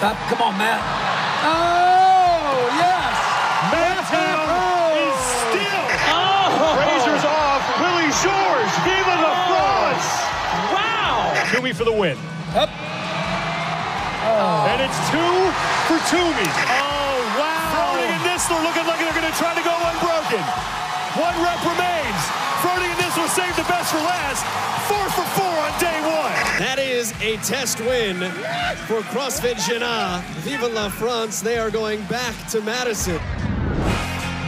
[0.00, 0.80] Up, come on, Matt.
[1.44, 3.12] Oh, yes.
[3.68, 4.48] Mantown
[4.96, 5.84] is still.
[6.08, 6.72] Oh.
[6.80, 7.60] Razors off.
[7.76, 8.72] Willie George.
[8.80, 10.08] Viva la France.
[10.72, 11.36] Wow.
[11.52, 12.16] Toomey for the win.
[12.56, 12.72] Up.
[14.24, 14.72] Oh.
[14.72, 15.36] And it's two
[15.84, 16.48] for Toomey.
[16.48, 17.68] Oh, wow.
[17.68, 20.40] Froning and Nistler looking like they're going to try to go unbroken.
[21.20, 22.39] One rep remains.
[22.60, 24.44] Froning and Nistler saved the best for last.
[24.86, 26.58] Four for four on day one.
[26.58, 28.16] That is a test win
[28.86, 30.22] for CrossFit Jena.
[30.40, 31.40] Vive la France.
[31.40, 33.18] They are going back to Madison.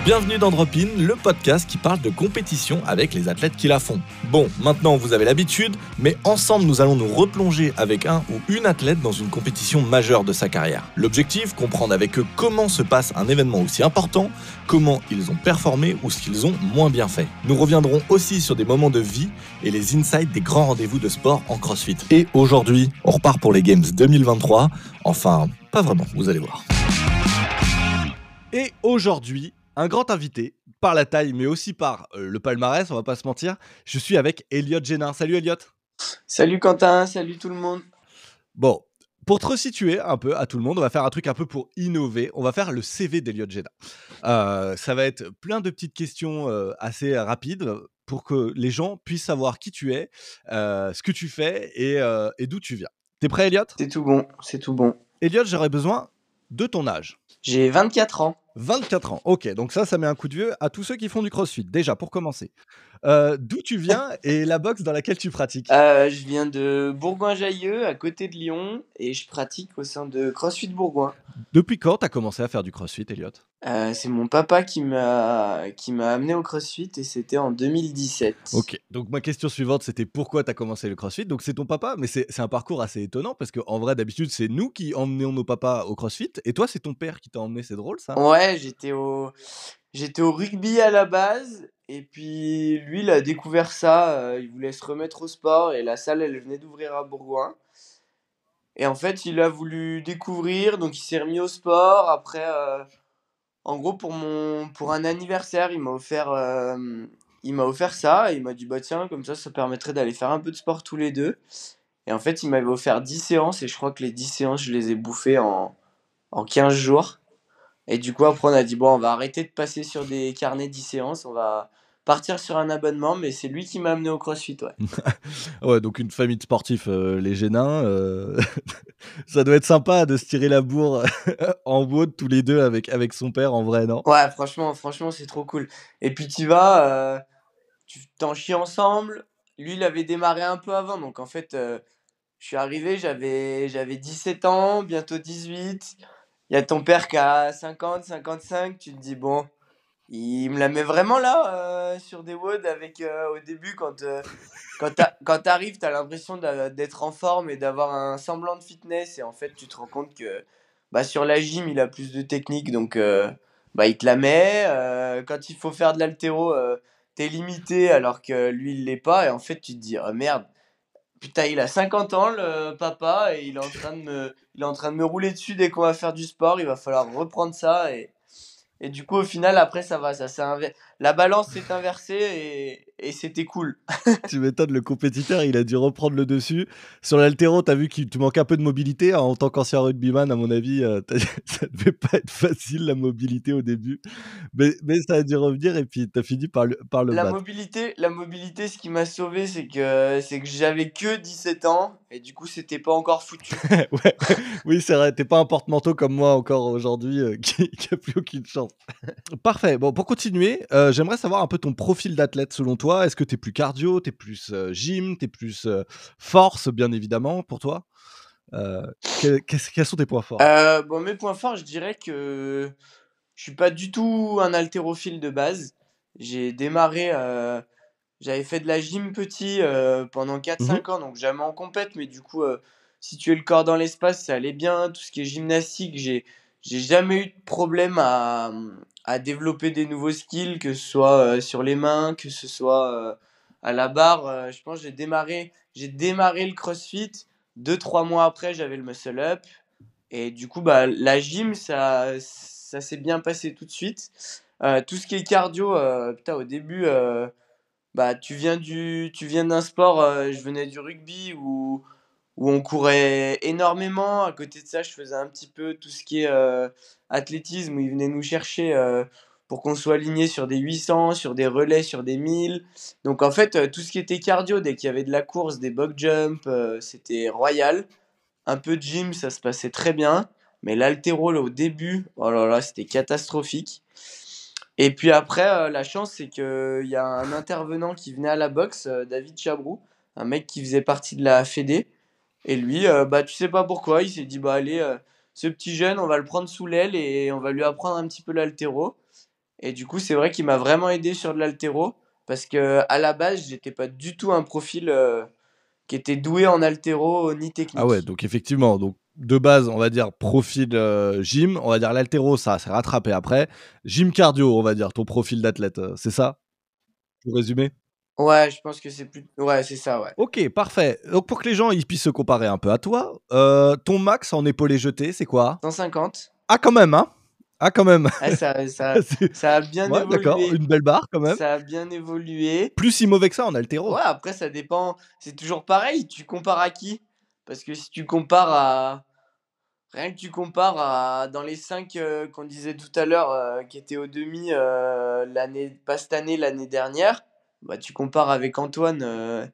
[0.05, 3.79] Bienvenue dans Drop In, le podcast qui parle de compétition avec les athlètes qui la
[3.79, 4.01] font.
[4.33, 8.67] Bon, maintenant vous avez l'habitude, mais ensemble nous allons nous replonger avec un ou une
[8.67, 10.83] athlète dans une compétition majeure de sa carrière.
[10.97, 14.29] L'objectif, comprendre avec eux comment se passe un événement aussi important,
[14.67, 17.29] comment ils ont performé ou ce qu'ils ont moins bien fait.
[17.45, 19.29] Nous reviendrons aussi sur des moments de vie
[19.63, 21.99] et les insights des grands rendez-vous de sport en CrossFit.
[22.11, 24.69] Et aujourd'hui, on repart pour les Games 2023.
[25.05, 26.65] Enfin, pas vraiment, vous allez voir.
[28.53, 32.95] Et aujourd'hui, un grand invité, par la taille, mais aussi par euh, le palmarès, on
[32.95, 33.57] va pas se mentir.
[33.85, 35.13] Je suis avec Elliot Génin.
[35.13, 35.57] Salut Elliot.
[36.27, 37.81] Salut Quentin, salut tout le monde.
[38.55, 38.83] Bon,
[39.25, 41.35] pour te resituer un peu à tout le monde, on va faire un truc un
[41.35, 42.31] peu pour innover.
[42.35, 43.71] On va faire le CV d'Elliot Génin.
[44.25, 47.73] Euh, ça va être plein de petites questions euh, assez rapides
[48.05, 50.11] pour que les gens puissent savoir qui tu es,
[50.51, 51.99] ce que tu fais et,
[52.39, 52.89] et d'où tu viens.
[53.21, 54.97] T'es prêt, Elliot C'est tout bon, c'est tout bon.
[55.21, 56.11] Elliot, j'aurais besoin
[56.51, 57.21] de ton âge.
[57.43, 58.37] J'ai 24 ans.
[58.57, 61.09] 24 ans, ok, donc ça, ça met un coup de vieux à tous ceux qui
[61.09, 62.51] font du crossfit, déjà pour commencer.
[63.05, 65.71] Euh, D'où tu viens et la boxe dans laquelle tu pratiques?
[65.73, 70.31] Euh, je viens de Bourgoin-Jallieu, à côté de Lyon, et je pratique au sein de
[70.31, 71.13] CrossFit Bourgoin.
[71.53, 73.31] Depuis quand t'as commencé à faire du crossfit, Elliot
[73.67, 75.63] Euh, c'est mon papa qui m'a
[76.01, 78.37] amené au CrossFit et c'était en 2017.
[78.53, 81.25] Ok, donc ma question suivante, c'était pourquoi t'as commencé le crossfit?
[81.25, 84.31] Donc c'est ton papa, mais c'est c'est un parcours assez étonnant parce qu'en vrai, d'habitude,
[84.31, 87.41] c'est nous qui emmenons nos papas au crossfit et toi, c'est ton père qui t'a
[87.41, 88.19] emmené, c'est drôle ça?
[88.19, 89.33] Ouais, j'étais au
[89.95, 94.51] j'étais au rugby à la base et puis lui il a découvert ça, euh, il
[94.51, 97.55] voulait se remettre au sport et la salle elle venait d'ouvrir à Bourgoin.
[98.77, 102.85] Et en fait, il a voulu découvrir donc il s'est remis au sport après euh,
[103.65, 107.07] en gros pour mon pour un anniversaire, il m'a offert euh,
[107.43, 110.15] il m'a offert ça et il m'a dit bah tiens comme ça ça permettrait d'aller
[110.15, 111.39] faire un peu de sport tous les deux.
[112.07, 114.63] Et en fait, il m'avait offert 10 séances et je crois que les 10 séances,
[114.63, 115.77] je les ai bouffées en
[116.33, 117.19] en 15 jours.
[117.89, 120.35] Et du coup, après, on a dit, bon, on va arrêter de passer sur des
[120.35, 121.71] carnets 10 séances, on va
[122.05, 124.75] partir sur un abonnement, mais c'est lui qui m'a amené au CrossFit, ouais.
[125.63, 128.41] Ouais, donc une famille de sportifs, euh, les Génins, euh,
[129.27, 131.05] ça doit être sympa de se tirer la bourre
[131.65, 134.03] en mode tous les deux avec, avec son père, en vrai, non?
[134.07, 135.69] Ouais, franchement, franchement, c'est trop cool.
[136.01, 137.21] Et puis, tu vas, euh,
[137.87, 139.27] tu t'en chies ensemble.
[139.59, 143.97] Lui, il avait démarré un peu avant, donc en fait, je suis arrivé, j'avais, j'avais
[143.97, 145.97] 17 ans, bientôt 18.
[146.53, 149.49] Y a ton père qui a 50, 55, tu te dis, bon,
[150.11, 151.55] il me la met vraiment là,
[151.95, 154.21] euh, sur des WOD, avec, euh, au début, quand, euh,
[154.79, 159.19] quand t'a- quand t'arrives, t'as l'impression d'être en forme et d'avoir un semblant de fitness,
[159.19, 160.45] et en fait, tu te rends compte que
[160.93, 162.99] bah, sur la gym, il a plus de technique, donc
[163.75, 165.25] bah, il te la met.
[165.27, 166.77] quand il faut faire de l'haltéro, euh,
[167.15, 170.13] t'es limité, alors que lui, il l'est pas, et en fait, tu te dis, oh
[170.13, 170.47] merde,
[171.21, 174.63] Putain, il a 50 ans, le papa, et il est en train de me, il
[174.63, 176.61] est en train de me rouler dessus dès qu'on va faire du sport.
[176.61, 177.95] Il va falloir reprendre ça.
[177.97, 178.11] Et,
[178.81, 180.15] et du coup, au final, après, ça va.
[180.15, 180.27] Ça,
[180.57, 183.77] inver- La balance s'est inversée et, et c'était cool.
[184.29, 186.69] Tu m'étonnes, le compétiteur, il a dû reprendre le dessus.
[187.03, 189.13] Sur l'altéro, t'as vu qu'il te manque un peu de mobilité.
[189.13, 191.01] hein, En tant qu'ancien rugbyman, à mon avis, euh,
[191.45, 194.01] ça devait pas être facile, la mobilité au début.
[194.55, 197.25] Mais, mais ça a dû revenir et puis t'as fini par le, par le La
[197.25, 197.35] battre.
[197.37, 201.99] mobilité, la mobilité, ce qui m'a sauvé, c'est que, c'est que j'avais que 17 ans
[202.13, 203.55] et du coup, c'était pas encore foutu.
[203.93, 204.17] Ouais,
[204.65, 207.97] oui, c'est vrai, t'es pas un porte-manteau comme moi encore aujourd'hui euh, qui, qui a
[207.97, 208.71] plus aucune chance.
[209.43, 209.79] Parfait.
[209.79, 213.07] Bon, pour continuer, euh, j'aimerais savoir un peu ton profil d'athlète selon toi.
[213.07, 215.83] Est-ce que t'es plus cardio, t'es plus euh, gym, t'es plus euh,
[216.19, 217.87] force, bien évidemment, pour toi?
[218.55, 218.83] Euh,
[219.21, 220.41] que- Quels sont tes points forts?
[220.89, 222.71] Bon, mes points forts, je dirais que
[223.35, 225.75] je suis pas du tout un haltérophile de base.
[226.19, 227.11] J'ai démarré,
[228.21, 229.61] j'avais fait de la gym petit
[230.13, 232.43] pendant 4-5 ans, donc jamais en compète, mais du coup,
[233.01, 234.91] situer le corps dans l'espace, ça allait bien.
[234.91, 236.25] Tout ce qui est gymnastique, j'ai,
[236.61, 238.53] j'ai jamais eu de problème à,
[239.05, 242.93] à développer des nouveaux skills, que ce soit euh, sur les mains, que ce soit
[242.93, 243.15] euh,
[243.63, 244.27] à la barre.
[244.27, 247.13] Euh, je pense j'ai démarré, j'ai démarré le crossfit.
[247.57, 249.43] Deux, trois mois après, j'avais le muscle up.
[250.11, 254.11] Et du coup, bah, la gym, ça, ça s'est bien passé tout de suite.
[254.87, 255.75] Tout ce qui est cardio,
[256.17, 256.87] putain, au début,
[257.95, 261.83] bah, tu viens du, tu viens d'un sport, je venais du rugby où,
[262.37, 264.25] où on courait énormément.
[264.25, 266.69] À côté de ça, je faisais un petit peu tout ce qui est euh,
[267.13, 269.05] athlétisme, où ils venaient nous chercher euh,
[269.47, 272.65] pour qu'on soit aligné sur des 800, sur des relais, sur des 1000.
[273.05, 275.23] Donc en fait, euh, tout ce qui était cardio, dès qu'il y avait de la
[275.23, 277.85] course, des box jump, euh, c'était royal.
[278.47, 280.29] Un peu de gym, ça se passait très bien.
[280.63, 283.83] Mais l'altéro, là, au début, oh là là, c'était catastrophique.
[284.79, 288.49] Et puis après, la chance, c'est qu'il y a un intervenant qui venait à la
[288.49, 289.81] boxe, David Chabrou,
[290.17, 291.89] un mec qui faisait partie de la Fédé.
[292.45, 294.97] Et lui, euh, bah, tu sais pas pourquoi, il s'est dit, bah allez, euh,
[295.35, 298.07] ce petit jeune, on va le prendre sous l'aile et on va lui apprendre un
[298.09, 298.97] petit peu l'altéro.
[299.61, 301.95] Et du coup, c'est vrai qu'il m'a vraiment aidé sur de l'altéro,
[302.27, 305.25] parce que à la base, j'étais pas du tout un profil euh,
[305.87, 307.77] qui était doué en altéro ni technique.
[307.79, 311.79] Ah ouais, donc effectivement, donc de base, on va dire profil euh, gym, on va
[311.79, 313.49] dire l'altéro, ça s'est rattrapé après.
[313.85, 316.41] Gym cardio, on va dire ton profil d'athlète, c'est ça?
[317.23, 317.71] Pour résumer?
[318.25, 319.27] Ouais, je pense que c'est plus.
[319.39, 320.11] Ouais, c'est ça, ouais.
[320.17, 320.99] Ok, parfait.
[321.11, 323.99] Donc pour que les gens ils puissent se comparer un peu à toi, euh, ton
[323.99, 325.59] max en épaulé jeté, c'est quoi?
[325.65, 326.33] 150.
[326.49, 327.07] Ah quand même, hein
[327.61, 328.09] Ah quand même.
[328.21, 330.57] Ah, ça, ça, C'est- ça a bien ouais, d'accord, évolué.
[330.57, 331.37] une belle barre quand même.
[331.37, 332.71] Ça a bien évolué.
[332.77, 333.95] Plus si mauvais que ça en altéro.
[333.95, 334.97] Ouais, après, ça dépend.
[335.21, 336.07] C'est toujours pareil.
[336.09, 337.01] Tu compares à qui?
[337.47, 339.05] Parce que si tu compares à.
[339.95, 341.29] Rien que tu compares à.
[341.29, 341.97] Dans les 5
[342.33, 346.37] qu'on disait tout à l'heure, euh, qui étaient au demi, euh, l'année, pas cette année,
[346.37, 347.23] l'année dernière,
[347.63, 349.03] bah, tu compares avec Antoine.
[349.03, 349.47] euh,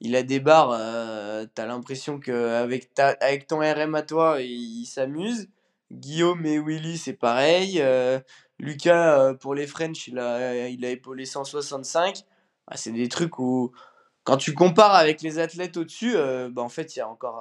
[0.00, 0.72] il a des barres.
[0.72, 2.90] euh, T'as l'impression qu'avec
[3.20, 5.48] avec ton RM à toi, il, s'amuse.
[5.92, 7.80] Guillaume et Willy, c'est pareil.
[7.80, 8.20] euh,
[8.58, 12.24] Lucas, pour les French, il a, il a épaulé 165.
[12.66, 13.72] Ah, c'est des trucs où,
[14.24, 16.14] quand tu compares avec les athlètes au-dessus,
[16.50, 17.40] bah, en fait, il y a encore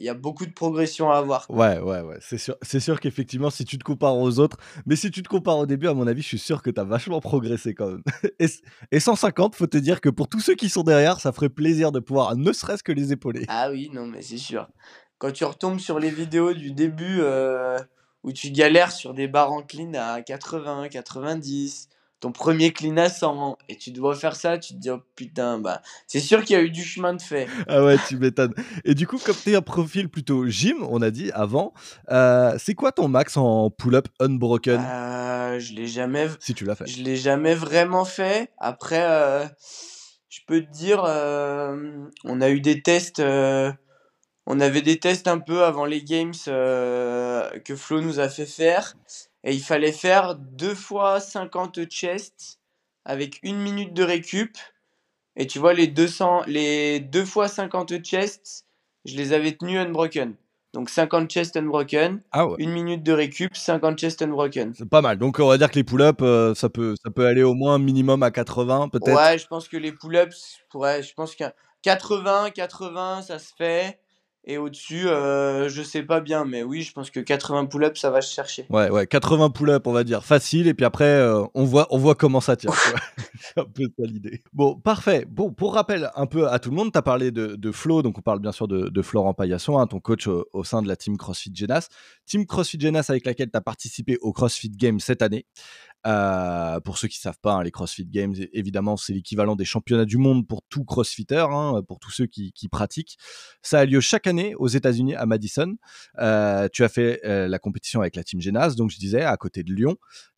[0.00, 1.44] il y a beaucoup de progression à avoir.
[1.50, 2.16] Ouais, ouais, ouais.
[2.20, 4.56] C'est sûr, c'est sûr qu'effectivement, si tu te compares aux autres,
[4.86, 6.80] mais si tu te compares au début, à mon avis, je suis sûr que tu
[6.80, 8.02] as vachement progressé quand même.
[8.40, 8.46] Et,
[8.90, 11.92] et 150, faut te dire que pour tous ceux qui sont derrière, ça ferait plaisir
[11.92, 13.44] de pouvoir ne serait-ce que les épauler.
[13.48, 14.68] Ah oui, non, mais c'est sûr.
[15.18, 17.78] Quand tu retombes sur les vidéos du début euh,
[18.22, 23.08] où tu galères sur des barres en clean à 80, 90, ton premier clean à
[23.08, 26.54] 100, et tu dois faire ça, tu te dis, oh putain, bah, c'est sûr qu'il
[26.54, 27.48] y a eu du chemin de fait.
[27.66, 28.52] Ah ouais, tu m'étonnes.
[28.84, 31.72] Et du coup, comme tu es un profil plutôt gym, on a dit avant,
[32.10, 34.80] euh, c'est quoi ton max en pull-up unbroken?
[34.80, 36.86] Euh, je l'ai jamais, Si tu l'as fait.
[36.86, 38.52] je l'ai jamais vraiment fait.
[38.58, 39.46] Après, euh,
[40.28, 43.20] je peux te dire, on a eu des tests,
[44.46, 48.94] on avait des tests un peu avant les games que Flo nous a fait faire.
[49.44, 52.58] Et il fallait faire deux fois 50 chests
[53.04, 54.56] avec une minute de récup.
[55.36, 58.66] Et tu vois, les 200, les deux fois 50 chests,
[59.04, 60.34] je les avais tenus unbroken.
[60.72, 62.54] Donc 50 chests unbroken, Ah ouais.
[62.58, 64.72] une minute de récup, 50 chests unbroken.
[64.74, 65.18] C'est pas mal.
[65.18, 67.78] Donc on va dire que les pull-ups, euh, ça, peut, ça peut aller au moins
[67.78, 69.16] minimum à 80 peut-être.
[69.16, 71.52] Ouais, je pense que les pull-ups, ouais, je pense qu'un
[71.82, 73.98] 80, 80, ça se fait.
[74.44, 78.10] Et au-dessus, euh, je sais pas bien, mais oui, je pense que 80 pull-ups, ça
[78.10, 78.64] va se chercher.
[78.70, 81.98] Ouais, ouais, 80 pull-ups, on va dire, facile, et puis après, euh, on, voit, on
[81.98, 82.70] voit comment ça tient.
[83.38, 84.42] C'est un peu ça l'idée.
[84.54, 85.26] Bon, parfait.
[85.28, 88.00] Bon, pour rappel un peu à tout le monde, tu as parlé de, de Flo,
[88.00, 90.80] donc on parle bien sûr de, de Florent Paillasson, hein, ton coach au, au sein
[90.80, 91.88] de la team CrossFit Genas.
[92.24, 95.44] Team CrossFit Genas avec laquelle tu as participé au CrossFit Games cette année.
[96.06, 100.04] Euh, pour ceux qui savent pas, hein, les CrossFit Games, évidemment, c'est l'équivalent des championnats
[100.04, 103.18] du monde pour tout CrossFitter, hein, pour tous ceux qui, pratiquent.
[103.62, 105.76] Ça a lieu chaque année aux États-Unis à Madison.
[106.18, 109.36] Euh, tu as fait euh, la compétition avec la team Genas, donc je disais, à
[109.36, 109.96] côté de Lyon.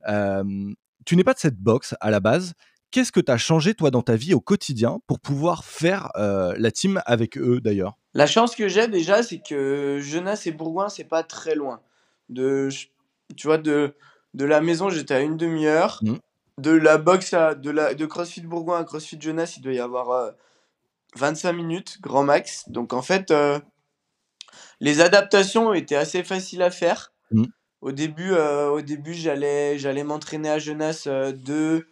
[0.08, 0.72] Euh,
[1.04, 2.54] tu n'es pas de cette boxe à la base.
[2.90, 6.54] Qu'est-ce que tu as changé, toi, dans ta vie au quotidien pour pouvoir faire euh,
[6.58, 7.96] la team avec eux, d'ailleurs?
[8.12, 11.80] La chance que j'ai déjà, c'est que Genasse et Bourgoin, c'est pas très loin.
[12.28, 12.68] De,
[13.34, 13.96] tu vois, de,
[14.34, 16.00] de la maison, j'étais à une demi-heure.
[16.02, 16.18] Mhm.
[16.58, 19.80] De la boxe à de, la, de CrossFit Bourgoin à CrossFit Genasse, il doit y
[19.80, 20.30] avoir euh,
[21.16, 22.68] 25 minutes, grand max.
[22.68, 23.58] Donc en fait, euh,
[24.80, 27.12] les adaptations étaient assez faciles à faire.
[27.30, 27.46] Mhm.
[27.80, 30.58] Au début, euh, au début j'allais, j'allais m'entraîner à
[31.06, 31.88] euh, deux,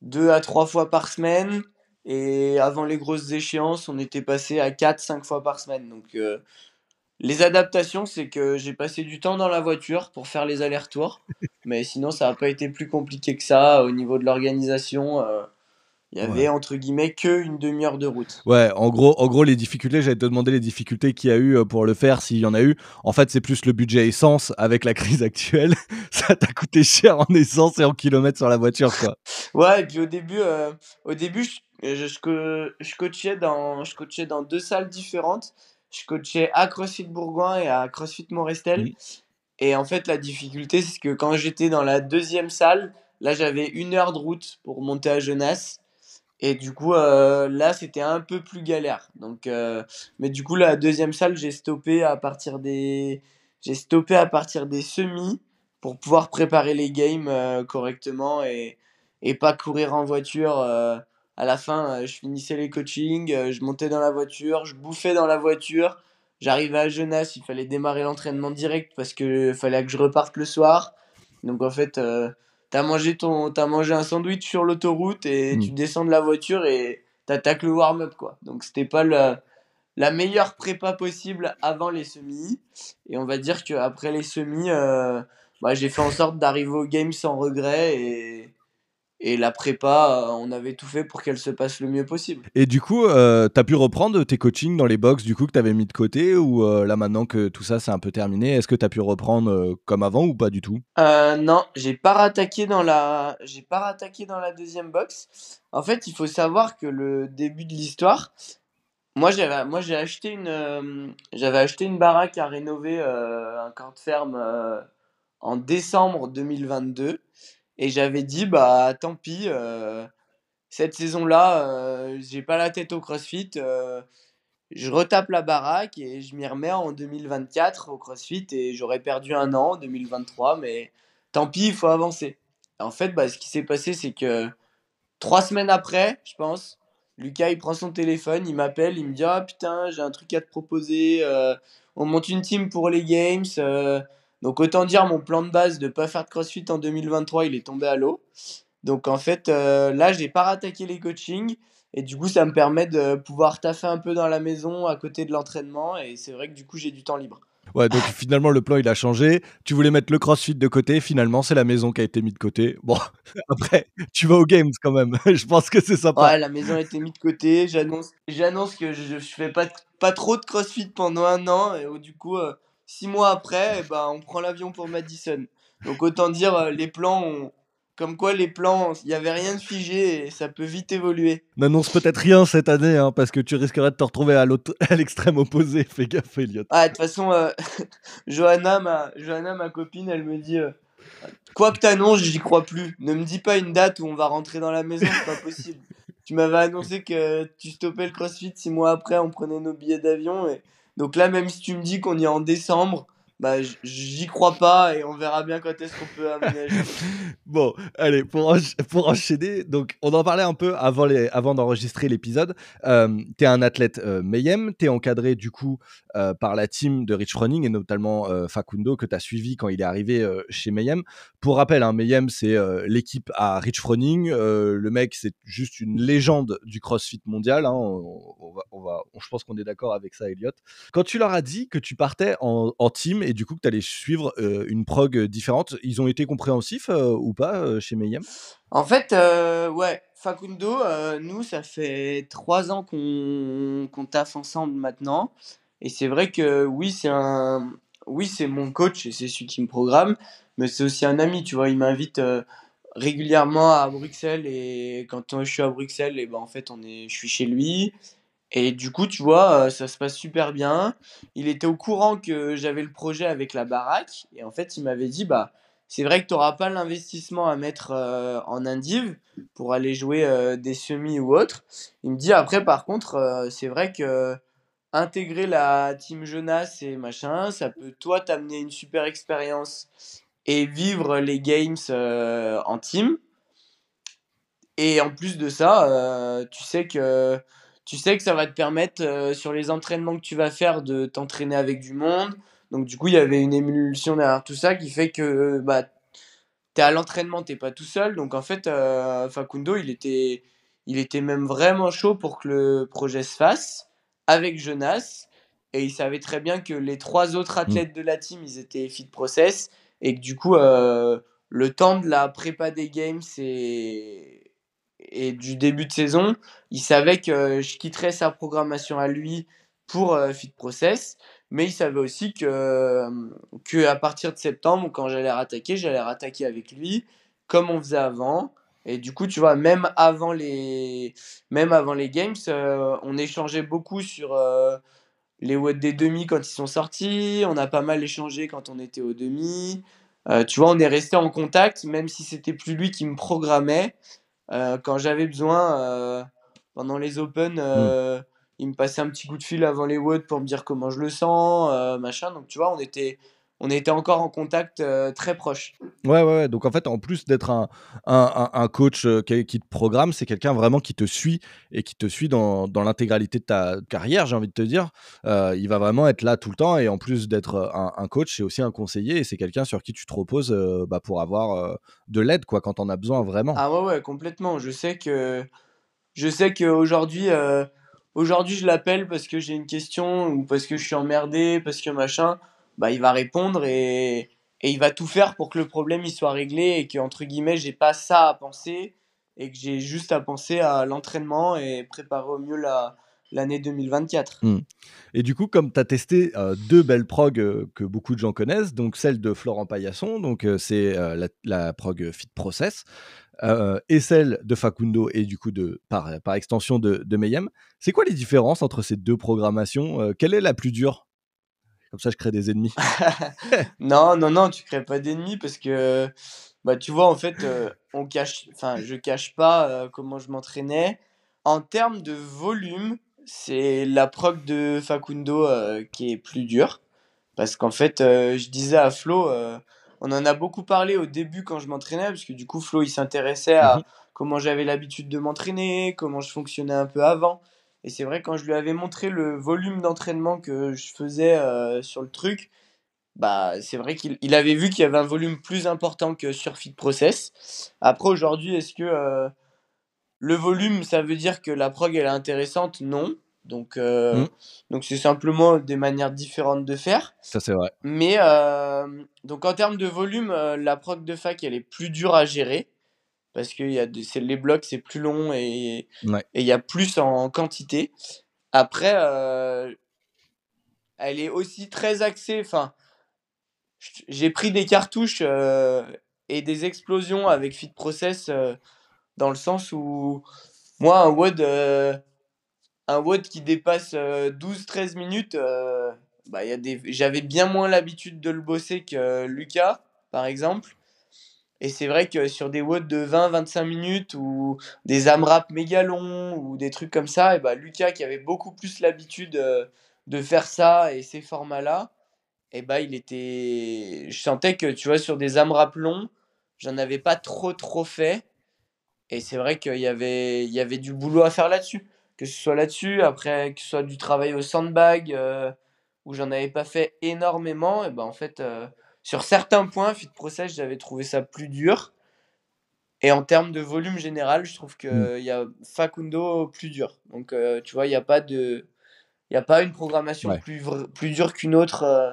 [0.00, 1.62] deux à trois fois par semaine.
[2.06, 5.88] Et avant les grosses échéances, on était passé à 4-5 fois par semaine.
[5.88, 6.38] Donc euh,
[7.20, 11.22] les adaptations, c'est que j'ai passé du temps dans la voiture pour faire les allers-retours.
[11.64, 15.20] Mais sinon, ça n'a pas été plus compliqué que ça au niveau de l'organisation.
[15.20, 15.42] euh,
[16.12, 16.48] Il y avait Ouais.
[16.48, 18.40] entre guillemets que une demi-heure de route.
[18.46, 21.36] Ouais, en gros, en gros, les difficultés, j'allais te demander les difficultés qu'il y a
[21.36, 22.76] eu euh, pour le faire, s'il y en a eu.
[23.02, 25.74] En fait, c'est plus le budget essence avec la crise actuelle.
[26.12, 29.16] Ça t'a coûté cher en essence et en kilomètres sur la voiture, quoi.
[29.54, 30.72] Ouais, et puis au début, euh,
[31.04, 31.44] au début
[31.82, 35.52] je, je coachais dans, je coachais dans deux salles différentes.
[35.94, 38.82] Je coachais à CrossFit Bourgoin et à CrossFit Morestel.
[38.82, 38.96] Oui.
[39.60, 43.66] Et en fait, la difficulté, c'est que quand j'étais dans la deuxième salle, là, j'avais
[43.66, 45.80] une heure de route pour monter à Genasse.
[46.40, 49.08] Et du coup, euh, là, c'était un peu plus galère.
[49.14, 49.84] Donc, euh,
[50.18, 53.22] mais du coup, la deuxième salle, j'ai stoppé à partir des,
[53.60, 55.40] j'ai stoppé à partir des semis
[55.80, 58.78] pour pouvoir préparer les games euh, correctement et,
[59.22, 60.58] et pas courir en voiture.
[61.36, 64.74] À la fin, euh, je finissais les coachings, euh, je montais dans la voiture, je
[64.74, 65.96] bouffais dans la voiture.
[66.40, 70.44] J'arrivais à Genasse, il fallait démarrer l'entraînement direct parce que fallait que je reparte le
[70.44, 70.92] soir.
[71.42, 72.30] Donc en fait, euh,
[72.70, 75.60] t'as mangé ton, t'as mangé un sandwich sur l'autoroute et Mm.
[75.60, 78.36] tu descends de la voiture et t'attaques le warm-up quoi.
[78.42, 79.42] Donc c'était pas la,
[79.96, 82.60] la meilleure prépa possible avant les semis.
[83.08, 85.22] Et on va dire qu'après les semis, euh,
[85.62, 88.50] bah, j'ai fait en sorte d'arriver au game sans regret et,
[89.26, 92.46] et la prépa, euh, on avait tout fait pour qu'elle se passe le mieux possible.
[92.54, 95.52] Et du coup, euh, t'as pu reprendre tes coachings dans les box du coup que
[95.52, 98.54] t'avais mis de côté ou euh, là maintenant que tout ça c'est un peu terminé,
[98.54, 100.80] est-ce que t'as pu reprendre euh, comme avant ou pas du tout?
[100.98, 105.28] Euh, non, j'ai pas rattaqué dans la, j'ai pas rattaqué dans la deuxième box.
[105.72, 108.32] En fait, il faut savoir que le début de l'histoire,
[109.16, 113.70] moi j'avais, moi j'ai acheté une, euh, j'avais acheté une baraque à rénover, euh, un
[113.70, 114.80] camp de ferme euh,
[115.40, 117.20] en décembre 2022,
[117.78, 120.06] et j'avais dit bah tant pis, euh,
[120.70, 123.50] cette saison-là, euh, j'ai pas la tête au CrossFit.
[123.56, 124.02] euh,
[124.70, 129.34] je retape la baraque et je m'y remets en 2024 au CrossFit et j'aurais perdu
[129.34, 130.92] un an en 2023, mais
[131.32, 132.38] tant pis, il faut avancer.
[132.80, 134.48] En fait, bah, ce qui s'est passé, c'est que
[135.20, 136.78] trois semaines après, je pense,
[137.18, 140.32] Lucas il prend son téléphone, il m'appelle, il me dit Ah putain, j'ai un truc
[140.34, 141.54] à te proposer, euh,
[141.96, 143.44] on monte une team pour les Games.
[144.44, 147.54] Donc autant dire mon plan de base de pas faire de CrossFit en 2023, il
[147.54, 148.20] est tombé à l'eau.
[148.84, 151.56] Donc en fait, euh, là, j'ai pas rattaqué les coachings.
[151.94, 154.96] Et du coup, ça me permet de pouvoir taffer un peu dans la maison à
[154.96, 155.96] côté de l'entraînement.
[155.96, 157.40] Et c'est vrai que du coup, j'ai du temps libre.
[157.74, 159.42] Ouais, donc finalement le plan il a changé.
[159.64, 162.34] Tu voulais mettre le CrossFit de côté, finalement c'est la maison qui a été mise
[162.34, 162.76] de côté.
[162.82, 162.98] Bon,
[163.48, 165.16] après tu vas aux games quand même.
[165.26, 166.24] je pense que c'est sympa.
[166.24, 167.66] Ouais, la maison a été mise de côté.
[167.66, 169.66] J'annonce, j'annonce que je, je fais pas,
[169.98, 171.74] pas trop de crossfit pendant un an.
[171.74, 172.52] Et oh, du coup, euh,
[172.86, 175.44] six mois après, eh ben, on prend l'avion pour Madison.
[175.84, 177.52] Donc autant dire, euh, les plans, ont-
[177.96, 181.44] comme quoi les plans, il n'y avait rien de figé et ça peut vite évoluer.
[181.56, 184.46] N'annonce peut-être rien cette année, hein, parce que tu risquerais de te retrouver à
[184.96, 185.84] l'extrême opposé.
[185.84, 186.64] Fais gaffe, Elliot.
[186.70, 187.50] Ah, de toute façon, euh,
[188.26, 190.70] Johanna, ma, Johanna, ma copine, elle me dit euh,
[191.54, 192.96] Quoi que t'annonces, j'y crois plus.
[192.98, 195.40] Ne me dis pas une date où on va rentrer dans la maison, c'est pas
[195.40, 195.78] possible.
[196.26, 199.98] Tu m'avais annoncé que tu stoppais le crossfit six mois après, on prenait nos billets
[199.98, 200.48] d'avion.
[200.48, 200.62] Et...
[200.96, 203.06] Donc là, même si tu me dis qu'on est en décembre,
[203.40, 206.76] bah j'y crois pas et on verra bien quand est-ce qu'on peut aménager.
[207.46, 212.08] Bon, allez, pour, encha- pour enchaîner, donc on en parlait un peu avant, avant d'enregistrer
[212.08, 212.54] l'épisode.
[212.84, 215.78] Euh, t'es un athlète euh, Mayhem, t'es encadré du coup
[216.16, 219.68] euh, par la team de Rich Running et notamment euh, Facundo que t'as suivi quand
[219.68, 221.02] il est arrivé euh, chez Mayhem.
[221.40, 224.30] Pour rappel, hein, Mayhem c'est l'équipe à Rich Running.
[224.30, 227.66] Le mec c'est juste une légende du CrossFit mondial.
[227.66, 227.72] hein.
[227.74, 230.52] On, va, on va, je pense qu'on est d'accord avec ça, Elliot.
[230.92, 233.68] Quand tu leur as dit que tu partais en team et du coup que tu
[233.68, 238.22] allais suivre une prog différente, ils ont été compréhensifs ou pas chez Mayhem?
[238.70, 240.78] En fait, ouais, Facundo,
[241.20, 245.32] nous, ça fait trois ans qu'on qu'on taffe ensemble maintenant.
[245.80, 247.72] Et c'est vrai que oui, c'est un,
[248.06, 250.16] oui, mon coach et c'est celui qui me programme,
[250.56, 251.68] mais c'est aussi un ami, tu vois.
[251.68, 252.20] Il m'invite
[252.96, 257.08] régulièrement à Bruxelles et quand je suis à Bruxelles, et ben en fait, on est,
[257.08, 257.92] je suis chez lui.
[258.56, 260.94] Et du coup, tu vois, euh, ça se passe super bien.
[261.34, 264.26] Il était au courant que j'avais le projet avec la baraque.
[264.36, 265.52] Et en fait, il m'avait dit, bah,
[265.88, 269.16] c'est vrai que tu n'auras pas l'investissement à mettre euh, en indiv
[269.54, 271.64] pour aller jouer euh, des semis ou autres.
[272.04, 274.36] Il me dit, après, par contre, c'est vrai que
[274.92, 279.88] intégrer la team Jonas et machin, ça peut, toi, t'amener une super expérience
[280.46, 283.18] et vivre les games en team.
[284.76, 287.40] Et en plus de ça, tu sais que
[287.84, 290.82] tu sais que ça va te permettre euh, sur les entraînements que tu vas faire
[290.82, 292.34] de t'entraîner avec du monde.
[292.70, 295.84] Donc du coup, il y avait une émulsion derrière tout ça qui fait que bah
[296.74, 298.16] t'es à l'entraînement, t'es pas tout seul.
[298.16, 300.42] Donc en fait, euh, Facundo, il était
[300.86, 303.88] il était même vraiment chaud pour que le projet se fasse
[304.26, 305.28] avec Jonas
[305.72, 308.88] et il savait très bien que les trois autres athlètes de la team, ils étaient
[308.88, 314.43] fit process et que du coup euh, le temps de la prépa des games et
[315.14, 316.34] et du début de saison,
[316.70, 319.46] il savait que je quitterais sa programmation à lui
[319.86, 321.16] pour euh, Fit Process,
[321.50, 323.10] mais il savait aussi que, euh,
[323.64, 327.04] que à partir de septembre, quand j'allais rattaquer, j'allais rattaquer avec lui,
[327.46, 328.52] comme on faisait avant.
[328.86, 331.14] Et du coup, tu vois, même avant les,
[331.50, 334.76] même avant les games, euh, on échangeait beaucoup sur euh,
[335.40, 337.44] les WOD des demi quand ils sont sortis.
[337.46, 339.82] On a pas mal échangé quand on était au demi.
[340.28, 343.16] Euh, tu vois, on est resté en contact, même si c'était plus lui qui me
[343.16, 343.94] programmait.
[344.52, 346.24] Euh, quand j'avais besoin, euh,
[346.74, 348.20] pendant les Open, euh,
[348.58, 350.90] il me passait un petit coup de fil avant les WOD pour me dire comment
[350.90, 352.30] je le sens, machin.
[352.30, 353.18] Donc tu vois, on était,
[353.60, 355.74] on était encore en contact euh, très proche.
[356.04, 356.48] Ouais, ouais, ouais.
[356.48, 357.68] Donc en fait, en plus d'être un,
[358.04, 361.94] un, coach euh, qui, qui te programme, c'est quelqu'un vraiment qui te suit et qui
[361.94, 364.90] te suit dans, dans l'intégralité de ta carrière, j'ai envie de te dire.
[365.24, 368.08] Euh, il va vraiment être là tout le temps et en plus d'être un, un
[368.08, 370.54] coach, c'est aussi un conseiller et c'est quelqu'un sur qui tu te reposes
[370.88, 373.54] bah, pour avoir de l'aide quoi quand on a besoin vraiment.
[373.56, 374.58] Ah ouais, ouais, complètement.
[374.58, 375.44] Je sais que,
[376.14, 377.28] je sais qu'aujourd'hui,
[378.14, 381.80] aujourd'hui, je l'appelle parce que j'ai une question ou parce que je suis emmerdé, parce
[381.80, 382.38] que machin.
[382.78, 386.10] Bah, il va répondre et, et il va tout faire pour que le problème il
[386.10, 388.96] soit réglé et que entre guillemets, j'ai pas ça à penser
[389.36, 392.96] et que j'ai juste à penser à l'entraînement et préparer au mieux la,
[393.34, 394.40] l'année 2024.
[395.12, 398.20] Et du coup, comme tu as testé euh, deux belles prog euh, que beaucoup de
[398.20, 402.84] gens connaissent, donc celle de Florent Paillasson, donc euh, c'est la, la prog Fit Process,
[403.88, 407.50] et celle de Facundo et du coup de par, par extension de, de Mayhem.
[407.80, 411.08] C'est quoi les différences entre ces deux programmations Quelle est la plus dure?
[411.94, 412.74] Comme ça, je crée des ennemis.
[413.78, 416.08] Non, non, non, tu crées pas d'ennemis parce que,
[416.64, 420.28] bah, tu vois, en fait, euh, on cache, enfin, je cache pas euh, comment je
[420.28, 420.98] m'entraînais.
[421.44, 422.96] En termes de volume,
[423.26, 426.80] c'est la prog de Facundo euh, qui est plus dure.
[427.36, 429.30] Parce qu'en fait, euh, je disais à Flo,
[430.00, 432.82] on en a beaucoup parlé au début quand je m'entraînais, parce que du coup, Flo,
[432.82, 433.82] il s'intéressait à Mhm.
[434.14, 437.40] comment j'avais l'habitude de m'entraîner, comment je fonctionnais un peu avant.
[437.84, 441.82] Et c'est vrai, quand je lui avais montré le volume d'entraînement que je faisais euh,
[441.82, 442.50] sur le truc,
[443.14, 446.32] bah, c'est vrai qu'il il avait vu qu'il y avait un volume plus important que
[446.32, 447.74] sur Fit Process.
[447.82, 449.28] Après, aujourd'hui, est-ce que euh,
[450.18, 452.80] le volume, ça veut dire que la prog, elle est intéressante?
[452.80, 453.14] Non.
[453.44, 454.28] Donc, euh, Mm.
[454.70, 457.14] donc c'est simplement des manières différentes de faire.
[457.20, 457.70] Ça, c'est vrai.
[457.82, 458.16] Mais
[459.24, 462.70] donc en termes de volume, la prog de fac, elle est plus dure à gérer.
[463.34, 466.24] Parce que y a des- les blocs, c'est plus long et Ouais.
[466.34, 467.92] et il y a plus en quantité.
[468.52, 469.74] Après, euh,
[470.98, 472.40] elle est aussi très axée.
[472.40, 472.72] Enfin,
[474.08, 475.82] j'ai pris des cartouches euh,
[476.28, 478.54] et des explosions avec Fit Process euh,
[479.16, 480.22] dans le sens où
[480.78, 481.40] moi, un WOD,
[482.88, 485.36] un WOD qui dépasse euh, 12-13 minutes,
[486.26, 486.80] bah, y a des...
[486.84, 490.76] j'avais bien moins l'habitude de le bosser que Lucas, par exemple.
[491.64, 496.36] Et c'est vrai que sur des WOD de 20-25 minutes ou des AMRAP méga longs
[496.36, 499.64] ou des trucs comme ça, et bah, Lucas qui avait beaucoup plus l'habitude euh,
[500.06, 501.90] de faire ça et ces formats-là,
[502.52, 504.08] et bah, il était.
[504.10, 506.10] Je sentais que, tu vois, sur des AMRAP longs,
[506.58, 508.26] j'en avais pas trop trop fait.
[509.08, 511.88] Et c'est vrai qu'il y avait, y avait du boulot à faire là-dessus.
[512.18, 515.50] Que ce soit là-dessus, après que ce soit du travail au sandbag, euh,
[516.04, 518.66] où j'en avais pas fait énormément, et ben en fait, euh,
[519.04, 521.92] sur certains points, Fit Process, j'avais trouvé ça plus dur.
[523.02, 525.18] Et en termes de volume général, je trouve qu'il Mm.
[525.18, 526.98] y a Facundo plus dur.
[527.12, 528.66] Donc, euh, tu vois, il n'y a pas de.
[529.30, 530.38] Il y a pas une programmation Ouais.
[530.38, 530.62] plus,
[530.94, 532.12] plus dure qu'une autre euh,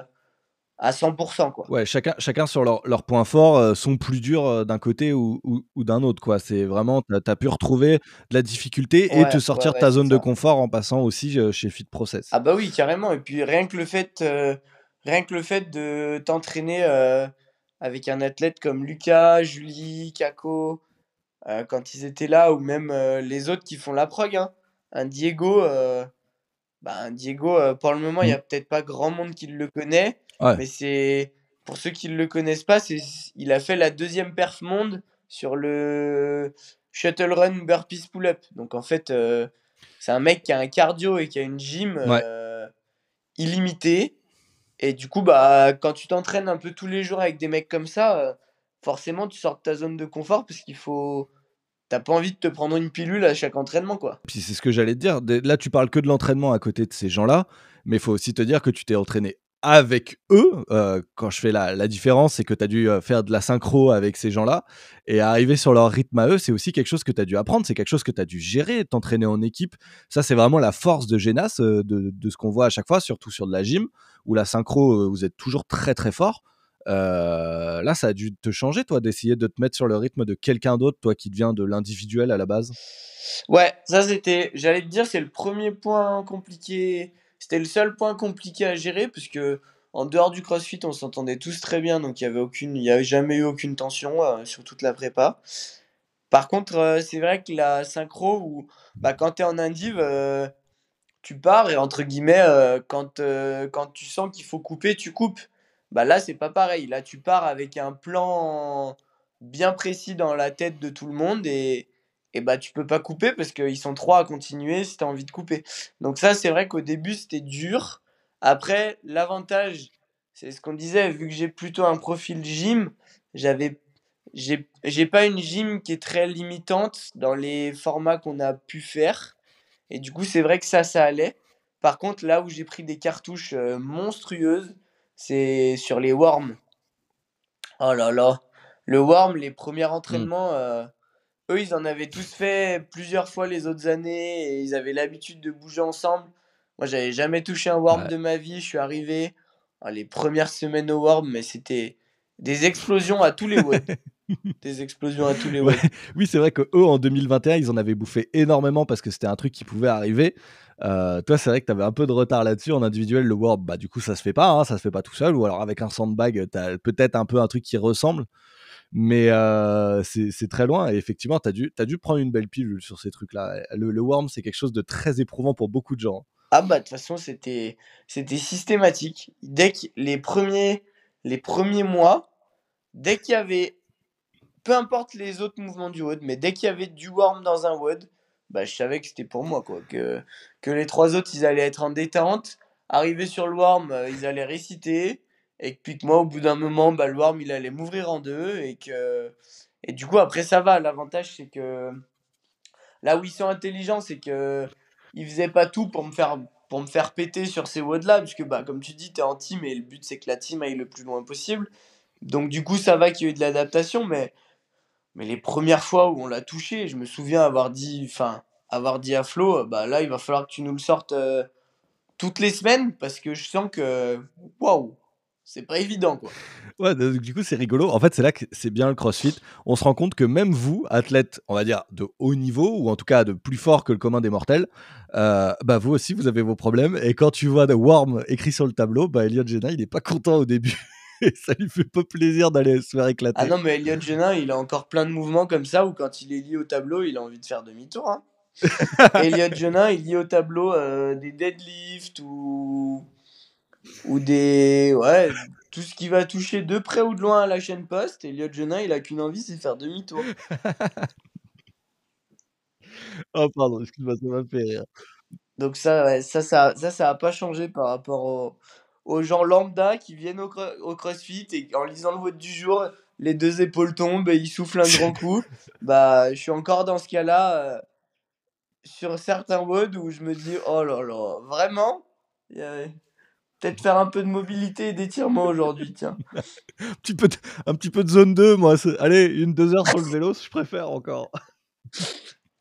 [0.78, 1.70] à 100%, quoi.
[1.70, 5.40] Ouais, chacun, chacun sur leur- leurs points forts euh, sont plus durs d'un côté ou,
[5.44, 6.20] ou- ou d'un autre.
[6.20, 6.38] quoi.
[6.38, 7.98] C'est vraiment, tu as, pu retrouver
[8.30, 11.38] de la difficulté et te sortir de ouais, ta zone de confort en passant aussi
[11.52, 12.28] chez Fit Process.
[12.32, 13.12] Ah bah oui, carrément.
[13.12, 14.22] Et puis rien que le fait,
[15.04, 17.26] rien que le fait de t'entraîner euh,
[17.80, 20.80] avec un athlète comme Lucas, Julie, Kako,
[21.48, 24.52] euh, quand ils étaient là, ou même euh, les autres qui font la prog, hein.
[24.92, 25.62] Un Diego,
[26.82, 29.66] bah, un Diego, pour le moment, il n'y a peut-être pas grand monde qui le
[29.68, 30.54] connaît, Ouais.
[30.58, 31.32] mais c'est
[31.64, 32.98] pour ceux qui ne le connaissent pas, c'est
[33.34, 36.52] il a fait la deuxième perf monde sur le
[36.90, 38.44] shuttle run burpees pull-up.
[38.54, 39.10] Donc en fait,
[39.98, 42.22] c'est un mec qui a un cardio et qui a une gym Ouais.
[43.38, 44.14] illimitée.
[44.82, 47.68] Et du coup, bah, quand tu t'entraînes un peu tous les jours avec des mecs
[47.68, 48.34] comme ça, euh,
[48.84, 51.30] forcément, tu sors de ta zone de confort parce qu'il faut.
[51.88, 54.20] T'as pas envie de te prendre une pilule à chaque entraînement, quoi.
[54.26, 55.20] Puis c'est ce que j'allais te dire.
[55.44, 57.46] Là, tu parles que de l'entraînement à côté de ces gens-là,
[57.84, 60.64] mais il faut aussi te dire que tu t'es entraîné avec eux.
[60.70, 63.40] Euh, quand je fais la, différence, c'est que tu as dû euh, faire de la
[63.40, 64.64] synchro avec ces gens-là.
[65.06, 67.36] Et arriver sur leur rythme à eux, c'est aussi quelque chose que tu as dû
[67.36, 67.64] apprendre.
[67.64, 69.76] C'est quelque chose que tu as dû gérer, t'entraîner en équipe.
[70.08, 73.00] Ça, c'est vraiment la force de Genas, euh, de, ce qu'on voit à chaque fois,
[73.00, 73.86] surtout sur de la gym,
[74.26, 76.42] où la synchro, vous êtes toujours très très fort.
[76.86, 80.34] Là, ça a dû te changer, toi, d'essayer de te mettre sur le rythme de
[80.34, 82.72] quelqu'un d'autre, toi qui devient de l'individuel à la base?
[83.48, 84.50] Ouais, ça c'était.
[84.54, 87.12] J'allais te dire, c'est le premier point compliqué.
[87.42, 89.40] C'était le seul point compliqué à gérer, puisque
[89.92, 92.88] en dehors du crossfit, on s'entendait tous très bien, donc il y avait aucune, y
[92.88, 95.40] avait jamais eu aucune tension euh, sur toute la prépa.
[96.30, 99.96] Par contre, euh, c'est vrai que la synchro, où bah, quand tu es en indiv,
[99.98, 100.46] euh,
[101.22, 102.46] tu pars et entre guillemets,
[102.86, 103.20] quand,
[103.72, 105.40] quand tu sens qu'il faut couper, tu coupes.
[105.90, 106.86] Bah là, c'est pas pareil.
[106.86, 108.96] Là, tu pars avec un plan
[109.40, 111.88] bien précis dans la tête de tout le monde et,
[112.34, 115.06] et bah tu peux pas couper parce qu'ils sont trois à continuer si tu as
[115.06, 115.64] envie de couper.
[116.00, 118.02] Donc ça, c'est vrai qu'au début, c'était dur.
[118.40, 119.90] Après, l'avantage,
[120.34, 122.90] c'est ce qu'on disait, vu que j'ai plutôt un profil gym,
[123.34, 123.78] j'avais
[124.34, 129.36] j'ai pas une gym qui est très limitante dans les formats qu'on a pu faire.
[129.90, 131.36] Et du coup, c'est vrai que ça, ça allait.
[131.80, 134.74] Par contre, là où j'ai pris des cartouches euh, monstrueuses,
[135.16, 136.56] c'est sur les worms.
[137.80, 138.40] Oh là là.
[138.86, 139.92] Le worm, les premiers mmh.
[139.92, 140.86] entraînements, euh,
[141.50, 145.40] eux, ils en avaient tous fait plusieurs fois les autres années et ils avaient l'habitude
[145.40, 146.24] de bouger ensemble.
[146.78, 148.60] Moi, j'avais jamais touché un worm de ma vie.
[148.60, 149.34] Je suis arrivé
[149.82, 151.96] oh, les premières semaines au worm, mais c'était
[152.38, 153.84] des explosions à tous les web.
[154.62, 155.76] des explosions à tous les web.
[156.16, 159.26] Oui, c'est vrai que eux en 2021, ils en avaient bouffé énormément parce que c'était
[159.26, 160.34] un truc qui pouvait arriver.
[160.82, 162.72] Euh, toi, c'est vrai que tu avais un peu de retard là-dessus.
[162.72, 164.50] En individuel, le worm, bah, du coup, ça se fait pas.
[164.50, 165.36] Hein, ça se fait pas tout seul.
[165.36, 168.24] Ou alors avec un sandbag, tu as peut-être un peu un truc qui ressemble
[168.92, 170.92] mais euh, c'est très loin.
[170.92, 173.62] Et effectivement, tu as dû, as dû prendre une belle pilule sur ces trucs-là.
[173.72, 176.26] Le, le, worm, c'est quelque chose de très éprouvant pour beaucoup de gens.
[176.50, 179.32] Ah bah de toute façon, c'était systématique.
[179.42, 180.84] Dès que les premiers,
[181.24, 182.30] les premiers mois,
[182.92, 183.78] dès qu'il y avait,
[184.62, 187.64] peu importe les autres mouvements du WOD, mais dès qu'il y avait du worm dans
[187.64, 188.10] un WOD,
[188.50, 189.62] bah, je savais que c'était pour moi.
[189.62, 189.80] Quoi.
[189.88, 190.20] Que,
[190.60, 192.58] que les trois autres, ils allaient être en détente.
[192.90, 195.22] Arriver sur le worm, euh, ils allaient réciter
[195.62, 198.20] et puis que moi au bout d'un moment bah, le worm il allait m'ouvrir en
[198.20, 199.32] deux et que
[199.84, 200.80] et du coup après ça va.
[200.80, 201.92] L'avantage c'est que
[203.02, 204.68] là où ils sont intelligents c'est que
[205.14, 206.38] ils faisaient pas tout pour me faire
[206.72, 209.36] me faire péter sur ces WOD là puisque bah comme tu dis tu es en
[209.36, 211.70] team et le but c'est que la team aille le plus loin possible.
[212.22, 214.34] Donc du coup ça va qu'il y ait eu de l'adaptation mais
[215.14, 218.98] mais les premières fois où on l'a touché je me souviens avoir dit enfin avoir
[218.98, 221.44] dit à Flo bah là il va falloir que tu nous le sortes euh,
[222.18, 224.18] toutes les semaines parce que je sens que
[224.58, 224.96] waouh
[225.44, 226.30] c'est pas évident quoi.
[226.78, 227.90] Ouais, du coup c'est rigolo.
[227.90, 229.36] En fait, c'est là que c'est bien le CrossFit.
[229.66, 232.88] On se rend compte que même vous, athlètes, on va dire de haut niveau ou
[232.88, 234.66] en tout cas de plus fort que le commun des mortels,
[235.14, 236.98] euh, bah vous aussi vous avez vos problèmes.
[237.02, 239.86] Et quand tu vois de Worm écrit sur le tableau, bah Elliot Jenna il est
[239.86, 240.78] pas content au début.
[241.20, 243.40] Et ça lui fait pas plaisir d'aller se faire éclater.
[243.40, 246.22] Ah non, mais Elliot Jenna il a encore plein de mouvements comme ça où quand
[246.22, 248.08] il est lié au tableau, il a envie de faire demi-tour.
[248.08, 248.22] Hein.
[249.14, 253.06] Elliot Jenna il lit au tableau euh, des deadlifts ou
[254.04, 255.30] ou des ouais
[255.72, 258.24] tout ce qui va toucher de près ou de loin à la chaîne poste.
[258.24, 260.22] Elliot Jeuna, il a qu'une envie, c'est faire demi-tour.
[263.34, 264.84] oh pardon, excuse-moi, ça m'a fait rire.
[265.58, 268.56] Donc ça, ça, ça, ça, ça a pas changé par rapport
[269.04, 272.86] aux gens lambda qui viennent au, au, CrossFit et en lisant le vote du jour,
[273.18, 275.42] les deux épaules tombent et ils soufflent un grand coup.
[275.82, 277.80] bah, je suis encore dans ce cas-là euh,
[278.84, 282.04] sur certains WOD où je me dis, oh là là, vraiment?
[283.62, 286.18] Peut-être faire un peu de mobilité et d'étirement aujourd'hui, tiens.
[286.34, 288.74] un, petit peu de, un petit peu de zone 2, moi.
[288.98, 291.30] Allez, une, deux heures sur le vélo, je préfère encore.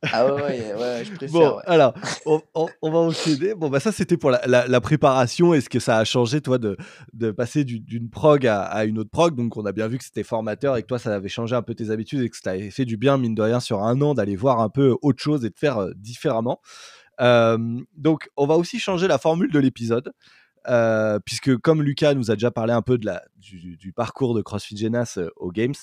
[0.03, 1.31] Ah ouais, ouais, ouais, je préfère.
[1.31, 1.93] Bon, alors,
[2.25, 3.53] on, on, va enchaîner.
[3.53, 6.57] Bon, bah ça, c'était pour la, la, préparation et ce que ça a changé, toi,
[6.57, 6.75] de,
[7.13, 9.35] de passer d'une prog à, à, une autre prog.
[9.35, 11.61] Donc, on a bien vu que c'était formateur et que toi, ça avait changé un
[11.61, 14.01] peu tes habitudes et que ça t'avait fait du bien, mine de rien, sur un
[14.01, 16.61] an, d'aller voir un peu autre chose et de faire euh, différemment.
[17.19, 17.57] Euh,
[17.95, 20.11] donc, on va aussi changer la formule de l'épisode.
[20.67, 24.41] Euh, puisque comme Lucas nous a déjà parlé un peu de la, du, parcours de
[24.41, 25.73] CrossFit Genas euh, aux Games,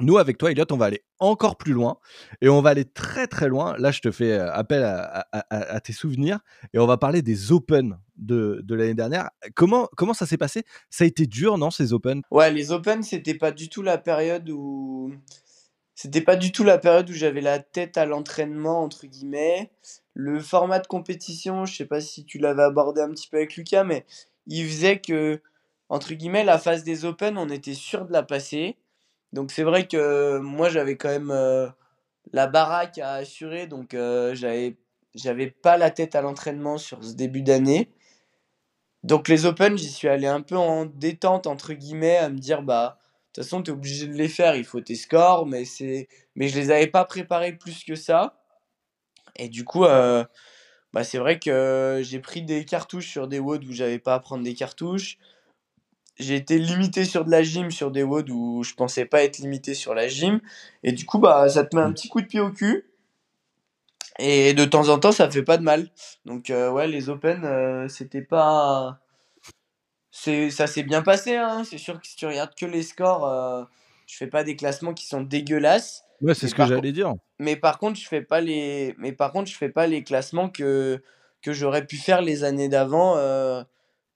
[0.00, 1.98] nous, avec toi, Elliot, on va aller encore plus loin
[2.40, 3.76] et on va aller très très loin.
[3.78, 6.40] Là, je te fais euh, appel à, tes souvenirs
[6.72, 9.30] et on va parler des Open de, de l'année dernière.
[9.54, 10.64] Comment, comment ça s'est passé?
[10.90, 12.22] Ça a été dur, non, ces Open?
[12.32, 15.12] Ouais, les Open, c'était pas du tout la période où.
[15.94, 19.70] C'était pas du tout la période où j'avais la tête à l'entraînement, entre guillemets.
[20.14, 23.56] Le format de compétition, je sais pas si tu l'avais abordé un petit peu avec
[23.56, 24.06] Lucas, mais
[24.46, 25.40] il faisait que,
[25.88, 28.76] entre guillemets, la phase des Open, on était sûr de la passer.
[29.32, 31.68] Donc c'est vrai que moi, j'avais quand même euh,
[32.32, 34.76] la baraque à assurer, donc euh, j'avais,
[35.16, 37.90] j'avais pas la tête à l'entraînement sur ce début d'année.
[39.02, 42.62] Donc les Open, j'y suis allé un peu en détente, entre guillemets, à me dire,
[42.62, 45.64] bah, de toute façon, tu es obligé de les faire, il faut tes scores, mais,
[45.64, 46.08] c'est...
[46.36, 48.40] mais je les avais pas préparés plus que ça.
[49.36, 50.24] Et du coup, euh,
[50.92, 54.20] bah, c'est vrai que j'ai pris des cartouches sur des WOD où j'avais pas à
[54.20, 55.18] prendre des cartouches.
[56.18, 59.38] J'ai été limité sur de la gym, sur des WOD où je pensais pas être
[59.38, 60.40] limité sur la gym.
[60.84, 62.86] Et du coup, bah, ça te met un petit coup de pied au cul.
[64.20, 65.88] Et de temps en temps, ça fait pas de mal.
[66.24, 69.00] Donc, euh, ouais, les Open, euh, c'était pas.
[70.12, 71.64] Ça s'est bien passé, hein.
[71.64, 73.68] C'est sûr que si tu regardes que les scores,
[74.06, 76.03] je fais pas des classements qui sont dégueulasses.
[76.24, 77.12] Ouais, c'est ce que j'allais dire.
[77.38, 80.48] Mais par contre, je fais pas les, mais par contre, je fais pas les classements
[80.48, 81.02] que
[81.42, 83.16] que j'aurais pu faire les années d'avant.
[83.16, 83.62] Euh,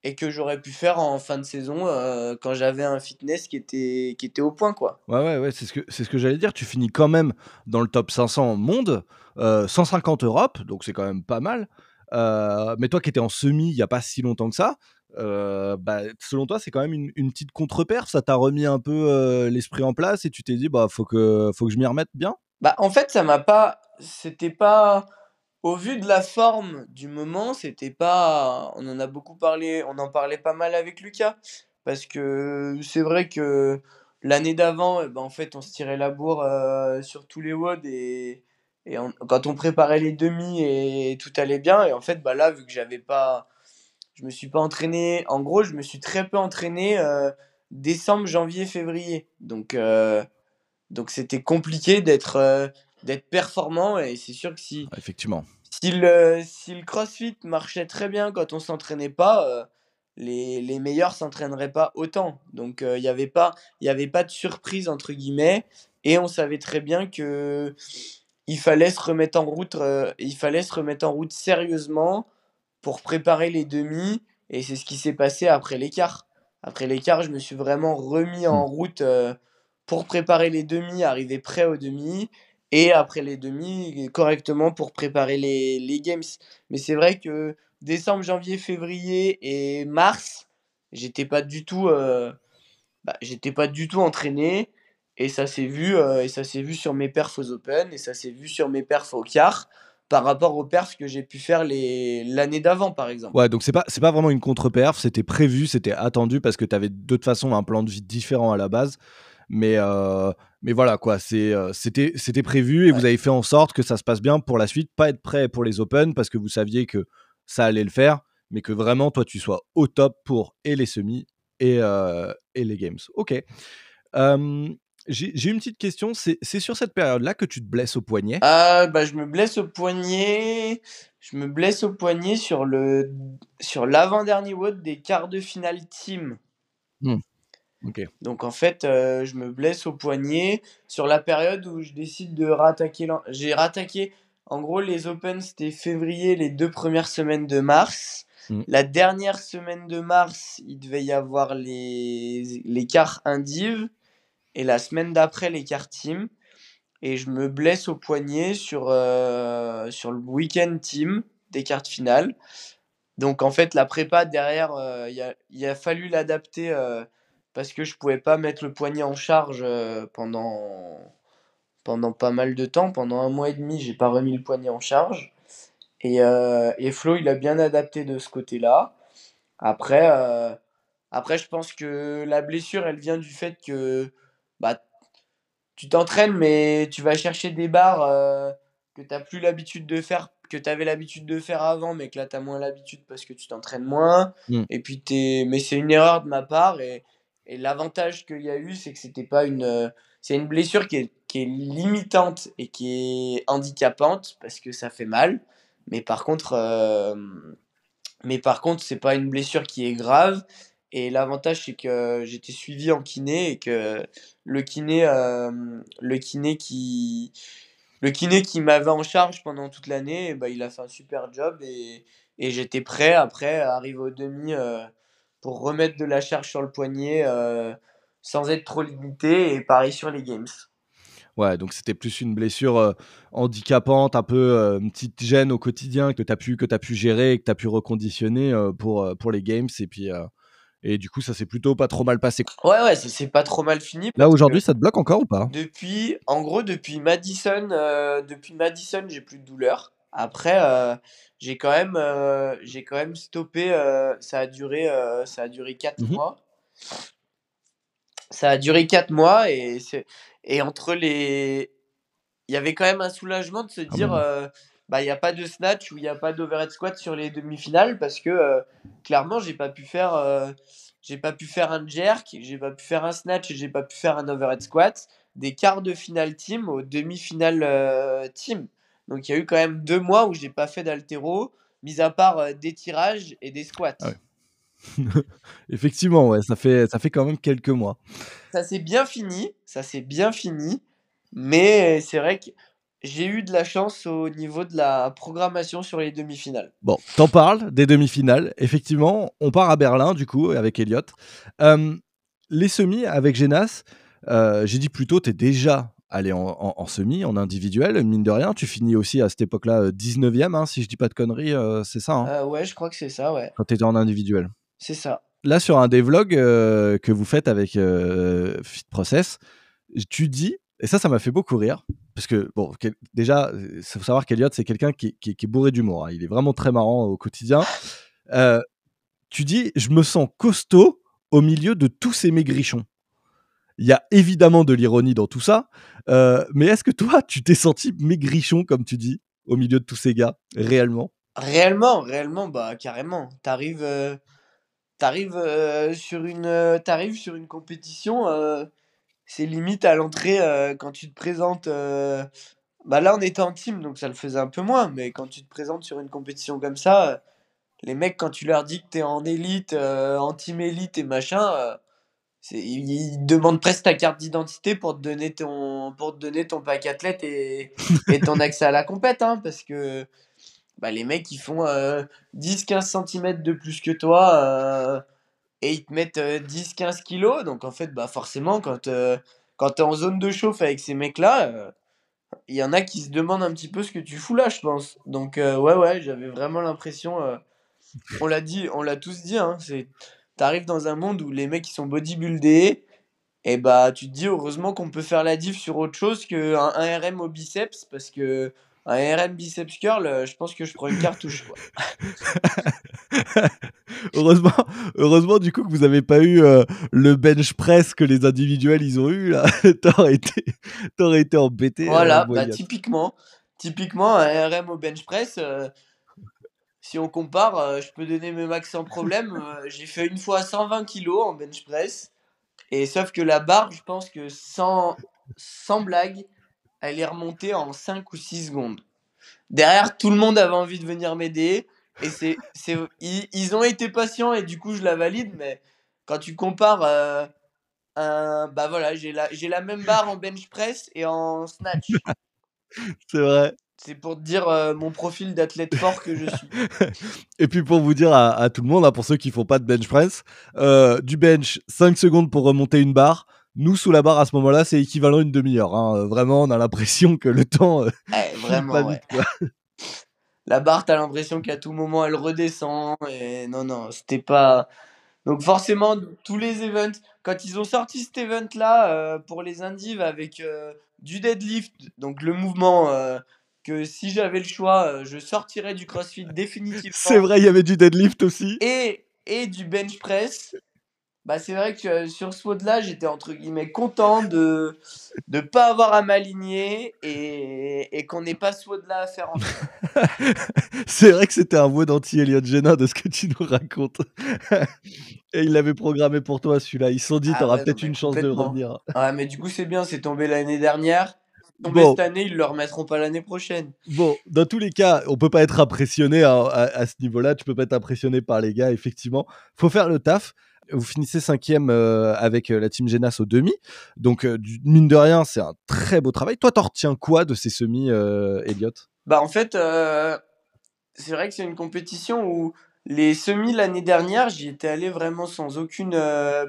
[0.04, 3.56] et que j'aurais pu faire en fin de saison euh, quand j'avais un fitness qui
[3.56, 4.72] était, qui était au point.
[4.72, 5.00] Quoi.
[5.08, 6.52] Ouais, ouais, ouais, c'est ce que, c'est ce que j'allais dire.
[6.52, 7.32] Tu finis quand même
[7.66, 9.04] dans le top 500 monde,
[9.36, 11.68] 150 Europe, donc c'est quand même pas mal.
[12.78, 14.76] mais toi qui étais en semi il n'y a pas si longtemps que ça,
[15.16, 18.08] bah, selon toi, c'est quand même une, petite contre-perf.
[18.08, 21.50] Ça t'a remis un peu l'esprit en place et tu t'es dit, bah, faut que,
[21.68, 22.36] je m'y remette bien?
[22.60, 23.80] Bah, en fait, ça m'a pas.
[24.00, 25.06] C'était pas.
[25.62, 28.72] Au vu de la forme du moment, c'était pas.
[28.76, 31.36] On en a beaucoup parlé, on en parlait pas mal avec Lucas.
[31.84, 33.82] Parce que c'est vrai que
[34.22, 36.44] l'année d'avant, eh ben, en fait, on se tirait la bourre
[37.02, 38.44] sur tous les WOD et,
[38.86, 38.96] et
[39.28, 41.84] quand on préparait les demi et tout allait bien.
[41.86, 43.48] Et en fait, bah là, vu que j'avais pas
[44.18, 45.24] je me suis pas entraîné.
[45.28, 47.30] En gros, je me suis très peu entraîné euh,
[47.70, 49.28] décembre, janvier, février.
[49.38, 50.24] Donc, euh,
[50.90, 52.66] donc c'était compliqué d'être euh,
[53.04, 53.98] d'être performant.
[53.98, 55.44] Et c'est sûr que si, Effectivement.
[55.70, 59.68] si, le, si le CrossFit marchait très bien quand on s'entraînait pas,
[60.16, 62.40] les, les meilleurs s'entraîneraient pas autant.
[62.52, 65.64] Donc, il n'y avait, pas, y avait pas de surprise, entre guillemets.
[66.02, 67.76] Et on savait très bien que
[68.48, 69.76] il fallait se remettre en route,
[70.18, 72.26] il fallait se remettre en route sérieusement
[72.80, 74.22] pour préparer les demi.
[74.50, 76.26] Et c'est ce qui s'est passé après l'écart.
[76.62, 78.70] Après l'écart, je me suis vraiment remis en mmh.
[78.70, 79.34] route euh,
[79.86, 82.28] pour préparer les demi, arriver prêt aux demi.
[82.70, 86.22] Et après les demi, correctement pour préparer les, les games.
[86.70, 90.48] Mais c'est vrai que décembre, janvier, février et mars,
[90.92, 92.32] j'étais pas du tout, euh,
[93.04, 94.70] bah, j'étais pas du tout entraîné.
[95.16, 97.98] Et ça s'est vu, euh, et ça s'est vu sur mes perfs aux Open, et
[97.98, 99.68] ça s'est vu sur mes perfs au quart
[100.08, 103.36] par rapport aux perfs que j'ai pu faire l'année d'avant, par exemple.
[103.36, 106.74] Ouais, donc c'est pas, pas vraiment une contre-perf, c'était prévu, c'était attendu parce que tu
[106.74, 108.96] avais de toute façon un plan de vie différent à la base.
[109.50, 110.30] Mais, euh,
[110.62, 114.04] mais voilà, quoi, euh, c'était prévu et vous avez fait en sorte que ça se
[114.04, 116.86] passe bien pour la suite, pas être prêt pour les Open parce que vous saviez
[116.86, 117.06] que
[117.46, 120.86] ça allait le faire, mais que vraiment, toi, tu sois au top pour et les
[120.86, 121.26] semis
[121.60, 122.98] et, euh, et les Games.
[123.14, 123.42] Ok.
[125.08, 126.12] J'ai une petite question.
[126.14, 128.38] C'est sur cette période-là que tu te blesses au poignet?
[128.42, 130.82] Ah, bah, je me blesse au poignet.
[131.20, 133.10] Je me blesse au poignet sur le
[133.60, 136.38] sur l'avant-dernier WOD des quarts de finale team.
[137.00, 137.16] Mmh.
[138.22, 142.34] Donc en fait, euh, je me blesse au poignet sur la période où je décide
[142.34, 143.08] de rattaquer.
[143.28, 144.12] J'ai rattaqué.
[144.46, 148.26] En gros, les Open, c'était février, les deux premières semaines de mars.
[148.48, 148.62] Mmh.
[148.66, 153.88] La dernière semaine de mars, il devait y avoir les, les quarts indives.
[154.58, 156.28] Et la semaine d'après, les cartes team.
[157.00, 162.34] Et je me blesse au poignet sur, euh, sur le week-end team des cartes finales.
[163.18, 167.04] Donc en fait, la prépa derrière, euh, il a, il a, fallu l'adapter euh,
[167.54, 169.64] parce que je pouvais pas mettre le poignet en charge
[170.12, 170.98] pendant,
[171.84, 172.90] pendant pas mal de temps.
[172.90, 175.32] Pendant un mois et demi, j'ai pas remis le poignet en charge.
[176.00, 178.96] Et, et Flo, il a bien adapté de ce côté-là.
[179.60, 180.08] Après,
[181.12, 184.12] après, je pense que la blessure, elle vient du fait que
[184.60, 184.82] bah,
[185.76, 188.52] tu t'entraînes, mais tu vas chercher des barres euh,
[188.94, 192.08] que tu n'as plus l'habitude de faire, que tu avais l'habitude de faire avant, mais
[192.10, 194.34] que là, tu as moins l'habitude parce que tu t'entraînes moins.
[194.48, 194.64] Mm.
[194.70, 195.44] Et puis, es...
[195.46, 196.80] mais c'est une erreur de ma part.
[196.80, 197.04] Et,
[197.46, 199.62] et l'avantage qu'il y a eu, c'est que c'était pas une.
[199.62, 199.88] Euh,
[200.20, 204.90] c'est une blessure qui est, qui est limitante et qui est handicapante parce que ça
[204.90, 205.40] fait mal.
[205.90, 207.14] Mais par contre, euh,
[208.24, 210.44] mais par contre, c'est pas une blessure qui est grave
[210.90, 214.06] et l'avantage, c'est que j'étais suivi en kiné et que
[214.44, 215.82] le kiné, euh,
[216.18, 217.30] qui,
[218.60, 222.04] m'avait en charge pendant toute l'année, bah, il a fait un super job et,
[222.38, 224.78] j'étais prêt après à arriver au demi euh,
[225.42, 227.74] pour remettre de la charge sur le poignet euh,
[228.22, 230.46] sans être trop limité et pareil sur les games.
[231.36, 232.94] Ouais, donc c'était plus une blessure
[233.30, 236.94] handicapante, un peu une petite gêne au quotidien que tu as pu que as pu
[236.94, 240.10] gérer que tu as pu reconditionner pour pour les games et puis
[240.82, 242.44] et du coup, ça s'est plutôt pas trop mal passé.
[242.62, 244.10] Ouais, ouais, ça s'est pas trop mal fini.
[244.16, 245.48] Là, aujourd'hui, ça te bloque encore ou pas?
[245.52, 249.92] Depuis, en gros, depuis Madison, euh, depuis Madison, j'ai plus de douleur.
[250.12, 250.96] Après, euh,
[251.38, 253.70] j'ai quand même, euh, j'ai quand même stoppé.
[254.20, 254.88] ça a duré,
[255.24, 256.36] ça a duré 4 mmh mois.
[258.30, 260.06] Ça a duré 4 mois et c'est,
[260.44, 261.72] et entre les,
[262.46, 264.50] il y avait quand même un soulagement de se ah dire.
[264.88, 267.14] Bah, il n'y a pas de snatch ou il n'y a pas d'overhead squat sur
[267.14, 268.60] les demi-finales parce que euh,
[269.04, 270.14] clairement, j'ai pas pu faire.
[270.14, 270.50] Euh,
[271.00, 273.82] j'ai pas pu faire un jerk, j'ai pas pu faire un snatch et j'ai pas
[273.82, 278.66] pu faire un overhead squat des quarts de finale team aux demi-finales euh, team.
[279.06, 282.00] Donc il y a eu quand même deux mois où j'ai pas fait d'altéro, mis
[282.00, 283.96] à part des tirages et des squats.
[284.02, 284.10] Ah
[285.70, 287.98] Effectivement, ouais, ça fait, ça fait quand même quelques mois.
[288.52, 290.82] Ça s'est bien fini, ça s'est bien fini,
[291.32, 292.50] mais c'est vrai que
[293.02, 296.72] j'ai eu de la chance au niveau de la programmation sur les demi-finales.
[296.82, 298.52] Bon, t'en parles des demi-finales.
[298.58, 301.02] Effectivement, on part à Berlin, du coup, avec Elliot.
[301.60, 301.94] Euh,
[302.50, 303.82] les semis avec Genas,
[304.28, 308.30] euh, j'ai dit plutôt, t'es déjà allé en, en- en semi, en individuel, mine de
[308.30, 308.54] rien.
[308.54, 311.52] Tu finis aussi à cette époque-là euh, 19e, hein, si je dis pas de conneries,
[311.52, 313.52] euh, c'est ça, hein, Euh, ouais, je crois que c'est ça, ouais.
[313.56, 314.48] quand t'étais en individuel.
[314.78, 315.22] C'est ça.
[315.44, 319.38] Là, sur un des vlogs euh, que vous faites avec euh, Fit Process,
[320.10, 322.72] tu dis, et ça, ça m'a fait beaucoup rire, parce que, bon,
[323.12, 326.06] déjà, il faut savoir qu'Eliott, c'est quelqu'un qui, est bourré d'humour.
[326.06, 326.12] hein.
[326.12, 327.62] Il est vraiment très marrant au quotidien.
[328.32, 328.60] Euh,
[329.28, 332.84] tu dis, je me sens costaud au milieu de tous ces maigrichons.
[333.76, 335.68] Il y a évidemment de l'ironie dans tout ça,
[336.08, 339.84] euh, mais est-ce que toi, tu t'es senti maigrichon, comme tu dis, au milieu de
[339.84, 341.12] tous ces gars, réellement?
[341.36, 343.28] Réellement, réellement, bah carrément.
[343.42, 344.16] T'arrives, euh,
[344.98, 345.40] t'arrives
[345.94, 348.26] sur une, t'arrives sur une compétition.
[349.28, 351.68] C'est limite à l'entrée euh, quand tu te présentes.
[351.68, 352.24] euh,
[352.86, 354.88] bah là, on était en team, donc ça le faisait un peu moins.
[354.88, 357.16] Mais quand tu te présentes sur une compétition comme ça, euh,
[357.82, 361.78] les mecs, quand tu leur dis que t'es en élite, en team élite et machin,
[362.50, 366.86] ils, demandent presque ta carte d'identité pour te donner ton, pour te donner ton pack
[366.86, 367.74] athlète et,
[368.08, 370.06] et ton accès à la compète, hein, parce que
[370.78, 371.64] bah, les mecs ils font
[372.36, 375.04] 10-15 cm de plus que toi
[375.62, 377.44] et ils te mettent 10-15 kilos.
[377.44, 379.18] Donc en fait, bah, forcément, quand, euh,
[379.56, 381.72] quand tu es en zone de chauffe avec ces mecs-là,
[382.48, 384.48] il y en a qui se demandent un petit peu ce que tu fous là,
[384.48, 384.98] je pense.
[385.06, 387.22] Donc euh, ouais, ouais, j'avais vraiment l'impression.
[387.22, 387.36] euh,
[388.20, 389.88] on l'a dit, on l'a tous dit, hein, c'est.
[390.36, 392.84] T'arrives dans un monde où les mecs ils sont bodybuildés,
[393.44, 396.72] et bah tu te dis heureusement qu'on peut faire la diff sur autre chose qu'un
[396.76, 398.54] 1 RM au biceps, parce que
[398.94, 401.44] un RM biceps curl, euh, je pense que je prends une cartouche.
[401.46, 401.56] Quoi.
[404.14, 404.52] heureusement,
[404.96, 408.82] heureusement, du coup, que vous n'avez pas eu euh, le bench press que les individuels
[408.82, 409.44] ils ont eu là.
[409.82, 410.44] T'aurais été,
[410.96, 411.86] t'aurais été embêté.
[411.86, 413.14] euh, Voilà, bah, typiquement,
[413.58, 415.36] typiquement un RM au bench press.
[415.38, 415.68] euh,
[416.80, 419.42] si on compare, euh, je peux donner mes max sans problème.
[419.66, 422.12] J'ai fait une fois 120 kg en bench press.
[422.70, 424.96] Et sauf que la barre, je pense que sans,
[425.36, 426.24] sans blague,
[426.80, 428.80] elle est remontée en 5 ou 6 secondes.
[429.50, 431.66] Derrière, tout le monde avait envie de venir m'aider.
[432.02, 435.34] Et c'est, c'est, ils, ils ont été patients et du coup, je la valide.
[435.36, 435.60] Mais
[436.06, 437.26] quand tu compares, euh,
[437.96, 441.88] un, bah voilà, j'ai la, j'ai la même barre en bench press et en snatch.
[443.10, 443.54] C'est vrai.
[443.76, 446.48] C'est pour te dire euh, mon profil d'athlète fort que je suis.
[447.38, 449.44] Et puis pour vous dire à, à tout le monde, hein, pour ceux qui font
[449.44, 450.24] pas de bench press,
[450.56, 453.26] euh, du bench 5 secondes pour remonter une barre.
[453.58, 455.74] Nous, sous la barre à ce moment-là, c'est équivalent à une demi-heure.
[455.74, 455.96] hein.
[455.96, 458.94] Euh, Vraiment, on a l'impression que le temps euh, Ouais, file vraiment, pas ouais.
[458.94, 459.02] vite.
[459.10, 459.48] quoi.
[460.46, 462.96] La barre, t'as l'impression qu'à tout moment, elle redescend.
[463.10, 464.68] Et non, non, c'était pas.
[465.26, 470.00] Donc, forcément, tous les events, quand ils ont sorti cet event-là euh, pour les indives
[470.00, 472.90] avec euh, du deadlift, donc le mouvement
[473.64, 476.90] que si j'avais le choix, je sortirais du crossfit définitivement.
[476.94, 478.56] C'est vrai, il y avait du deadlift aussi.
[478.62, 480.56] et, et du bench press.
[481.28, 484.78] Bah, c'est vrai que euh, sur ce WOD là, j'étais entre guillemets content de
[485.30, 489.28] ne pas avoir à m'aligner et, et qu'on n'ait pas ce WOD là à faire
[489.28, 489.38] en
[490.86, 493.98] C'est vrai que c'était un mot d'anti-Elliot Jenna de ce que tu nous racontes.
[495.34, 496.90] Et il l'avait programmé pour toi celui-là.
[496.90, 498.78] Ils se sont dit, Ah t'auras peut-être une chance de revenir.
[498.96, 501.18] Ouais, mais du coup, c'est bien, c'est tombé l'année dernière.
[501.62, 501.90] Tombé Bon.
[501.90, 503.72] cette année, ils le remettront pas l'année prochaine.
[503.88, 507.34] Bon, dans tous les cas, on peut pas être impressionné à, à- à ce niveau-là.
[507.34, 509.26] Tu peux pas être impressionné par les gars, effectivement.
[509.56, 510.34] Faut faire le taf.
[510.72, 513.52] Vous finissez cinquième euh, avec euh, la team Genas au demi.
[513.96, 516.36] Donc, euh, du- mine de rien, c'est un très beau travail.
[516.36, 518.72] Toi, t'en retiens quoi de ces semis, Elliot
[519.06, 519.56] Bah, en fait,
[520.94, 522.52] c'est vrai que c'est une compétition où
[522.86, 526.00] les semis l'année dernière, j'y étais allé vraiment sans aucune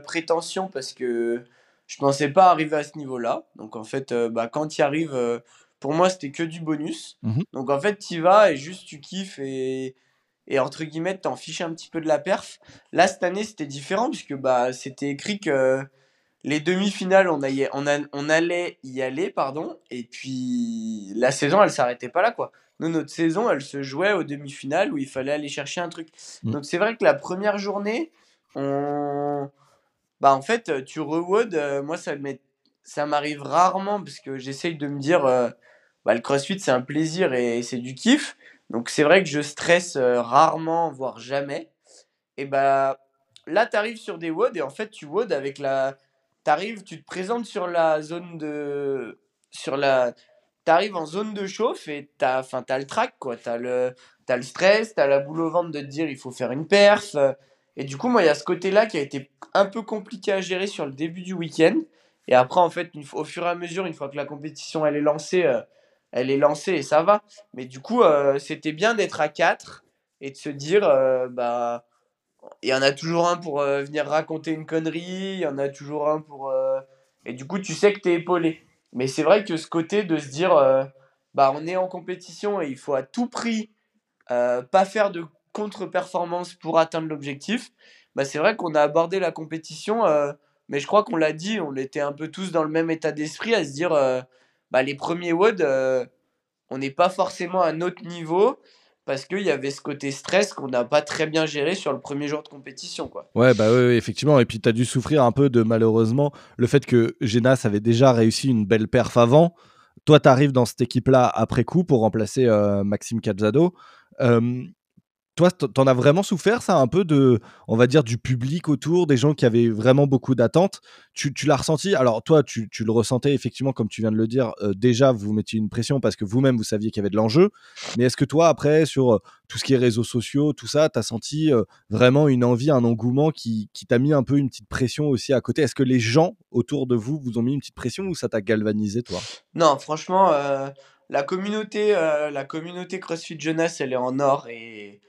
[0.03, 1.43] prétention parce que
[1.87, 3.43] je pensais pas arriver à ce niveau-là.
[3.55, 5.41] Donc, en fait, bah, quand tu y arrives,
[5.79, 7.17] pour moi, c'était que du bonus.
[7.23, 7.43] Mhm.
[7.53, 9.95] Donc, en fait, tu y vas et juste tu kiffes et,
[10.49, 12.59] et entre guillemets, t'en fiches un petit peu de la perf.
[12.91, 15.81] Là, cette année, c'était différent puisque bah, c'était écrit que
[16.43, 21.61] les demi-finales, on, aillait- on, a- on allait y aller, pardon, et puis la saison,
[21.61, 22.51] elle s'arrêtait pas là, quoi.
[22.79, 26.07] Nous, notre saison, elle se jouait aux demi-finales où il fallait aller chercher un truc.
[26.43, 26.51] Mm.
[26.51, 28.11] Donc, c'est vrai que la première journée,
[28.55, 29.49] on...
[30.21, 32.41] Bah, en fait, tu reward, euh, moi, ça m'est-
[32.83, 35.49] ça m'arrive rarement parce que j'essaye de me dire, euh,
[36.05, 38.37] bah, le crossfit, c'est un plaisir et c'est du kiff.
[38.69, 41.71] Donc, c'est vrai que je stresse euh, rarement, voire jamais.
[42.37, 42.99] Et bah,
[43.47, 45.97] là, tu arrives sur des WOD et en fait, tu WOD avec la.
[46.43, 49.19] T'arrives, tu te présentes sur la zone de.
[49.51, 50.13] Sur la.
[50.65, 53.35] T'arrives en zone de chauffe et t'as, enfin, t'as le track, quoi.
[53.35, 53.95] T'as le,
[54.25, 56.67] t'as le stress, t'as la boule au ventre de te dire il faut faire une
[56.67, 57.15] perf.
[57.75, 60.31] Et du coup, moi, il y a ce côté-là qui a été un peu compliqué
[60.31, 61.75] à gérer sur le début du week-end.
[62.27, 64.95] Et après, en fait, au fur et à mesure, une fois que la compétition elle
[64.95, 65.61] est lancée, euh,
[66.11, 67.21] elle est lancée et ça va.
[67.53, 69.85] Mais du coup, euh, c'était bien d'être à 4
[70.21, 71.85] et de se dire, euh, bah,
[72.63, 75.57] il y en a toujours un pour euh, venir raconter une connerie, il y en
[75.57, 76.53] a toujours un pour.
[77.25, 78.65] Et du coup, tu sais que tu es épaulé.
[78.93, 80.55] Mais c'est vrai que ce côté de se dire,
[81.33, 83.71] bah, on est en compétition et il faut à tout prix
[84.27, 87.71] pas faire de contre-performance pour atteindre l'objectif,
[88.15, 90.03] bah, c'est vrai qu'on a abordé la compétition,
[90.69, 93.11] mais je crois qu'on l'a dit, on était un peu tous dans le même état
[93.11, 93.91] d'esprit à se dire,
[94.71, 96.05] bah, les premiers WOD, euh,
[96.69, 98.59] on n'est pas forcément à notre niveau
[99.05, 101.99] parce qu'il y avait ce côté stress qu'on n'a pas très bien géré sur le
[101.99, 103.07] premier jour de compétition.
[103.07, 103.31] Quoi.
[103.33, 104.39] Ouais, bah oui, effectivement.
[104.39, 107.79] Et puis, tu as dû souffrir un peu de, malheureusement, le fait que Genas avait
[107.79, 109.55] déjà réussi une belle perf avant.
[110.05, 113.73] Toi, tu arrives dans cette équipe-là après coup pour remplacer euh, Maxime Calzado.
[115.39, 119.07] Toi, t'en as vraiment souffert, ça, un peu de, on va dire, du public autour,
[119.07, 120.81] des gens qui avaient vraiment beaucoup d'attentes?
[121.13, 121.95] Tu, l'as ressenti?
[121.95, 124.51] Alors, toi, tu, le ressentais effectivement, comme tu viens de le dire.
[124.61, 127.15] euh, déjà, vous mettiez une pression parce que vous-même, vous saviez qu'il y avait de
[127.15, 127.51] l'enjeu.
[127.97, 130.89] Mais est-ce que toi, après, sur euh, tout ce qui est réseaux sociaux, tout ça,
[130.89, 134.49] tu as senti euh, vraiment une envie, un engouement qui, t'a mis un peu une
[134.49, 135.61] petite pression aussi à côté?
[135.61, 138.27] Est-ce que les gens autour de vous vous ont mis une petite pression ou ça
[138.27, 139.21] t'a galvanisé, toi?
[139.53, 140.33] Non, franchement,
[141.09, 144.99] la communauté, la communauté CrossFit Jeunesse, elle est en or et,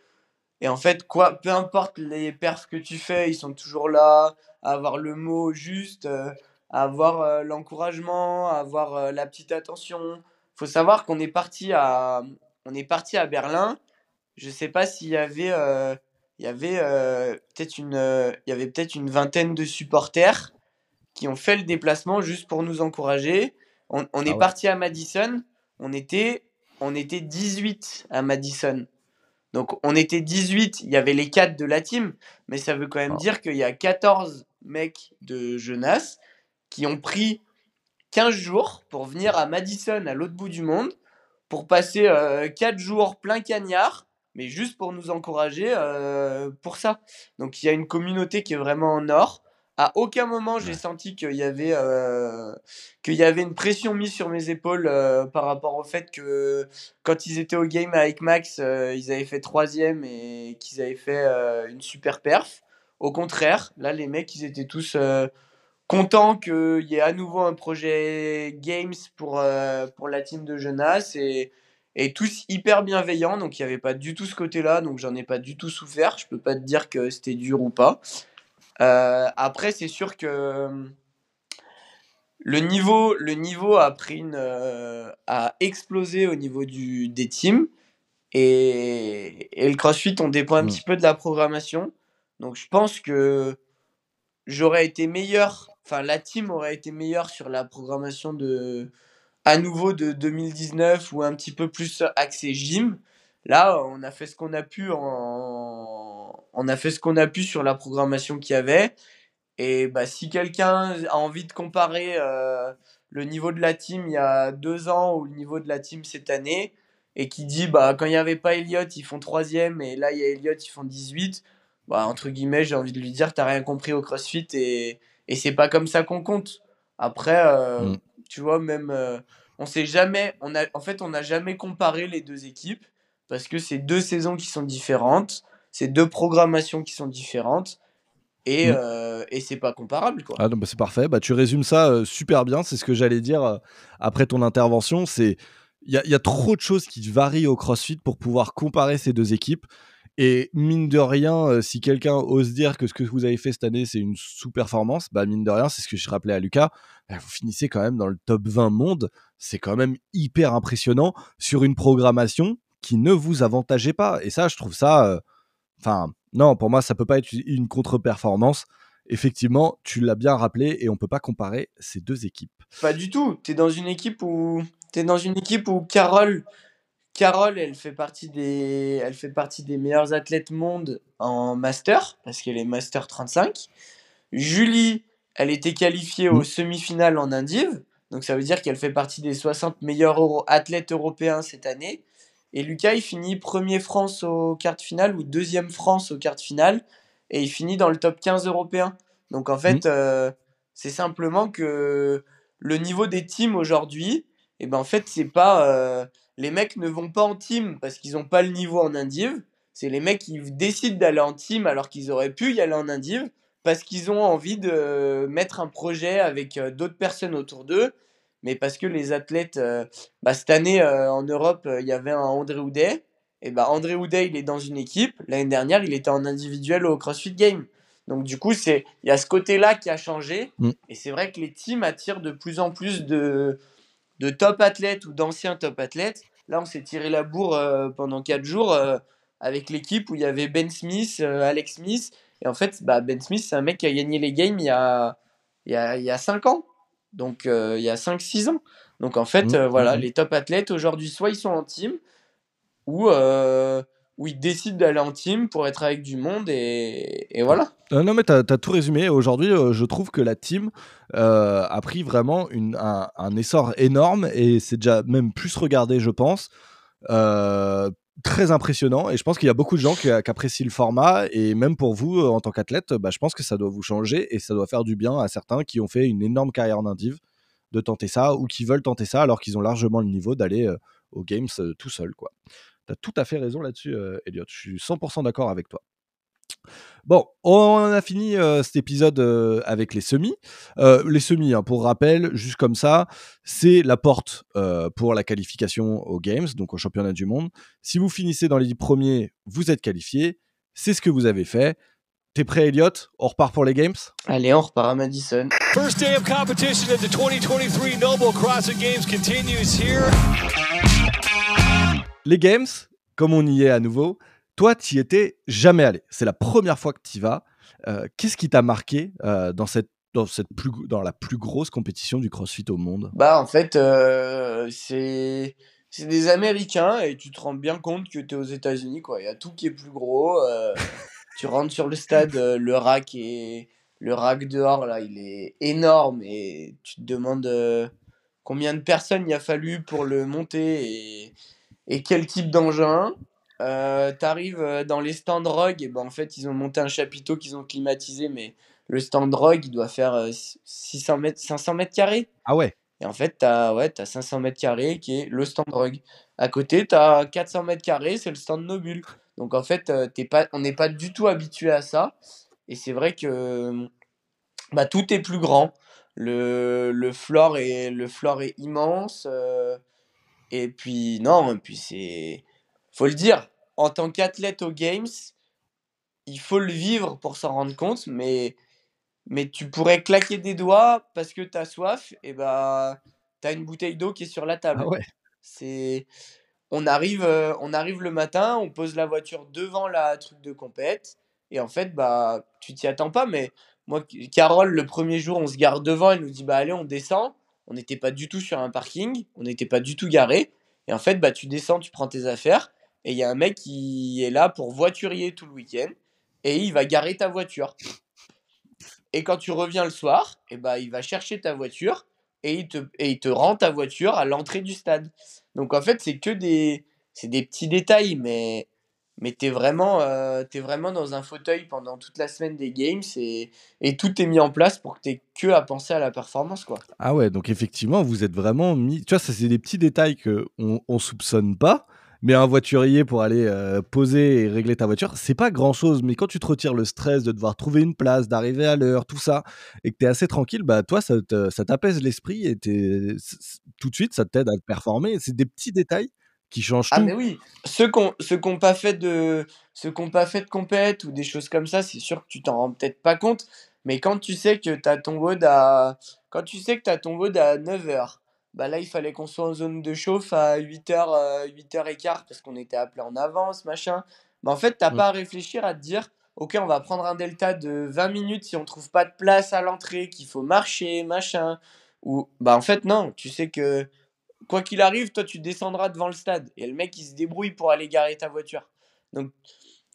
[0.61, 4.35] et en fait, quoi, peu importe les perfs que tu fais, ils sont toujours là,
[4.63, 6.31] à avoir le mot juste, euh,
[6.69, 10.23] à avoir euh, l'encouragement, à avoir euh, la petite attention.
[10.57, 12.23] Faut savoir qu'on est parti à,
[12.67, 13.79] on est parti à Berlin.
[14.37, 15.53] Je sais pas s'il y avait,
[16.39, 16.79] il y avait
[17.55, 17.95] peut-être une,
[18.47, 20.53] il y avait peut-être une vingtaine de supporters
[21.15, 23.55] qui ont fait le déplacement juste pour nous encourager.
[23.89, 24.39] On, on est ouais.
[24.39, 25.43] parti à Madison.
[25.79, 26.45] On était,
[26.81, 28.87] on était 18 à Madison.
[29.53, 32.15] Donc on était 18, il y avait les 4 de la team,
[32.49, 33.21] mais ça veut quand même Ah.
[33.21, 36.19] dire qu'il y a 14 mecs de jeunesse
[36.69, 37.41] qui ont pris
[38.13, 40.93] 15 jours pour venir à Madison, à l'autre bout du monde,
[41.49, 42.09] pour passer
[42.57, 47.01] 4 jours plein cagnard, mais juste pour nous encourager euh, pour ça.
[47.39, 49.43] Donc il y a une communauté qui est vraiment en or.
[49.83, 52.55] À aucun moment j'ai senti qu'il y avait euh,
[53.03, 56.69] qu'il y avait une pression mise sur mes épaules euh, par rapport au fait que
[57.03, 60.97] quand ils étaient au game avec Max, euh, ils avaient fait troisième et qu'ils avaient
[60.97, 61.25] fait
[61.71, 62.61] une super perf.
[62.99, 64.99] Au contraire, là les mecs ils étaient tous
[65.87, 69.43] contents qu'il y ait à nouveau un projet Games pour,
[69.97, 71.53] pour la team de Jonas et,
[71.97, 73.39] et tous hyper bienveillants.
[73.39, 75.71] Donc il n'y avait pas du tout ce côté-là, donc j'en ai pas du tout
[75.71, 76.19] souffert.
[76.19, 78.03] Je peux pas te dire que c'était dur ou pas.
[78.81, 80.69] Euh, après, c'est sûr que
[82.39, 87.67] le niveau, le niveau a pris une, euh, a explosé au niveau du, des teams
[88.33, 90.67] et, et le CrossFit on dépend un Mm.
[90.69, 91.93] petit peu de la programmation.
[92.41, 93.57] Donc je pense que
[94.47, 98.91] j'aurais été meilleur, enfin la team aurait été meilleure sur la programmation de
[99.45, 102.99] à nouveau de 2019 ou un petit peu plus axé gym.
[103.47, 106.10] Là, on a fait ce qu'on a pu en
[106.53, 108.95] on a fait ce qu'on a pu sur la programmation qu'il y avait.
[109.59, 112.73] Et bah, si quelqu'un a envie de comparer euh,
[113.11, 115.79] le niveau de la team il y a deux ans ou le niveau de la
[115.79, 116.73] team cette année,
[117.17, 120.13] et qui dit bah quand il n'y avait pas Elliott, ils font troisième, et là
[120.13, 121.43] il y a Elliott, ils font 18,
[121.89, 125.37] bah, entre guillemets, j'ai envie de lui dire t'as rien compris au CrossFit et, et
[125.37, 126.61] c'est pas comme ça qu'on compte.
[126.99, 127.97] Après, euh, Mm.
[128.29, 129.19] tu vois, même euh,
[129.59, 132.87] on sait jamais, on a, en fait, on n'a jamais comparé les deux équipes
[133.29, 135.43] parce que c'est deux saisons qui sont différentes,
[135.73, 137.79] c'est deux programmations qui sont différentes.
[138.47, 138.75] Et, Mm.
[138.79, 140.35] euh, et c'est pas comparable quoi.
[140.39, 141.09] Ah non, bah, c'est parfait.
[141.09, 142.63] Bah, tu résumes ça euh, super bien.
[142.63, 143.59] C'est ce que j'allais dire euh,
[144.01, 145.05] après ton intervention.
[145.05, 145.37] C'est
[145.83, 148.97] il y, a- y a trop de choses qui varient au CrossFit pour pouvoir comparer
[148.99, 149.67] ces deux équipes.
[150.19, 153.53] Et mine de rien, euh, si quelqu'un ose dire que ce que vous avez fait
[153.53, 156.41] cette année, c'est une sous-performance, bah mine de rien, c'est ce que je rappelais à
[156.41, 156.71] Lucas,
[157.09, 159.11] bah, vous finissez quand même dans le top 20 monde.
[159.39, 164.19] C'est quand même hyper impressionnant sur une programmation qui ne vous avantageait pas.
[164.23, 165.21] Et ça, je trouve ça...
[165.81, 168.67] Enfin, non, pour moi, ça peut pas être une contre-performance.
[169.09, 172.53] Effectivement, tu l'as bien rappelé et on peut pas comparer ces deux équipes.
[172.81, 173.35] Pas du tout.
[173.43, 174.63] T'es dans une équipe où
[174.93, 176.45] t'es dans une équipe où Carole,
[177.15, 182.41] Carole, elle fait partie des, elle fait partie des meilleures athlètes monde en master parce
[182.41, 183.67] qu'elle est master 35.
[184.33, 185.05] Julie,
[185.35, 186.45] elle était qualifiée aux Mm.
[186.45, 191.43] semi-finales en Indive, donc ça veut dire qu'elle fait partie des 60 meilleurs athlètes européens
[191.43, 192.05] cette année.
[192.53, 196.37] Et Lucas, il finit premier France au quart de finale ou deuxième France au quart
[196.37, 196.85] de finale
[197.31, 198.97] et il finit dans le top 15 européen.
[199.31, 200.33] Donc en fait, euh,
[200.75, 202.25] c'est simplement que
[202.59, 204.27] le niveau des teams aujourd'hui,
[204.59, 207.99] et ben en fait, c'est pas euh, les mecs ne vont pas en team parce
[207.99, 209.43] qu'ils n'ont pas le niveau en indiv.
[209.73, 212.89] C'est les mecs qui décident d'aller en team alors qu'ils auraient pu y aller en
[212.89, 213.31] indiv
[213.63, 217.93] parce qu'ils ont envie de mettre un projet avec euh, d'autres personnes autour d'eux
[218.43, 219.85] mais parce que les athlètes, euh,
[220.23, 223.05] bah, cette année euh, en Europe, euh, il y avait un André Houdet.
[223.43, 225.15] Et bah, André Houdet, il est dans une équipe.
[225.29, 227.67] L'année dernière, il était en individuel au CrossFit Game.
[228.09, 230.53] Donc du coup, c'est il y a ce côté-là qui a changé.
[230.59, 230.71] Mm.
[230.89, 233.59] Et c'est vrai que les teams attirent de plus en plus de,
[234.19, 236.23] de top athlètes ou d'anciens top athlètes.
[236.49, 237.57] Là, on s'est tiré la bourre
[237.97, 238.77] pendant 4 jours
[239.39, 242.11] avec l'équipe où il y avait Ben Smith, Alex Smith.
[242.43, 244.65] Et en fait, bah, Ben Smith, c'est un mec qui a gagné les games il
[244.65, 245.17] y a,
[245.67, 246.65] il y a, il y a 5 ans.
[247.13, 248.63] Donc euh, il y a 5-6 ans.
[249.01, 250.01] Donc en fait, Mm, euh, voilà, mm.
[250.01, 251.93] les top athlètes aujourd'hui, soit ils sont en team,
[252.87, 253.83] ou, euh,
[254.19, 257.73] ou ils décident d'aller en team pour être avec du monde, et, et voilà.
[257.93, 259.09] Euh, non, mais tu as, tout résumé.
[259.09, 260.71] Aujourd'hui, je trouve que la team
[261.15, 266.11] a pris vraiment une- un, un essor énorme et c'est déjà même plus regardé, je
[266.11, 266.51] pense.
[267.09, 267.91] Euh,
[268.23, 269.11] très impressionnant.
[269.11, 271.27] Et je pense qu'il y a beaucoup de gens qui, apprécient le format.
[271.33, 273.83] Et même pour vous, euh, en tant qu'athlète, bah, je pense que ça doit vous
[273.83, 276.83] changer et ça doit faire du bien à certains qui ont fait une énorme carrière
[276.83, 277.19] d'indiv
[277.73, 280.67] de tenter ça ou qui veulent tenter ça alors qu'ils ont largement le niveau d'aller
[280.67, 280.77] euh,
[281.13, 282.13] aux Games euh, tout seul.
[282.87, 283.95] Tu as tout à fait raison là-dessus,
[284.27, 284.45] Elliot.
[284.49, 285.81] Je suis 100% d'accord avec toi.
[287.05, 290.35] Bon, on a fini euh, cet épisode euh, avec les semis.
[290.79, 293.07] Euh, les semis, hein, pour rappel, juste comme ça,
[293.43, 297.49] c'est la porte euh, pour la qualification aux Games, donc au championnat du monde.
[297.83, 300.39] Si vous finissez dans les 10 premiers, vous êtes qualifié.
[300.75, 301.77] C'est ce que vous avez fait.
[302.33, 303.97] T'es prêt, Elliot On repart pour les Games?
[304.27, 305.49] Allez, on repart à Madison.
[305.73, 310.11] First day of competition at the 2023 Noble CrossFit Games continues here.
[312.25, 312.67] Les Games,
[313.17, 314.19] comme on y est à nouveau,
[314.61, 316.03] toi, tu étais jamais allé.
[316.11, 317.45] C'est la première fois que tu y vas.
[317.89, 321.71] Euh, Qu'est-ce qui t'a marqué euh, dans, cette, dans, cette plus, dans la plus grosse
[321.71, 323.11] compétition du CrossFit au monde?
[323.15, 325.57] Bah, en fait, euh, c'est
[325.89, 329.23] c'est des Américains et tu te rends bien compte que tu es aux États-Unis, quoi.
[329.23, 330.39] Il y a tout qui est plus gros.
[330.43, 330.75] euh,
[331.39, 335.57] tu rentres sur le stade, euh, le rack est le rack dehors là, il est
[335.63, 337.91] énorme et tu te demandes
[338.45, 341.35] combien de personnes il a fallu pour le monter et,
[341.87, 343.15] et quel type d'engin.
[343.61, 346.89] Euh, T'arrives euh, dans les stands ROG et ben en fait ils ont monté un
[346.89, 348.55] chapiteau qu'ils ont climatisé, mais
[348.89, 350.31] le stand ROG il doit faire euh,
[350.65, 352.29] 600 mètres, 500 mètres carrés.
[352.45, 355.45] Ah ouais Et en fait, tu as, ouais, as 500 mètres carrés qui est le
[355.45, 356.01] stand Rogue.
[356.39, 359.03] À côté, tu as 400 mètres carrés, c'est le stand Nobule.
[359.37, 362.17] Donc en fait, euh, t'es pas, on n'est pas du tout habitué à ça.
[362.69, 363.89] Et c'est vrai que
[364.73, 365.73] bah, tout est plus grand.
[366.15, 369.27] Le, le, floor est, le floor est immense.
[369.31, 369.79] euh,
[370.51, 372.45] et puis, non, et puis c'est.
[372.93, 373.50] faut le dire,
[373.81, 375.07] en tant qu'athlète aux Games,
[376.27, 378.57] il faut le vivre pour s'en rendre compte, mais
[379.27, 383.01] mais tu pourrais claquer des doigts parce que tu as soif, et bah
[383.41, 384.83] tu as une bouteille d'eau qui est sur la table.
[384.85, 385.05] Ah ouais
[385.41, 386.07] C'est
[386.71, 390.53] on arrive euh, on arrive le matin, on pose la voiture devant la truc de
[390.53, 391.17] compète
[391.51, 393.51] et en fait bah tu t'y attends pas mais
[393.87, 396.85] moi Carole le premier jour, on se gare devant, elle nous dit bah allez, on
[396.85, 397.33] descend.
[397.67, 400.53] On n'était pas du tout sur un parking, on n'était pas du tout garé
[400.87, 402.71] et en fait bah tu descends, tu prends tes affaires
[403.05, 405.89] et il y a un mec qui est là pour voiturier tout le week-end
[406.45, 407.77] et il va garer ta voiture.
[409.13, 412.07] Et quand tu reviens le soir, et bah, il va chercher ta voiture
[412.43, 415.11] et il te, et il te rend ta voiture à l'entrée du stade.
[415.55, 418.69] Donc en fait, c'est que des, c'est des petits détails, mais,
[419.19, 423.03] mais tu es, vraiment, euh, vraiment dans un fauteuil pendant toute la semaine des games
[423.17, 426.11] et, et tout est mis en place pour que tu que à penser à la
[426.11, 426.65] performance.
[426.65, 426.79] Quoi.
[426.99, 429.05] Ah ouais, donc effectivement, vous êtes vraiment mis.
[429.05, 431.87] Tu vois, ça, c'est des petits détails qu'on on soupçonne pas.
[432.23, 436.03] Mais un voiturier pour aller euh, poser et régler ta voiture, c'est pas grand chose.
[436.03, 439.07] Mais quand tu te retires le stress de devoir trouver une place, d'arriver à l'heure,
[439.07, 439.43] tout ça,
[439.85, 441.15] et que tu es assez tranquille, bah toi, ça
[441.67, 445.17] t'apaise l'esprit et tout de suite, ça t'aide à te performer.
[445.19, 446.11] C'est des petits détails
[446.51, 447.05] qui changent Ah tout.
[447.05, 451.13] mais oui, ceux qui n'ont pas fait de ceux qui pas fait de compète ou
[451.13, 453.47] des choses comme ça, c'est sûr que tu t'en rends peut-être pas compte,
[453.85, 455.99] mais quand tu sais que tu as ton WOD à
[456.29, 458.17] quand tu sais que tu ton WOD à 9h,
[458.55, 462.57] bah là il fallait qu'on soit en zone de chauffe à 8h 8h15 parce qu'on
[462.57, 464.05] était appelé en avance, machin.
[464.43, 464.97] Bah en fait, t'as Mm.
[464.97, 468.45] pas à réfléchir à te dire OK, on va prendre un delta de 20 minutes
[468.45, 471.59] si on trouve pas de place à l'entrée, qu'il faut marcher, machin
[472.03, 473.87] ou bah en fait non, tu sais que
[474.49, 476.51] quoi qu'il arrive, toi, tu descendras devant le stade.
[476.57, 478.69] Et le mec, il se débrouille pour aller garer ta voiture.
[479.13, 479.33] Donc,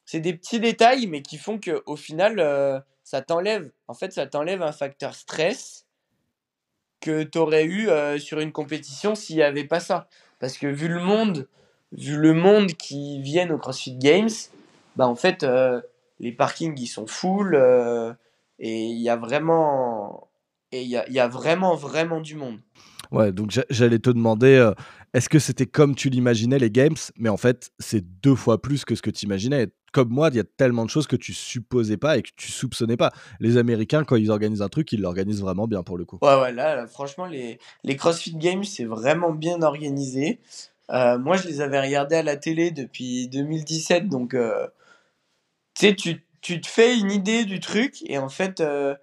[0.06, 3.72] c'est des petits détails, mais qui font que au final, euh, ça t'enlève.
[3.88, 5.85] En fait, ça t'enlève un facteur stress
[7.06, 10.08] que tu aurais eu euh, sur une compétition s'il n'y avait pas ça.
[10.40, 11.48] Parce que vu le monde,
[11.92, 14.30] vu le monde qui viennent au CrossFit Games,
[14.96, 15.82] bah en fait, euh,
[16.20, 18.14] les parkings ils sont full euh,
[18.60, 20.28] et il y a vraiment,
[20.72, 22.60] et il y a, y a vraiment vraiment du monde.
[23.12, 24.72] Ouais, donc j'a- j'allais te demander,
[25.14, 26.98] est-ce que c'était comme tu l'imaginais les games?
[27.18, 29.68] Mais en fait, c'est deux fois plus que ce que tu imaginais.
[29.96, 32.52] Comme moi, il y a tellement de choses que tu supposais pas et que tu
[32.52, 33.14] soupçonnais pas.
[33.40, 36.20] Les Américains, quand ils organisent un truc, ils l'organisent vraiment bien pour le coup.
[36.22, 40.42] Ouais, ouais, là, franchement, les, les CrossFit Games, c'est vraiment bien organisé.
[40.90, 44.68] Euh, moi, je les avais regardés à la télé depuis 2017, donc euh,
[45.80, 48.96] tu sais, tu, tu te fais une idée du truc et en fait, euh,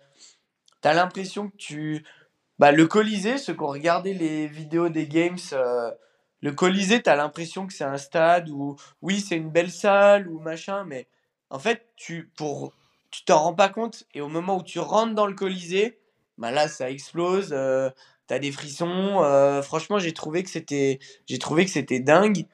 [0.82, 2.04] tu as l'impression que tu.
[2.58, 5.90] Bah, le Colisée, ceux qui ont regardé les vidéos des Games, euh,
[6.42, 10.28] le Colisée, tu as l'impression que c'est un stade où, oui, c'est une belle salle
[10.28, 11.08] ou machin, mais
[11.50, 12.72] en fait, tu pour,
[13.10, 15.98] tu t'en rends pas compte et au moment où tu rentres dans le Colisée,
[16.38, 17.50] bah là, ça explose.
[17.52, 17.90] euh,
[18.28, 19.22] T'as des frissons.
[19.24, 22.46] euh, franchement, j'ai trouvé que c'était, j'ai trouvé que c'était dingue.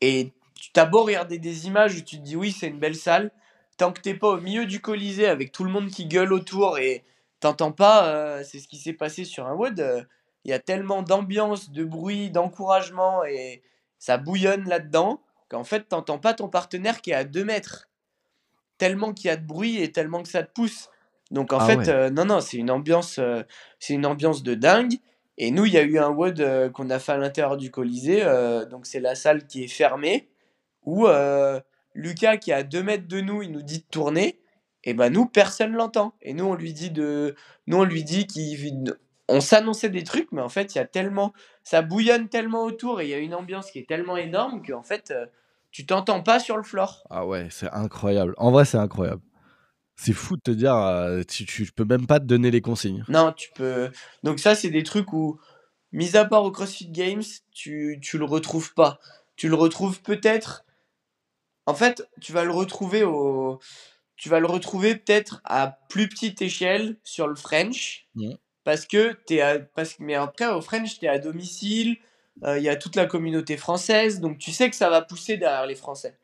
[0.00, 2.96] Et tu t'as beau regarder des images où tu te dis oui, c'est une belle
[2.96, 3.30] salle.
[3.76, 6.78] Tant que t'es pas au milieu du Colisée avec tout le monde qui gueule autour
[6.78, 7.04] et
[7.40, 10.06] t'entends pas, euh, c'est ce qui s'est passé sur un Wood.
[10.44, 13.62] Il y a tellement d'ambiance, de bruit, d'encouragement et
[13.98, 17.88] ça bouillonne là-dedans qu'en fait, t'entends pas ton partenaire qui est à 2 mètres.
[18.78, 20.88] Tellement qu'il y a de bruit et tellement que ça te pousse.
[21.30, 21.88] Donc en Ah fait, ouais.
[21.88, 23.42] euh, non, non, c'est une ambiance, euh,
[23.78, 24.94] c'est une ambiance de dingue.
[25.36, 27.70] Et nous, il y a eu un WOD euh, qu'on a fait à l'intérieur du
[27.70, 28.22] Colisée.
[28.70, 30.28] donc c'est la salle qui est fermée
[30.84, 31.06] où
[31.94, 34.40] Lucas qui est à 2 mètres de nous, il nous dit de tourner.
[34.84, 36.14] Et ben nous, personne l'entend.
[36.22, 37.34] Et nous, on lui dit de,
[37.66, 38.96] nous, on lui dit qu'il,
[39.30, 43.00] on s'annonçait des trucs, mais en fait, il y a tellement, ça bouillonne tellement autour
[43.00, 45.26] et il y a une ambiance qui est tellement énorme qu'en fait, euh,
[45.70, 47.06] tu t'entends pas sur le floor.
[47.10, 48.34] Ah ouais, c'est incroyable.
[48.36, 49.22] En vrai, c'est incroyable.
[49.96, 52.60] C'est fou de te dire, euh, tu, tu je peux même pas te donner les
[52.60, 53.04] consignes.
[53.08, 53.90] Non, tu peux.
[54.22, 55.38] Donc ça, c'est des trucs où,
[55.92, 57.22] mis à part au CrossFit Games,
[57.52, 58.98] tu, tu le retrouves pas.
[59.36, 60.64] Tu le retrouves peut-être.
[61.66, 63.60] En fait, tu vas le retrouver au.
[64.16, 68.08] Tu vas le retrouver peut-être à plus petite échelle sur le French.
[68.16, 68.36] Mhm.
[68.70, 69.58] Parce que t'es à...
[69.58, 71.96] parce mais après au French, tu es à domicile,
[72.44, 75.36] euh, il y a toute la communauté française, donc tu sais que ça va pousser
[75.36, 76.16] derrière les Français.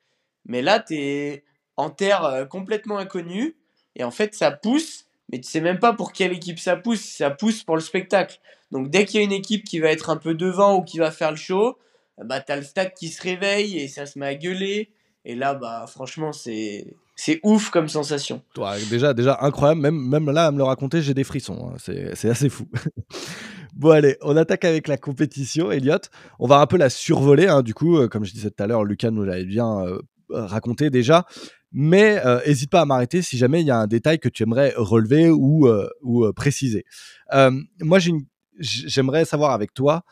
[0.44, 1.44] Mais là, tu es
[1.76, 3.56] en terre euh, complètement inconnue,
[3.96, 7.00] et en fait, ça pousse, mais tu sais même pas pour quelle équipe ça pousse,
[7.00, 8.38] ça pousse pour le spectacle.
[8.70, 10.98] Donc dès qu'il y a une équipe qui va être un peu devant ou qui
[10.98, 11.76] va faire le show,
[12.16, 14.92] bah t'as le stade qui se réveille et ça se met à gueuler.
[15.24, 18.42] Et là, bah franchement, c'est c'est ouf comme sensation.
[18.90, 19.80] Déjà, déjà incroyable.
[19.80, 21.72] Même, même là, à me le raconter, j'ai des frissons.
[21.72, 21.76] hein.
[21.78, 22.68] C'est assez fou.
[23.74, 25.98] bon, allez, on attaque avec la compétition, Elliot.
[26.38, 27.48] On va un peu la survoler.
[27.48, 27.62] hein.
[27.62, 29.98] Du coup, euh, comme je disais tout à l'heure, Lucas nous l'avait bien euh,
[30.30, 31.24] raconté déjà.
[31.72, 34.72] Mais n'hésite pas à m'arrêter si jamais il y a un détail que tu aimerais
[34.76, 36.84] relever ou, euh, ou euh, préciser.
[37.34, 37.50] Euh,
[37.80, 37.98] moi,
[38.58, 40.02] j'aimerais savoir avec toi,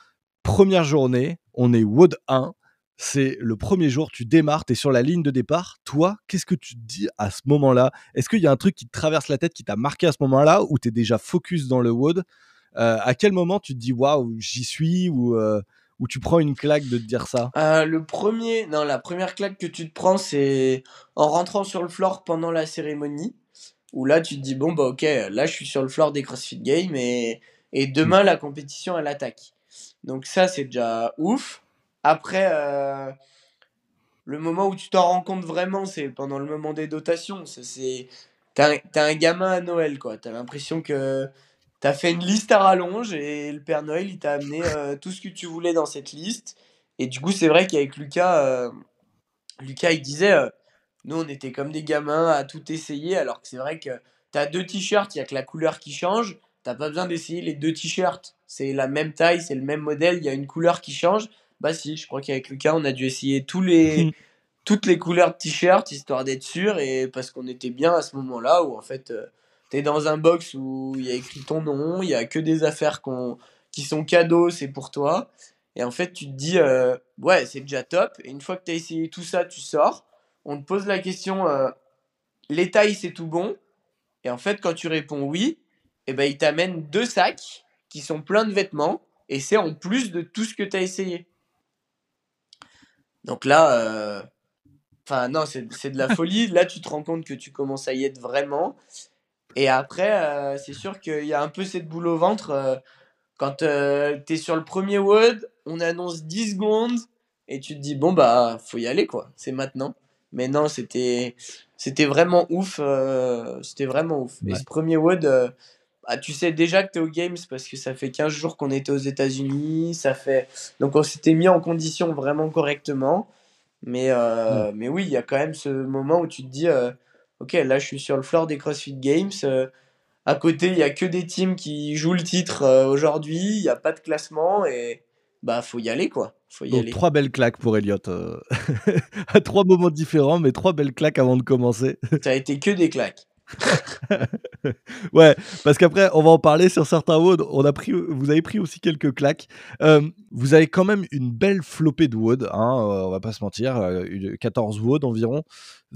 [0.42, 2.52] première journée, on est WOD 1,
[2.96, 5.78] c'est le premier jour, tu démarres, tu es sur la ligne de départ.
[5.84, 7.90] Toi, qu'est-ce que tu te dis à ce moment-là?
[8.14, 10.12] Est-ce qu'il y a un truc qui te traverse la tête, qui t'a marqué à
[10.12, 12.22] ce moment-là, ou tu es déjà focus dans le WOD
[12.76, 15.60] Euh, À quel moment tu te dis, waouh, j'y suis, ou, euh,
[16.00, 17.50] ou tu prends une claque de te dire ça?
[17.56, 20.82] Euh, le premier, non, la première claque que tu te prends, c'est
[21.14, 23.34] en rentrant sur le floor pendant la cérémonie,
[23.92, 26.22] où là tu te dis bon bah ok, là je suis sur le floor des
[26.22, 27.40] CrossFit Games et,
[27.72, 29.52] et demain la compétition elle attaque.
[30.02, 31.62] Donc ça c'est déjà ouf.
[32.04, 33.10] Après, euh,
[34.26, 37.44] le moment où tu t'en rends compte vraiment, c'est pendant le moment des dotations.
[37.46, 38.08] C'est
[38.54, 40.18] t'as un, gamin à Noël quoi.
[40.18, 41.28] T'as l'impression que
[41.80, 45.10] t'as fait une liste à rallonge et le Père Noël il t'a amené euh, tout
[45.10, 46.56] ce que tu voulais dans cette liste.
[46.98, 48.70] Et du coup, c'est vrai qu'avec Lucas, euh,
[49.60, 50.36] Lucas, il disait,
[51.04, 53.90] nous, on était comme des gamins à tout essayer, alors que c'est vrai que
[54.30, 57.40] t'as deux t-shirts, il y a que la couleur qui change, t'as pas besoin d'essayer
[57.40, 58.36] les deux t-shirts.
[58.46, 61.28] C'est la même taille, c'est le même modèle, il y a une couleur qui change.
[61.64, 64.12] Bah si, je crois qu'avec Lucas, on a dû essayer tous les,
[64.66, 68.16] toutes les couleurs de t-shirts, histoire d'être sûr, et parce qu'on était bien à ce
[68.16, 69.24] moment-là, où en fait, euh,
[69.70, 72.38] t'es dans un box où il y a écrit ton nom, il y a que
[72.38, 73.38] des affaires qu'on
[73.70, 75.30] qui sont cadeaux, c'est pour toi.
[75.74, 78.12] Et en fait, tu te dis, euh, ouais, c'est déjà top.
[78.22, 80.04] Et une fois que tu as essayé tout ça, tu sors.
[80.44, 81.70] On te pose la question, euh,
[82.50, 83.56] les tailles, c'est tout bon?
[84.22, 85.56] Et en fait, quand tu réponds oui,
[86.08, 89.00] eh ben, ils t'amènent deux sacs qui sont pleins de vêtements.
[89.30, 91.26] Et c'est en plus de tout ce que tu as essayé.
[93.24, 94.22] Donc là, euh,
[95.08, 96.46] enfin, non, c'est de la folie.
[96.48, 98.76] Là, tu te rends compte que tu commences à y être vraiment.
[99.56, 102.50] Et après, euh, c'est sûr qu'il y a un peu cette boule au ventre.
[102.50, 102.76] euh,
[103.38, 106.98] quand tu es sur le premier WOD, on annonce 10 secondes
[107.48, 109.30] et tu te dis, bon, bah, faut y aller, quoi.
[109.36, 109.94] C'est maintenant.
[110.32, 111.36] Mais non, c'était
[111.76, 112.80] c'était vraiment ouf.
[112.80, 114.34] euh, c'était vraiment ouf.
[114.46, 115.50] Et ce premier WOD, euh,
[116.06, 118.56] bah, tu sais déjà que tu es aux Games parce que ça fait 15 jours
[118.56, 119.94] qu'on était aux États-Unis.
[119.94, 120.48] Ça fait...
[120.80, 123.28] Donc, on s'était mis en condition vraiment correctement.
[123.82, 126.68] Mais, euh, mais oui, il y a quand même ce moment où tu te dis,
[126.68, 126.90] euh,
[127.40, 129.30] ok, là, je suis sur le floor des CrossFit Games.
[129.44, 129.66] euh,
[130.26, 133.58] à côté, il y a que des teams qui jouent le titre aujourd'hui.
[133.58, 134.64] Il n'y a pas de classement.
[134.64, 135.02] Et
[135.42, 136.34] bah faut y aller quoi.
[136.48, 136.90] Faut y Donc aller.
[136.90, 137.98] trois belles claques pour Elliot.
[139.28, 141.98] à trois moments différents, mais trois belles claques avant de commencer.
[142.22, 143.26] Ça a été que des claques.
[145.12, 147.42] Ouais, parce qu'après, on va en parler sur certains WOD.
[147.50, 149.46] On a pris, vous avez pris aussi quelques claques.
[149.82, 153.32] Euh, vous avez quand même une belle flopée de WOD, hein, euh, on va pas
[153.32, 153.76] se mentir.
[153.76, 155.42] euh, une- 14 WOD environ.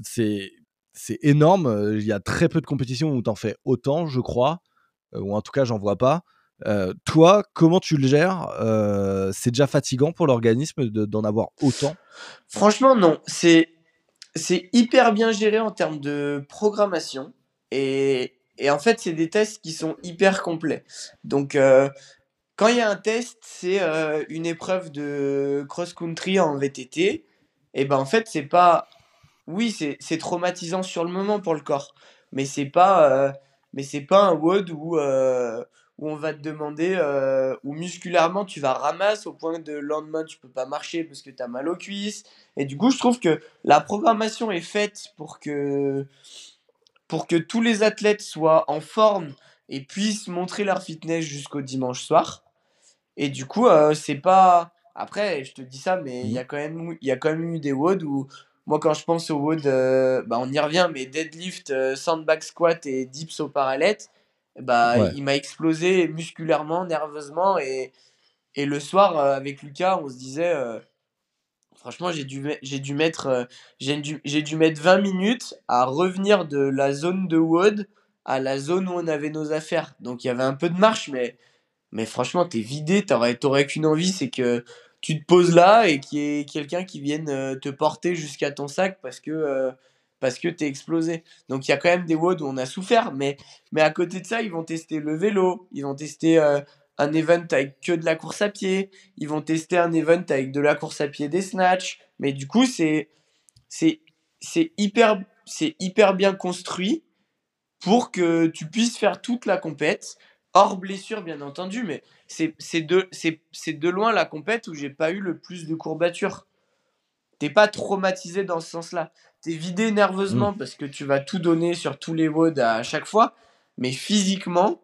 [0.03, 0.51] C'est,
[0.93, 1.67] c'est énorme.
[1.67, 4.59] euh, Il y a très peu de compétitions où tu en fais autant, je crois.
[5.15, 6.21] euh, ou en tout cas, j'en vois pas.
[6.67, 8.49] Euh, toi, comment tu le gères?
[8.61, 11.97] Euh, C'est déjà fatigant pour l'organisme de- d'en avoir autant?
[12.49, 13.19] Franchement, non.
[13.27, 13.69] C'est
[14.73, 17.33] hyper bien géré en termes de programmation.
[17.71, 18.35] Et,
[18.69, 20.85] en fait, c'est des tests qui sont hyper complets.
[21.25, 21.89] Donc, euh,
[22.57, 27.25] quand il y a un test, c'est euh, une épreuve de cross-country en VTT.
[27.75, 28.89] Et ben en fait, c'est pas.
[29.47, 31.95] Oui, c'est traumatisant sur le moment pour le corps.
[32.33, 33.33] Mais c'est pas, euh,
[33.73, 36.99] mais c'est pas un WOD où, où on va te demander,
[37.65, 41.23] où musculairement tu vas ramasser au point de le lendemain tu peux pas marcher parce
[41.23, 42.25] que tu as mal aux cuisses.
[42.57, 46.07] Et du coup, je trouve que la programmation est faite pour que,
[47.09, 49.35] pour que tous les athlètes soient en forme
[49.69, 52.45] et puissent montrer leur fitness jusqu'au dimanche soir.
[53.17, 54.73] Et du coup, euh, c'est pas.
[54.95, 57.55] Après, je te dis ça, mais il y, a quand même y a quand même
[57.55, 58.29] eu des WOD où.
[58.67, 62.43] Moi, quand je pense au WOD, euh, bah, on y revient, mais deadlift, euh, sandbag
[62.43, 63.97] squat et dips au parallèle,
[64.61, 65.11] bah, Ouais.
[65.15, 67.59] il m'a explosé musculairement, nerveusement.
[67.59, 67.93] Et,
[68.55, 70.55] et le soir, euh, avec Lucas, on se disait.
[71.79, 72.41] Euh, Franchement, j'ai dû,
[72.95, 73.45] mettre, euh,
[73.81, 77.89] dû, mettre 20 minutes à revenir de la zone de WOD
[78.25, 79.95] à la zone où on avait nos affaires.
[80.01, 81.39] Donc il y avait un peu de marche, mais,
[81.93, 84.65] mais franchement, t'es vidé, t'aurais, t'aurais qu'une envie, c'est que
[85.01, 88.51] tu te poses là et qu'il y ait quelqu'un qui vienne euh, te porter jusqu'à
[88.51, 89.71] ton sac parce que, euh,
[90.21, 91.25] parce que t'es explosé.
[91.49, 93.39] Donc il y a quand même des WOD où on a souffert, mais,
[93.73, 96.61] mais à côté de ça, ils vont tester le vélo, ils vont tester euh,
[96.99, 100.53] un event avec que de la course à pied, ils vont tester un event avec
[100.53, 102.01] de la course à pied des snatch.
[102.19, 103.09] Mais du coup, c'est
[103.69, 104.01] c'est
[104.41, 107.05] c'est hyper c'est hyper bien construit
[107.81, 110.17] pour que tu puisses faire toute la compète
[110.55, 114.75] hors blessure bien entendu mais c'est c'est de c'est c'est de loin la compète où
[114.75, 116.47] j'ai pas eu le plus de courbatures.
[117.39, 119.13] T'es pas traumatisé dans ce sens-là.
[119.43, 123.07] T'es vidé nerveusement parce que tu vas tout donner sur tous les WOD à chaque
[123.07, 123.37] fois,
[123.77, 124.81] mais physiquement,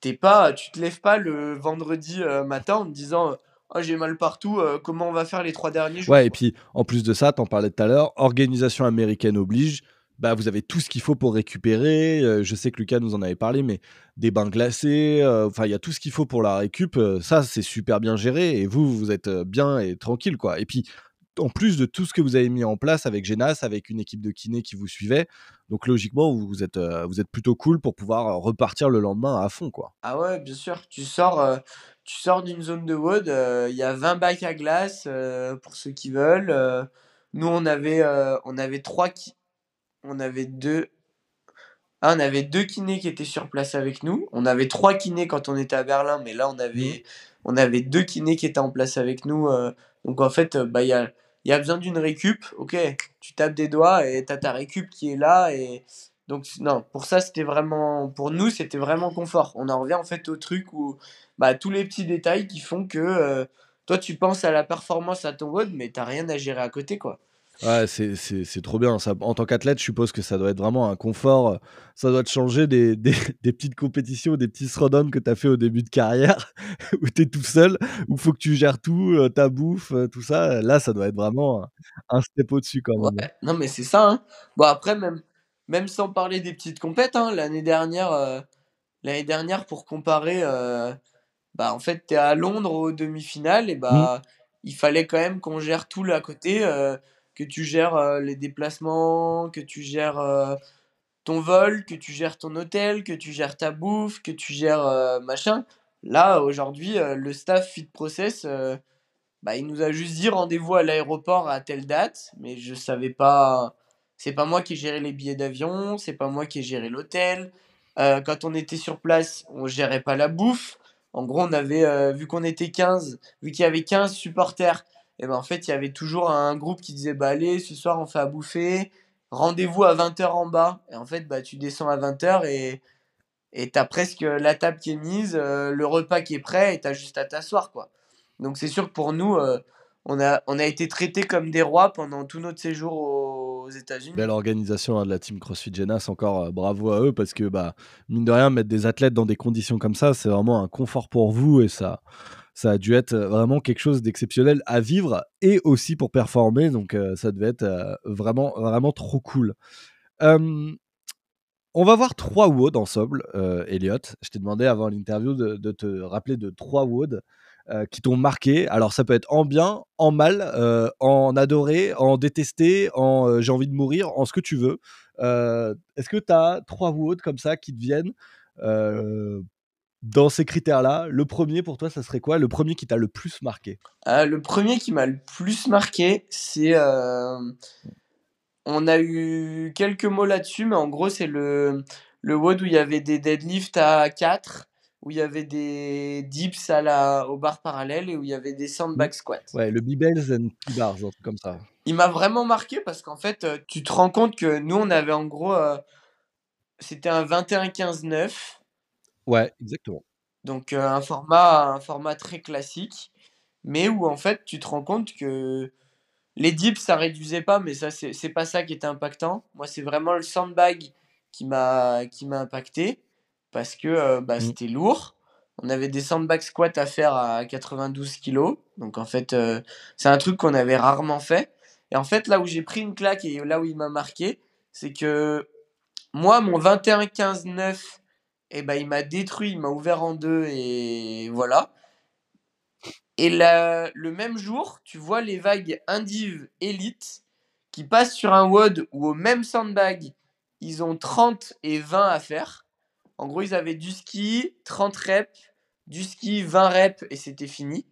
[0.00, 3.36] t'es pas, tu te lèves pas le vendredi euh, matin en te disant
[3.74, 6.30] oh, j'ai mal partout, euh, comment on va faire les trois derniers jours Ouais, et
[6.30, 9.82] puis en plus de ça, t'en parlais tout à l'heure, organisation américaine oblige.
[10.18, 12.20] Bah, vous avez tout ce qu'il faut pour récupérer.
[12.20, 13.80] Euh, je sais que Lucas nous en avait parlé, mais
[14.16, 16.96] des bains glacés, euh, enfin, il y a tout ce qu'il faut pour la récup.
[16.96, 18.60] Euh, ça, c'est super bien géré.
[18.60, 20.58] Et vous, vous êtes euh, bien et tranquille, quoi.
[20.58, 20.84] Et puis,
[21.38, 24.00] en plus de tout ce que vous avez mis en place avec Genas, avec une
[24.00, 25.26] équipe de kinés qui vous suivait,
[25.68, 29.40] donc logiquement, vous, êtes, euh, vous êtes plutôt cool pour pouvoir euh, repartir le lendemain
[29.40, 29.92] à fond, quoi.
[30.02, 30.86] Ah ouais, bien sûr.
[30.88, 31.58] Tu sors, euh,
[32.04, 33.26] tu sors d'une zone de WOD,
[33.70, 35.06] il y a 20 bacs à glace
[35.62, 36.88] pour ceux qui veulent.
[37.34, 38.02] nous, on avait,
[38.44, 39.34] on avait trois qui...
[40.04, 40.88] On avait deux...
[42.00, 44.28] Ah, on avait deux kinés qui étaient sur place avec nous.
[44.32, 47.02] On avait trois kinés quand on était à Berlin, mais là, on avait,
[47.44, 49.48] on avait deux kinés qui étaient en place avec nous.
[50.04, 51.12] donc, en fait, bah, il y a,
[51.48, 52.44] il y a besoin d'une récup.
[52.58, 52.76] Ok,
[53.20, 55.50] tu tapes des doigts et tu as ta récup qui est là.
[55.54, 55.82] Et
[56.28, 58.08] donc, non, pour ça, c'était vraiment.
[58.08, 59.52] Pour nous, c'était vraiment confort.
[59.54, 60.98] On en revient en fait au truc où
[61.38, 63.46] bah, tous les petits détails qui font que euh,
[63.86, 66.68] toi, tu penses à la performance à ton WOD, mais t'as rien à gérer à
[66.68, 67.18] côté, quoi.
[67.62, 68.98] Ouais, c'est, trop bien.
[68.98, 71.48] Ça, en tant qu'athlète, je suppose que ça doit être vraiment un confort.
[71.48, 71.56] euh,
[71.96, 75.34] Ça doit te changer des, des, des petites compétitions, des petits throwdowns que tu as
[75.34, 76.52] fait au début de carrière,
[77.02, 77.76] où tu es tout seul,
[78.08, 80.62] où il faut que tu gères tout, euh, ta bouffe, euh, tout ça.
[80.62, 81.66] Là, ça doit être vraiment
[82.10, 83.16] un, step au-dessus quand même.
[83.18, 84.08] Ouais, non, mais c'est ça.
[84.08, 84.22] Hein.
[84.56, 85.20] Bon, après, même,
[85.68, 88.40] même sans parler des petites compètes, hein, l'année dernière, euh,
[89.02, 90.92] l'année dernière, pour comparer, euh,
[91.54, 94.22] bah, en fait, tu es à Londres aux demi-finales, et bah,
[94.64, 96.96] il fallait quand même qu'on gère tout là à côté, euh,
[97.38, 100.56] que tu gères euh, les déplacements, que tu gères euh,
[101.22, 104.84] ton vol, que tu gères ton hôtel, que tu gères ta bouffe, que tu gères
[104.84, 105.64] euh, machin.
[106.02, 108.46] Là, aujourd'hui, le staff Fit Process,
[109.42, 113.10] bah, il nous a juste dit rendez-vous à l'aéroport à telle date, mais je savais
[113.10, 113.74] pas.
[114.16, 116.88] C'est pas moi qui ai géré les billets d'avion, c'est pas moi qui ai géré
[116.88, 117.50] l'hôtel.
[117.96, 120.78] Quand on était sur place, on gérait pas la bouffe.
[121.12, 124.84] En gros, on avait, vu qu'on était 15, vu qu'il y avait 15 supporters,
[125.18, 127.74] et ben en fait, il y avait toujours un groupe qui disait bah allez, ce
[127.74, 128.90] soir on fait à bouffer,
[129.30, 130.80] rendez-vous à 20h en bas.
[130.90, 132.80] Et en fait, bah tu descends à 20h et
[133.54, 136.80] et t'as presque la table qui est mise, euh, le repas qui est prêt et
[136.80, 137.90] t'as juste à t'asseoir quoi.
[138.40, 139.58] Donc c'est sûr que pour nous, euh,
[140.04, 143.37] on a, on a été traités comme des rois pendant tout notre séjour au
[143.68, 144.16] aux États-Unis.
[144.16, 147.44] Belle organisation hein, de la team CrossFit Genas, encore euh, bravo à eux parce que
[147.44, 147.74] bah
[148.08, 151.08] mine de rien mettre des athlètes dans des conditions comme ça, c'est vraiment un confort
[151.08, 152.00] pour vous et ça
[152.54, 156.70] ça a dû être euh, vraiment quelque chose d'exceptionnel à vivre et aussi pour performer
[156.70, 159.54] donc euh, ça devait être vraiment vraiment trop cool.
[160.20, 163.22] on va voir trois WOD ensemble,
[163.68, 163.98] Elliot.
[164.22, 167.22] Je t'ai demandé avant l'interview de, te rappeler de trois WOD.
[167.70, 168.66] Euh, qui t'ont marqué.
[168.68, 173.42] Alors ça peut être en bien, en mal, euh, en adoré, en détesté, en euh,
[173.42, 174.80] j'ai envie de mourir, en ce que tu veux.
[175.18, 178.12] Est-ce que tu as trois ou comme ça qui te viennent
[180.02, 181.08] dans ces critères-là?
[181.10, 182.38] Le premier pour toi, ça serait quoi?
[182.38, 183.78] Le premier qui t'a le plus marqué?
[184.06, 186.74] Le premier qui m'a le plus marqué, c'est...
[188.64, 191.84] On a eu quelques mots là-dessus, mais en gros, c'est le,
[192.22, 194.68] le WOD où il y avait des deadlifts à 4
[195.08, 198.34] où il y avait des dips à la, au bar parallèle et où il y
[198.34, 199.40] avait des sandbag squats.
[199.54, 201.58] Ouais, le B-Bells and bars, comme ça.
[201.86, 204.90] Il m'a vraiment marqué parce qu'en fait, euh, tu te rends compte que nous, on
[204.90, 205.54] avait en gros.
[205.54, 205.78] Euh,
[206.78, 208.58] c'était un 21-15-9.
[209.26, 210.04] Ouais, exactement.
[210.44, 213.10] Donc euh, un, format, un format très classique,
[213.64, 215.72] mais où en fait, tu te rends compte que
[216.36, 219.42] les dips, ça réduisait pas, mais ça, c'est pas ça qui était impactant.
[219.54, 220.92] Moi, c'est vraiment le sandbag
[221.32, 222.02] qui m'a
[222.32, 223.00] impacté
[223.50, 224.40] parce que euh, bah, mmh.
[224.40, 225.14] c'était lourd.
[225.62, 228.56] On avait des sandbag squats à faire à 92 kg.
[228.76, 229.60] Donc en fait, euh,
[229.96, 231.52] c'est un truc qu'on avait rarement fait.
[231.90, 234.40] Et en fait, là où j'ai pris une claque et là où il m'a marqué,
[234.72, 235.48] c'est que
[236.12, 237.78] moi, mon 21-15-9,
[238.50, 241.72] eh ben, il m'a détruit, il m'a ouvert en deux et voilà.
[243.16, 247.24] Et le même jour, tu vois les vagues Indiv Elite
[247.72, 250.12] qui passent sur un WOD où au même sandbag,
[250.60, 252.66] ils ont 30 et 20 à faire.
[253.18, 255.50] En gros, ils avaient du ski, 30 reps,
[255.86, 257.86] du ski, 20 reps et c'était fini.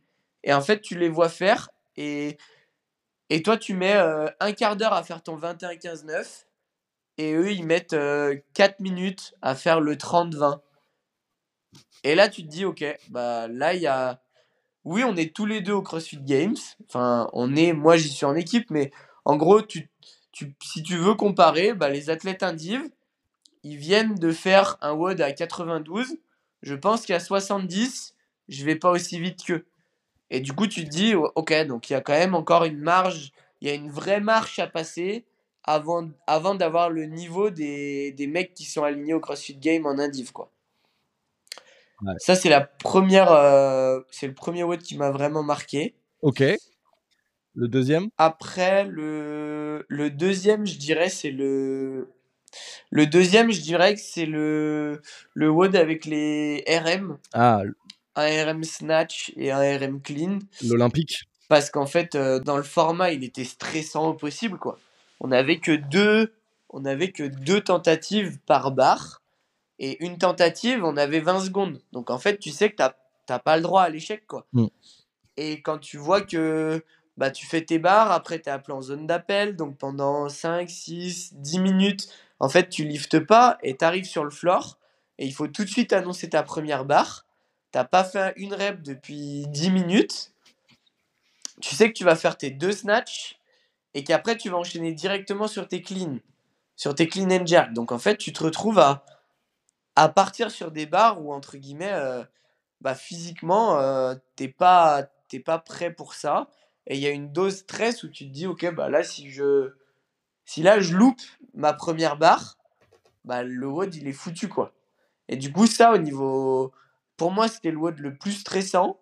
[0.44, 2.38] Et en fait, tu les vois faire et,
[3.30, 6.46] et toi, tu mets euh, un quart d'heure à faire ton 21-15-9
[7.18, 10.60] et eux, ils mettent 4 euh, minutes à faire le 30-20.
[12.04, 14.20] Et là, tu te dis, ok, bah là, il y a.
[14.84, 16.56] Oui, on est tous les deux au CrossFit Games.
[16.88, 17.72] Enfin, on est.
[17.72, 18.92] Moi, j'y suis en équipe, mais
[19.24, 19.90] en gros, tu,
[20.30, 22.82] tu, si tu veux comparer, bah, les athlètes indiv,
[23.66, 26.18] ils viennent de faire un WOD à 92.
[26.62, 28.14] Je pense qu'à 70,
[28.48, 29.66] je vais pas aussi vite qu'eux.
[30.30, 32.78] Et du coup, tu te dis, ok, donc il y a quand même encore une
[32.78, 35.24] marge, il y a une vraie marche à passer
[35.64, 39.98] avant, avant d'avoir le niveau des, des, mecs qui sont alignés au CrossFit Game en
[39.98, 40.50] indiv, quoi.
[42.18, 45.94] Ça, c'est la première, euh, c'est le premier WOD qui m'a vraiment marqué.
[46.22, 46.42] Ok.
[47.54, 48.10] Le deuxième?
[48.18, 52.10] Après, le, le deuxième, je dirais, c'est le,
[52.90, 55.02] le deuxième, je dirais que c'est le,
[55.34, 57.18] le WOD avec les RM.
[57.32, 57.62] Ah.
[58.14, 60.38] Un RM snatch et un RM clean.
[60.64, 61.24] L'Olympique.
[61.48, 64.58] Parce qu'en fait, euh, dans le format, il était stressant au possible.
[64.58, 64.78] Quoi.
[65.20, 66.32] On n'avait que deux,
[66.70, 69.22] on avait que deux tentatives par barre.
[69.78, 71.80] Et une tentative, on avait 20 secondes.
[71.92, 72.82] Donc en fait, tu sais que tu
[73.28, 74.26] n'as pas le droit à l'échec.
[74.26, 74.46] quoi.
[74.52, 74.66] Mm.
[75.36, 76.82] Et quand tu vois que
[77.16, 80.68] bah, tu fais tes barres, après tu es appelé en zone d'appel, donc pendant 5,
[80.68, 82.08] 6, 10 minutes,
[82.38, 84.78] en fait, tu liftes pas et tu arrives sur le floor
[85.18, 87.26] et il faut tout de suite annoncer ta première barre.
[87.72, 90.32] T'as pas fait une rep depuis 10 minutes.
[91.60, 93.38] Tu sais que tu vas faire tes deux snatchs
[93.94, 96.18] et qu'après tu vas enchaîner directement sur tes clean,
[96.76, 97.72] sur tes clean and jerk.
[97.72, 99.04] Donc en fait, tu te retrouves à,
[99.94, 102.22] à partir sur des barres où entre guillemets, euh,
[102.82, 105.08] bah, physiquement, euh, t'es pas,
[105.44, 106.48] pas prêt pour ça.
[106.86, 109.30] Et il y a une dose stress où tu te dis, ok, bah là, si
[109.30, 109.72] je,
[110.46, 111.20] si là je loupe
[111.52, 112.56] ma première barre,
[113.24, 114.72] bah, le WOD il est foutu quoi.
[115.28, 116.72] Et du coup, ça au niveau.
[117.16, 119.00] Pour moi, c'était le WOD le plus stressant.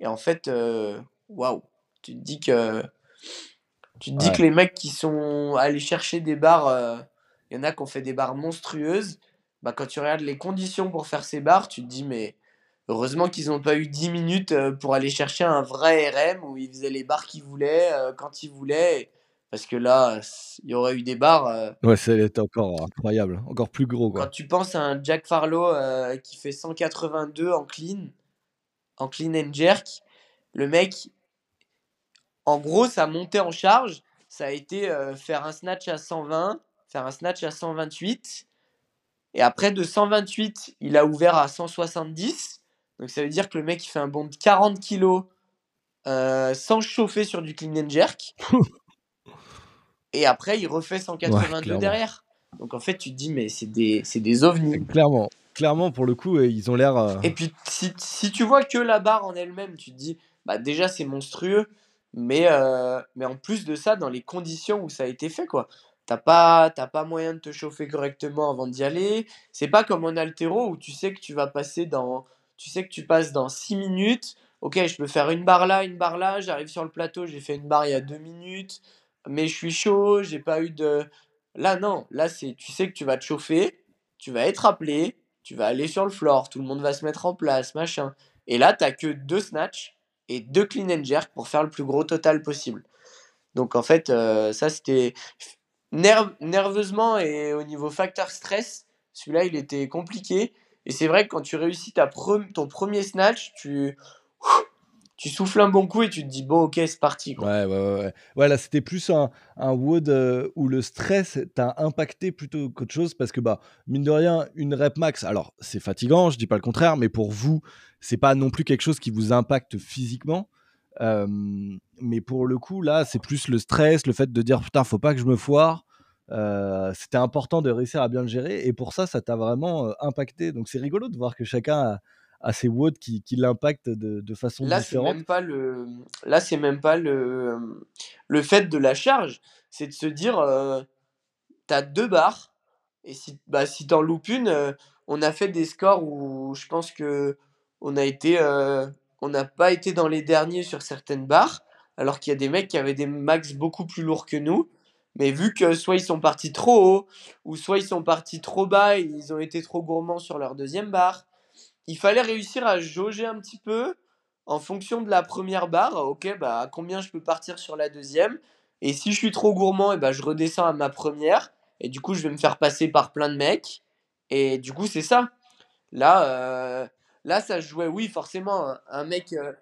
[0.00, 1.62] Et en fait, euh, waouh,
[2.02, 2.82] tu te dis que.
[4.00, 6.98] Tu te dis que les mecs qui sont allés chercher des barres, euh,
[7.50, 9.20] il y en a qui ont fait des barres monstrueuses.
[9.62, 12.34] Bah, quand tu regardes les conditions pour faire ces barres, tu te dis, mais
[12.88, 16.56] heureusement qu'ils n'ont pas eu 10 minutes euh, pour aller chercher un vrai RM où
[16.56, 19.12] ils faisaient les barres qu'ils voulaient, quand ils voulaient.
[19.52, 20.18] Parce que là,
[20.64, 21.46] il y aurait eu des barres.
[21.46, 24.10] Euh, ouais, ça encore incroyable, encore plus gros.
[24.10, 28.08] Quand tu penses à un Jack Farlow euh, qui fait 182 en clean,
[28.96, 29.86] en clean and jerk,
[30.54, 31.10] le mec,
[32.46, 36.58] en gros, sa montée en charge, ça a été euh, faire un snatch à 120,
[36.88, 38.46] faire un snatch à 128.
[39.34, 42.62] Et après, de 128, il a ouvert à 170.
[43.00, 45.26] Donc ça veut dire que le mec, il fait un bond de 40 kg
[46.54, 48.34] sans chauffer sur du clean and jerk.
[50.12, 52.24] Et après, il refait 182 derrière.
[52.58, 54.84] Donc en fait, tu te dis, mais c'est des, des ovnis.
[54.86, 55.28] Clairement.
[55.54, 56.96] Clairement, pour le coup, ils ont l'air.
[56.96, 60.18] Euh, Et puis, si, si, tu vois que la barre en elle-même, tu te dis,
[60.46, 61.68] bah déjà, c'est monstrueux.
[62.14, 65.46] Mais, euh, mais en plus de ça, dans les conditions où ça a été fait,
[65.46, 65.68] quoi.
[66.06, 69.26] T'as pas, t'as pas moyen de te chauffer correctement avant d'y aller.
[69.52, 72.24] C'est pas comme en altéro où tu sais que tu vas passer dans.
[72.56, 74.34] Tu sais que tu passes dans 6 minutes.
[74.60, 76.40] Ok, je peux faire une barre là, une barre là.
[76.40, 78.80] J'arrive sur le plateau, j'ai fait une barre il y a 2 minutes.
[79.28, 81.08] Mais je suis chaud, j'ai pas eu de.
[81.54, 82.06] Là, non.
[82.10, 83.84] Là, c'est, tu sais que tu vas te chauffer.
[84.18, 85.16] Tu vas être appelé.
[85.42, 86.48] Tu vas aller sur le floor.
[86.48, 88.14] Tout le monde va se mettre en place, machin.
[88.46, 89.96] Et là, t'as que deux snatchs
[90.28, 92.84] et deux clean and jerk pour faire le plus gros total possible.
[93.54, 95.14] Donc en fait, euh, ça c'était
[95.90, 100.54] nerve nerveusement et au niveau facteur stress, celui-là il était compliqué.
[100.86, 102.08] Et c'est vrai que quand tu réussis ta
[102.54, 103.96] ton premier snatch, tu
[105.22, 107.36] tu souffles un bon coup et tu te dis bon ok c'est parti.
[107.38, 112.32] Ouais ouais ouais ouais là c'était plus un, wood euh, où le stress t'a impacté
[112.32, 116.30] plutôt qu'autre chose parce que bah mine de rien une rep max alors c'est fatigant
[116.30, 117.60] je dis pas le contraire mais pour vous
[118.00, 120.48] c'est pas non plus quelque chose qui vous impacte physiquement
[121.00, 124.98] mais pour le coup, là, c'est plus le stress, le fait de dire putain, faut
[124.98, 125.86] pas que je me foire.
[126.94, 130.52] C'était important de réussir à bien le gérer et pour ça, ça t'a vraiment impacté.
[130.52, 132.00] Donc c'est rigolo de voir que chacun a,
[132.50, 135.14] ses WOD qui, qui l'impactent de, de, façon là, différente.
[135.14, 135.86] Même pas le...
[136.26, 137.84] Là, c'est même pas le,
[138.26, 139.40] le fait de la charge,
[139.70, 140.44] c'est de se dire
[141.68, 142.52] tu as deux barres
[143.04, 144.74] et si, bah, si t'en loupes une,
[145.06, 147.38] on a fait des scores où je pense que
[147.80, 148.38] on a été
[149.22, 151.62] on n'a pas été dans les derniers sur certaines barres,
[151.96, 154.68] alors qu'il y a des mecs qui avaient des max beaucoup plus lourds que nous.
[155.14, 157.06] Mais vu que soit ils sont partis trop haut,
[157.44, 160.54] ou soit ils sont partis trop bas et ils ont été trop gourmands sur leur
[160.54, 161.26] deuxième barre,
[161.86, 163.94] il fallait réussir à jauger un petit peu
[164.46, 165.96] en fonction de la première barre.
[165.96, 168.38] Ok, bah combien je peux partir sur la deuxième?
[168.80, 171.52] Et si je suis trop gourmand, et bah, je redescends à ma première.
[171.80, 173.82] Et du coup, je vais me faire passer par plein de mecs.
[174.30, 175.30] Et du coup, c'est ça.
[175.92, 176.86] Là, euh,
[177.24, 179.32] Là, ça jouait, oui, forcément, un, mec.
[179.32, 179.52] Euh,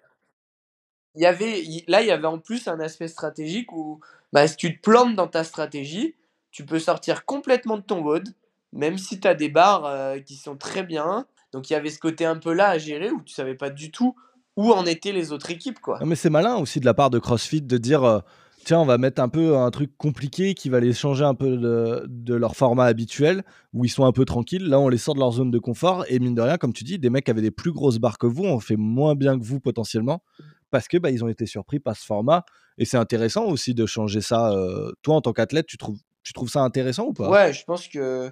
[1.15, 3.99] y avait, là, il y avait en plus un aspect stratégique où
[4.33, 6.15] bah, si tu te plantes dans ta stratégie,
[6.51, 8.29] tu peux sortir complètement de ton mode,
[8.73, 11.27] même si tu as des barres euh, qui sont très bien.
[11.51, 13.69] Donc il y avait ce côté un peu là à gérer où tu savais pas
[13.69, 14.15] du tout
[14.57, 15.79] où en étaient les autres équipes.
[15.79, 15.99] Quoi.
[16.05, 18.19] mais c'est malin aussi de la part de CrossFit de dire euh,
[18.65, 21.57] tiens, on va mettre un peu un truc compliqué qui va les changer un peu
[21.57, 23.43] de, leur format habituel,
[23.73, 24.67] où ils sont un peu tranquilles.
[24.67, 26.05] Là, on les sort de leur zone de confort.
[26.09, 28.17] Et mine de rien, comme tu dis, des mecs qui avaient des plus grosses barres
[28.17, 30.23] que vous ont fait moins bien que vous potentiellement,
[30.69, 32.45] parce que bah, ils ont été surpris par ce format.
[32.77, 34.51] Et c'est intéressant aussi de changer ça.
[34.51, 37.29] Euh, toi, en tant qu'athlète, tu trouves, tu trouves ça intéressant ou pas?
[37.29, 38.31] Ouais, je pense que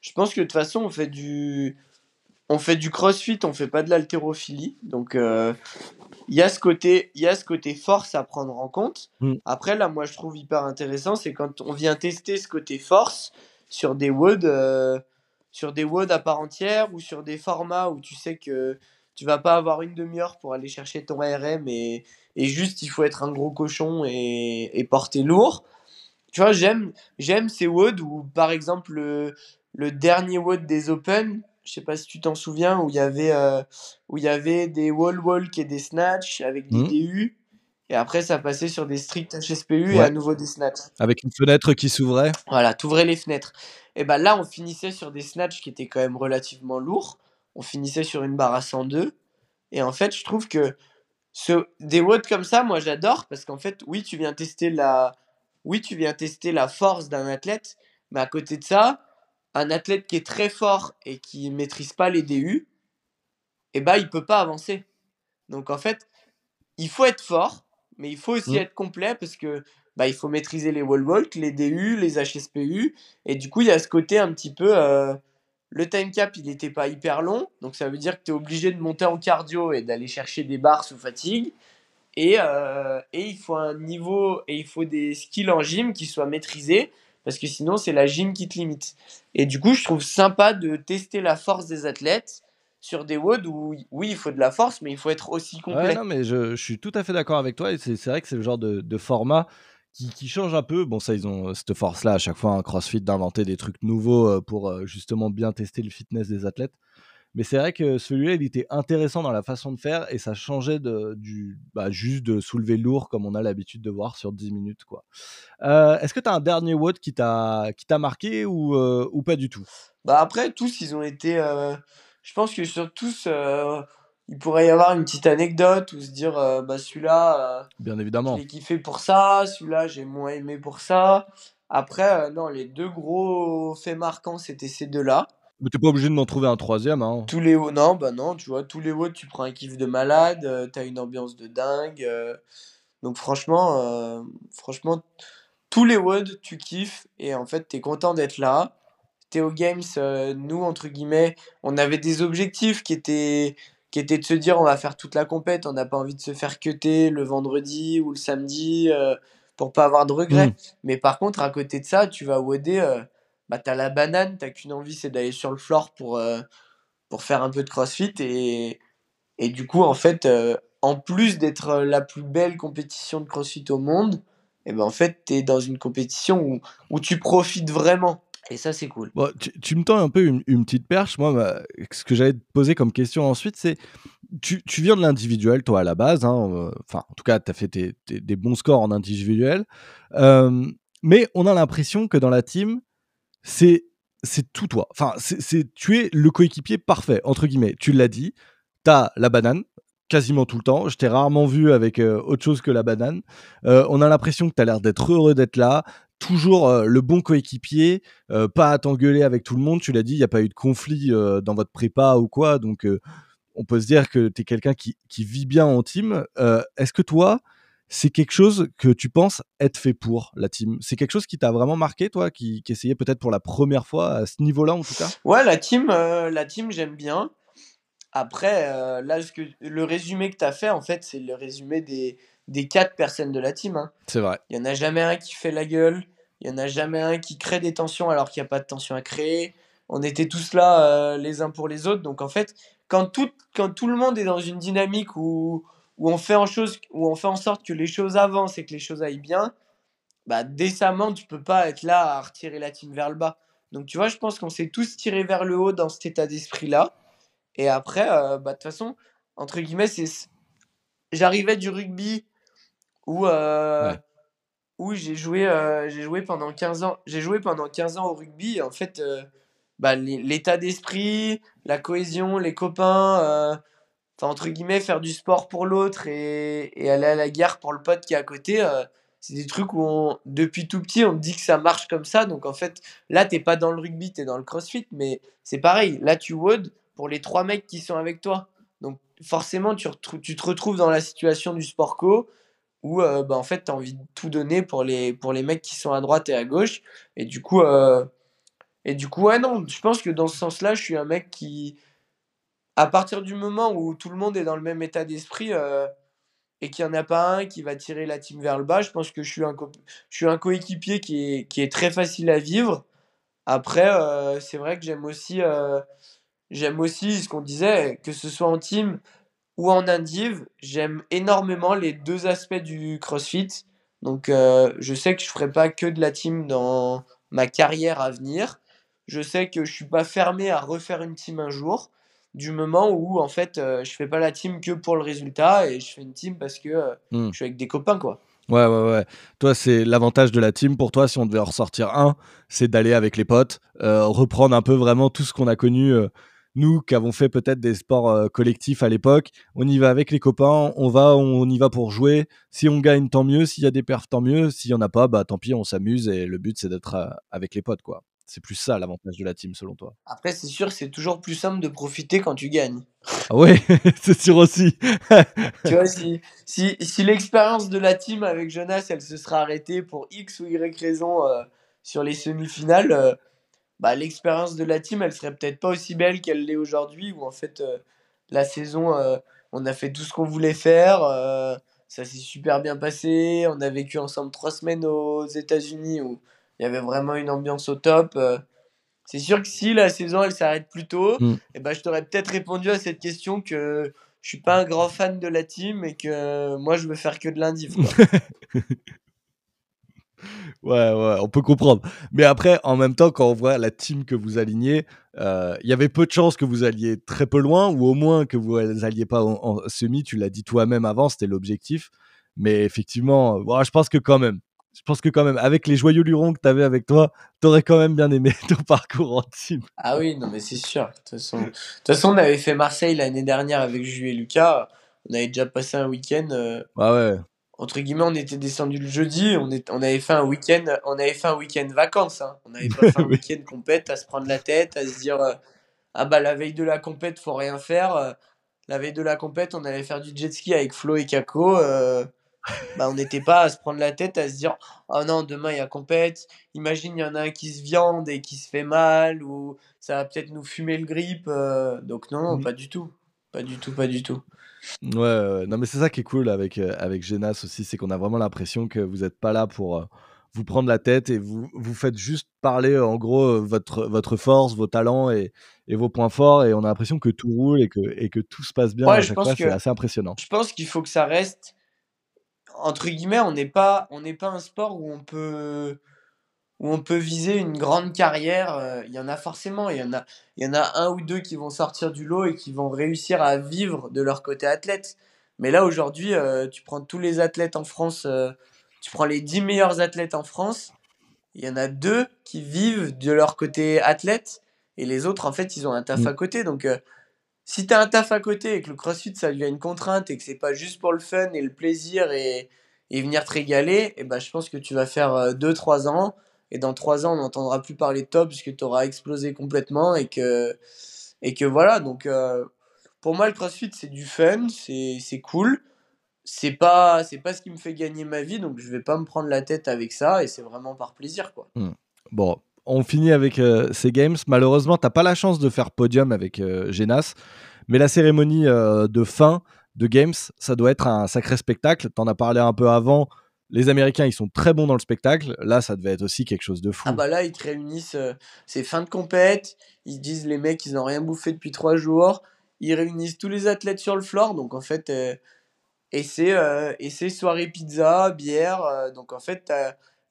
[0.00, 1.76] je pense que de toute façon, on fait du
[2.48, 4.76] on fait du crossfit, on fait pas de l'haltérophilie.
[4.82, 5.54] Donc, euh,
[6.28, 9.34] il y a ce côté y a ce côté force à prendre en compte mm.
[9.44, 13.32] après là moi je trouve hyper intéressant c'est quand on vient tester ce côté force
[13.68, 14.98] sur des WOD euh,
[15.50, 18.78] sur des WOD à part entière ou sur des formats où tu sais que
[19.14, 22.04] tu vas pas avoir une demi-heure pour aller chercher ton RM et,
[22.36, 25.64] et juste il faut être un gros cochon et, et porter lourd
[26.32, 29.34] tu vois j'aime j'aime ces WOD où par exemple le,
[29.74, 33.00] le dernier WOD des Open je sais pas si tu t'en souviens, où il y
[33.00, 33.62] avait, euh,
[34.08, 36.88] où il y avait des wall walk et des snatch avec des mmh.
[36.88, 37.38] DU.
[37.90, 40.78] Et après, ça passait sur des strict HSPU et à nouveau des snatch.
[40.98, 42.32] Avec une fenêtre qui s'ouvrait.
[42.48, 43.52] Voilà, t'ouvrais les fenêtres.
[43.94, 47.18] Et ben là, on finissait sur des snatch qui étaient quand même relativement lourds.
[47.54, 49.12] On finissait sur une barre à 102.
[49.72, 50.76] Et en fait, je trouve que
[51.32, 55.12] ce, des watts comme ça, moi j'adore parce qu'en fait, oui, tu viens tester la,
[55.64, 57.76] oui, tu viens tester la force d'un athlète,
[58.10, 59.03] mais à côté de ça,
[59.54, 62.66] un athlète qui est très fort et qui maîtrise pas les DU,
[63.72, 64.84] eh ben, il peut pas avancer.
[65.48, 66.08] Donc en fait,
[66.76, 67.64] il faut être fort,
[67.96, 68.56] mais il faut aussi mmh.
[68.56, 69.64] être complet parce que
[69.96, 72.94] bah, il faut maîtriser les wall walk, les DU, les HSPU.
[73.26, 74.76] Et du coup, il y a ce côté un petit peu.
[74.76, 75.14] Euh,
[75.70, 77.48] le time cap, il n'était pas hyper long.
[77.60, 80.44] Donc ça veut dire que tu es obligé de monter en cardio et d'aller chercher
[80.44, 81.52] des barres sous fatigue.
[82.16, 86.06] Et, euh, et il faut un niveau et il faut des skills en gym qui
[86.06, 86.92] soient maîtrisés
[87.24, 88.94] parce que sinon c'est la gym qui te limite.
[89.34, 92.42] Et du coup, je trouve sympa de tester la force des athlètes
[92.84, 95.58] sur des WOD où oui, il faut de la force, mais il faut être aussi
[95.60, 95.94] complet.
[95.94, 97.72] non, mais je, suis tout à fait d'accord avec toi.
[97.72, 99.46] Et c'est vrai que c'est le genre de, format
[99.94, 100.84] qui, change un peu.
[100.84, 104.28] Bon, ça, ils ont cette force-là à chaque fois, un CrossFit, d'inventer des trucs nouveaux
[104.28, 106.74] euh, pour euh, justement bien tester le fitness des athlètes.
[107.34, 110.34] Mais c'est vrai que celui-là, il était intéressant dans la façon de faire et ça
[110.34, 114.32] changeait de, du, bah, juste de soulever lourd comme on a l'habitude de voir sur
[114.32, 114.84] 10 minutes.
[114.84, 115.04] quoi.
[115.62, 119.36] Euh, est-ce que tu as un dernier WOD qui t'a marqué ou, euh, ou pas
[119.36, 119.64] du tout?
[120.04, 121.38] Bah Après, tous, ils ont été.
[121.38, 121.74] Euh,
[122.22, 123.28] je pense que sur tous,
[124.28, 128.36] il pourrait y avoir une petite anecdote ou se dire bah, celui-là, Bien évidemment.
[128.36, 131.26] j'ai kiffé pour ça, celui-là, j'ai moins aimé pour ça.
[131.68, 135.26] Après, non, les deux gros faits marquants, c'était ces deux-là.
[135.60, 137.02] Mais t'es pas obligé de m'en trouver un troisième.
[137.02, 137.24] Hein.
[137.28, 139.86] Tous les non, bah non, tu vois, tous les hauts, tu prends un kiff de
[139.86, 142.02] malade, tu euh, t'as une ambiance de dingue.
[142.02, 142.36] Euh.
[143.02, 145.02] donc franchement, euh, franchement,
[145.74, 148.76] tous les WOD, tu kiffes et en fait, tu es content d'être là.
[149.34, 151.34] Théo Games, euh, nous, entre guillemets,
[151.64, 153.56] on avait des objectifs qui étaient,
[153.90, 156.14] qui étaient de se dire on va faire toute la compète, on n'a pas envie
[156.14, 159.16] de se faire cuter le vendredi ou le samedi euh,
[159.56, 160.46] pour pas avoir de regrets.
[160.46, 160.54] Mm.
[160.84, 163.02] Mais par contre, à côté de ça, tu vas WODer, euh,
[163.48, 166.40] bah, t'as la banane, t'as qu'une envie, c'est d'aller sur le floor pour, euh,
[167.08, 168.12] pour faire un peu de crossfit.
[168.20, 168.80] Et,
[169.38, 173.28] et du coup, en fait, euh, en plus d'être euh, la plus belle compétition de
[173.28, 174.22] crossfit au monde,
[174.66, 178.22] et ben en fait, t'es dans une compétition où, où tu profites vraiment.
[178.50, 179.10] Et ça, c'est cool.
[179.60, 181.18] Tu, me tends un peu une, petite perche.
[181.18, 183.76] Moi, ce que j'allais te poser comme question ensuite, c'est
[184.42, 186.24] tu, tu viens de l'individuel, toi, à la base.
[186.24, 187.74] hein, Enfin, en tout cas, tu as fait
[188.06, 189.64] des bons scores en individuel.
[190.12, 192.80] Mais on a l'impression que dans la team,
[193.44, 193.84] c'est
[194.24, 194.88] c'est tout toi.
[194.90, 197.76] Enfin, c'est tu es le coéquipier parfait, entre guillemets.
[197.78, 198.34] Tu l'as dit,
[198.84, 199.62] tu as la banane
[200.08, 200.88] quasiment tout le temps.
[200.88, 203.22] Je t'ai rarement vu avec euh, autre chose que la banane.
[203.66, 205.84] Euh, on a l'impression que tu as l'air d'être heureux d'être là.
[206.18, 208.02] Toujours euh, le bon coéquipier,
[208.54, 209.80] pas à t'engueuler avec tout le monde.
[209.80, 212.58] Tu l'as dit, il n'y a pas eu de conflit dans votre prépa ou quoi.
[212.58, 212.86] Donc,
[213.54, 216.24] on peut se dire que tu es quelqu'un qui, qui vit bien en team.
[216.76, 217.40] Est-ce que toi,
[217.88, 221.38] c'est quelque chose que tu penses être fait pour la team C'est quelque chose qui
[221.38, 224.74] t'a vraiment marqué, toi, qui, qui essayait peut-être pour la première fois à ce niveau-là,
[224.74, 225.08] en tout cas?
[225.24, 227.30] Ouais, la team, euh, la team j'aime bien.
[228.12, 231.34] Après, euh, là, ce que, le résumé que tu as fait, en fait, c'est le
[231.34, 232.16] résumé des,
[232.48, 233.76] des quatre personnes de la team.
[233.76, 233.90] hein.
[234.06, 234.38] C'est vrai.
[234.50, 236.04] Il y en a jamais un qui fait la gueule.
[236.40, 238.60] Il y en a jamais un qui crée des tensions alors qu'il n'y a pas
[238.60, 239.54] de tension à créer.
[239.88, 242.02] On était tous là euh, les uns pour les autres.
[242.02, 242.54] Donc en fait,
[242.88, 245.64] quand tout, quand tout le monde est dans une dynamique où,
[245.98, 248.64] où, on fait en chose, où on fait en sorte que les choses avancent et
[248.66, 249.54] que les choses aillent bien,
[250.26, 253.38] bah, décemment, tu peux pas être là à retirer la team vers le bas.
[253.72, 256.26] Donc tu vois, je pense qu'on s'est tous tirés vers le haut dans cet état
[256.26, 256.94] d'esprit-là.
[257.56, 258.96] Et après, euh, bah, de toute façon,
[259.36, 260.06] entre guillemets, c'est
[261.12, 262.24] j'arrivais du rugby
[263.06, 264.00] où, euh, Ouais.
[264.78, 266.98] où j'ai joué, euh, j'ai joué pendant 15 ans.
[267.06, 268.58] J'ai joué pendant 15 ans au rugby.
[268.58, 269.00] Et en fait,
[269.78, 273.60] bah, l'é- l'état d'esprit, la cohésion, les copains,
[274.22, 277.82] entre guillemets, faire du sport pour l'autre et, et aller à la guerre pour le
[277.82, 278.84] pote qui est à côté, euh,
[279.20, 282.26] c'est des trucs où, depuis tout petit, on te dit que ça marche comme ça.
[282.26, 284.86] Donc, en fait, là, t'es pas dans le rugby, t'es dans le crossfit.
[284.92, 285.98] Mais c'est pareil.
[286.02, 288.48] Là, tu WOD pour les trois mecs qui sont avec toi.
[288.82, 292.28] Donc, forcément, tu te retrouves dans la situation du sport co
[292.82, 295.42] où euh, bah, en fait, tu as envie de tout donner pour les, pour les
[295.42, 296.82] mecs qui sont à droite et à gauche.
[297.16, 298.04] Et du coup, euh,
[298.84, 301.30] et du coup ouais, non, je pense que dans ce sens-là, je suis un mec
[301.30, 301.76] qui,
[302.76, 305.86] à partir du moment où tout le monde est dans le même état d'esprit euh,
[306.60, 308.82] et qu'il n'y en a pas un qui va tirer la team vers le bas,
[308.82, 309.72] je pense que je suis un, co-
[310.10, 312.84] je suis un coéquipier qui est, qui est très facile à vivre.
[313.46, 315.80] Après, euh, c'est vrai que j'aime aussi, euh,
[316.50, 319.00] j'aime aussi ce qu'on disait, que ce soit en team
[319.56, 323.48] ou en indiv, j'aime énormément les deux aspects du CrossFit.
[324.02, 328.10] Donc, je sais que je ferai pas que de la team dans ma carrière à
[328.10, 328.60] venir.
[329.06, 331.90] Je sais que je suis pas fermé à refaire une team un jour,
[332.34, 335.70] du moment où en fait, euh, je fais pas la team que pour le résultat
[335.70, 337.28] et je fais une team parce que euh, Hmm.
[337.30, 338.20] je suis avec des copains, quoi.
[338.48, 339.06] Ouais, ouais, ouais.
[339.38, 342.16] Toi, c'est l'avantage de la team pour toi, si on devait en ressortir un,
[342.48, 345.94] c'est d'aller avec les potes, euh, reprendre un peu vraiment tout ce qu'on a connu,
[346.54, 349.30] nous qui avons fait peut-être des sports collectifs à l'époque.
[349.54, 352.26] On y va avec les copains, on va, on y va pour jouer.
[352.50, 353.46] Si on gagne, tant mieux.
[353.46, 354.50] S'il y a des perfs, tant mieux.
[354.50, 357.16] S'il y en a pas, bah tant pis, on s'amuse et le but c'est d'être
[357.30, 358.02] avec les potes, quoi.
[358.26, 359.94] C'est plus ça l'avantage de la team, selon toi.
[360.06, 362.82] Après, c'est sûr, c'est toujours plus simple de profiter quand tu gagnes.
[363.28, 363.60] Ah ouais,
[364.02, 364.78] c'est sûr aussi.
[365.66, 369.82] tu vois, si, si, si l'expérience de la team avec Jonas, elle se sera arrêtée
[369.82, 371.42] pour X ou Y raison euh,
[371.82, 373.14] sur les semi-finales, euh,
[373.78, 377.24] bah, l'expérience de la team, elle serait peut-être pas aussi belle qu'elle l'est aujourd'hui, où
[377.24, 377.78] en fait, euh,
[378.30, 378.94] la saison,
[379.52, 381.00] on a fait tout ce qu'on voulait faire,
[381.88, 386.20] ça s'est super bien passé, on a vécu ensemble trois semaines aux États-Unis où
[386.58, 388.12] il y avait vraiment une ambiance au top.
[388.16, 388.38] euh.
[389.06, 391.34] c'est sûr que si la saison elle s'arrête plus tôt, Mm.
[391.54, 393.92] eh ben, je t'aurais peut-être répondu à cette question que
[394.22, 397.18] je suis pas un grand fan de la team et que moi je veux faire
[397.18, 397.74] que de l'indiv.
[400.62, 401.82] Ouais, ouais, on peut comprendre.
[402.10, 404.86] Mais après, en même temps, quand on voit la team que vous alignez,
[405.18, 407.92] euh, il y avait peu de chances que vous alliez très peu loin, ou au
[407.94, 410.02] moins que vous alliez pas en, en semi.
[410.02, 411.90] Tu l'as dit toi-même avant, c'était l'objectif.
[412.38, 414.40] Mais effectivement, euh, je pense que quand même,
[414.74, 417.62] je pense que quand même, avec les joyeux lurons que tu avais avec toi, t'aurais
[417.62, 419.60] quand même bien aimé ton parcours en team.
[419.76, 420.86] ah oui, non mais c'est sûr.
[420.86, 424.12] De toute façon, de toute façon, on avait fait Marseille l'année dernière avec Jules et
[424.12, 424.68] Lucas.
[425.08, 426.28] On avait déjà passé un week-end.
[426.30, 427.16] euh, Ouais, ouais.
[427.58, 429.36] entre guillemets, on était descendu le jeudi.
[429.38, 430.64] On, est, on avait fait un week-end.
[430.84, 432.20] On avait fait un week-end vacances.
[432.22, 432.36] hein.
[432.44, 435.20] On n'avait pas fait un week-end compète à se prendre la tête, à se dire
[435.20, 435.34] euh,
[435.94, 437.94] ah bah la veille de la compète faut rien faire.
[437.96, 438.12] euh,
[438.66, 441.58] la veille de la compète, on allait faire du jet ski avec Flo et Kako.
[442.76, 444.56] Bah, on n'était pas à se prendre la tête, à se dire
[444.88, 446.26] oh non, demain il y a compète.
[446.54, 449.56] Imagine, il y en a un qui se viande et qui se fait mal, ou
[449.80, 451.26] ça va peut-être nous fumer le grip.
[451.28, 452.42] Euh, donc, non, non, Mmh.
[452.44, 452.90] pas du tout.
[453.32, 454.22] Pas du tout, pas du tout.
[454.82, 457.90] Ouais, non mais c'est ça qui est cool avec, euh, avec Genas aussi, c'est qu'on
[457.90, 459.84] a vraiment l'impression que vous n'êtes pas là pour euh,
[460.34, 464.16] vous prendre la tête et vous, vous faites juste parler euh, en gros votre, votre
[464.16, 465.32] force, vos talents et,
[465.68, 468.20] et vos points forts et on a l'impression que tout roule et que, et que
[468.20, 470.14] tout se passe bien Ouais, à je pense fois, que- c'est assez impressionnant.
[470.18, 471.54] Je pense qu'il faut que ça reste.
[472.56, 475.78] Entre guillemets, on n'est pas, on n'est pas un sport où on peut,
[476.60, 478.54] où on peut viser une grande carrière.
[478.56, 479.70] euh, Il y en a forcément.
[479.70, 480.04] Il y en a,
[480.36, 482.68] il y en a un ou deux qui vont sortir du lot et qui vont
[482.68, 484.96] réussir à vivre de leur côté athlète.
[485.38, 488.30] Mais là, aujourd'hui, euh, tu prends tous les athlètes en France, euh,
[488.80, 490.72] tu prends les 10 meilleurs athlètes en France,
[491.34, 494.42] il y en a deux qui vivent de leur côté athlète
[494.76, 496.06] et les autres, en fait, ils ont un taf Mm.
[496.06, 496.44] à côté.
[496.44, 496.78] Donc, euh,
[497.44, 500.10] si tu as un taf à côté et que le crossfit, ça devient une contrainte
[500.10, 502.48] et que c'est pas juste pour le fun et le plaisir et,
[502.90, 506.14] et venir te régaler, et ben, je pense que tu vas faire 2-3 ans.
[506.50, 509.96] Et dans 3 ans, on n'entendra plus parler de toi puisque tu auras explosé complètement
[509.96, 510.56] et que,
[511.22, 511.80] et que voilà.
[511.80, 512.44] Donc, euh,
[513.00, 515.60] pour moi, le crossfit, c'est du fun, c'est cool.
[516.24, 518.96] C'est pas, c'est pas ce qui me fait gagner ma vie, donc je vais pas
[518.96, 521.48] me prendre la tête avec ça et c'est vraiment par plaisir, quoi.
[522.12, 524.16] Bon, on finit avec euh, ces games.
[524.26, 527.14] Malheureusement, t'as pas la chance de faire podium avec euh, Genas,
[527.68, 529.42] mais la cérémonie euh, de fin
[529.76, 531.90] de games, ça doit être un sacré spectacle.
[531.90, 533.08] T'en as parlé un peu avant.
[533.50, 535.36] Les Américains, ils sont très bons dans le spectacle.
[535.40, 536.84] Là, ça devait être aussi quelque chose de fou.
[536.86, 538.14] Ah bah là, ils te réunissent, euh,
[538.46, 541.76] c'est fin de compète, ils se disent les mecs, ils n'ont rien bouffé depuis trois
[541.76, 542.22] jours,
[542.60, 544.90] ils réunissent tous les athlètes sur le floor, donc en fait,
[545.92, 548.62] et c'est soirée pizza, bière,
[548.94, 549.52] donc en fait,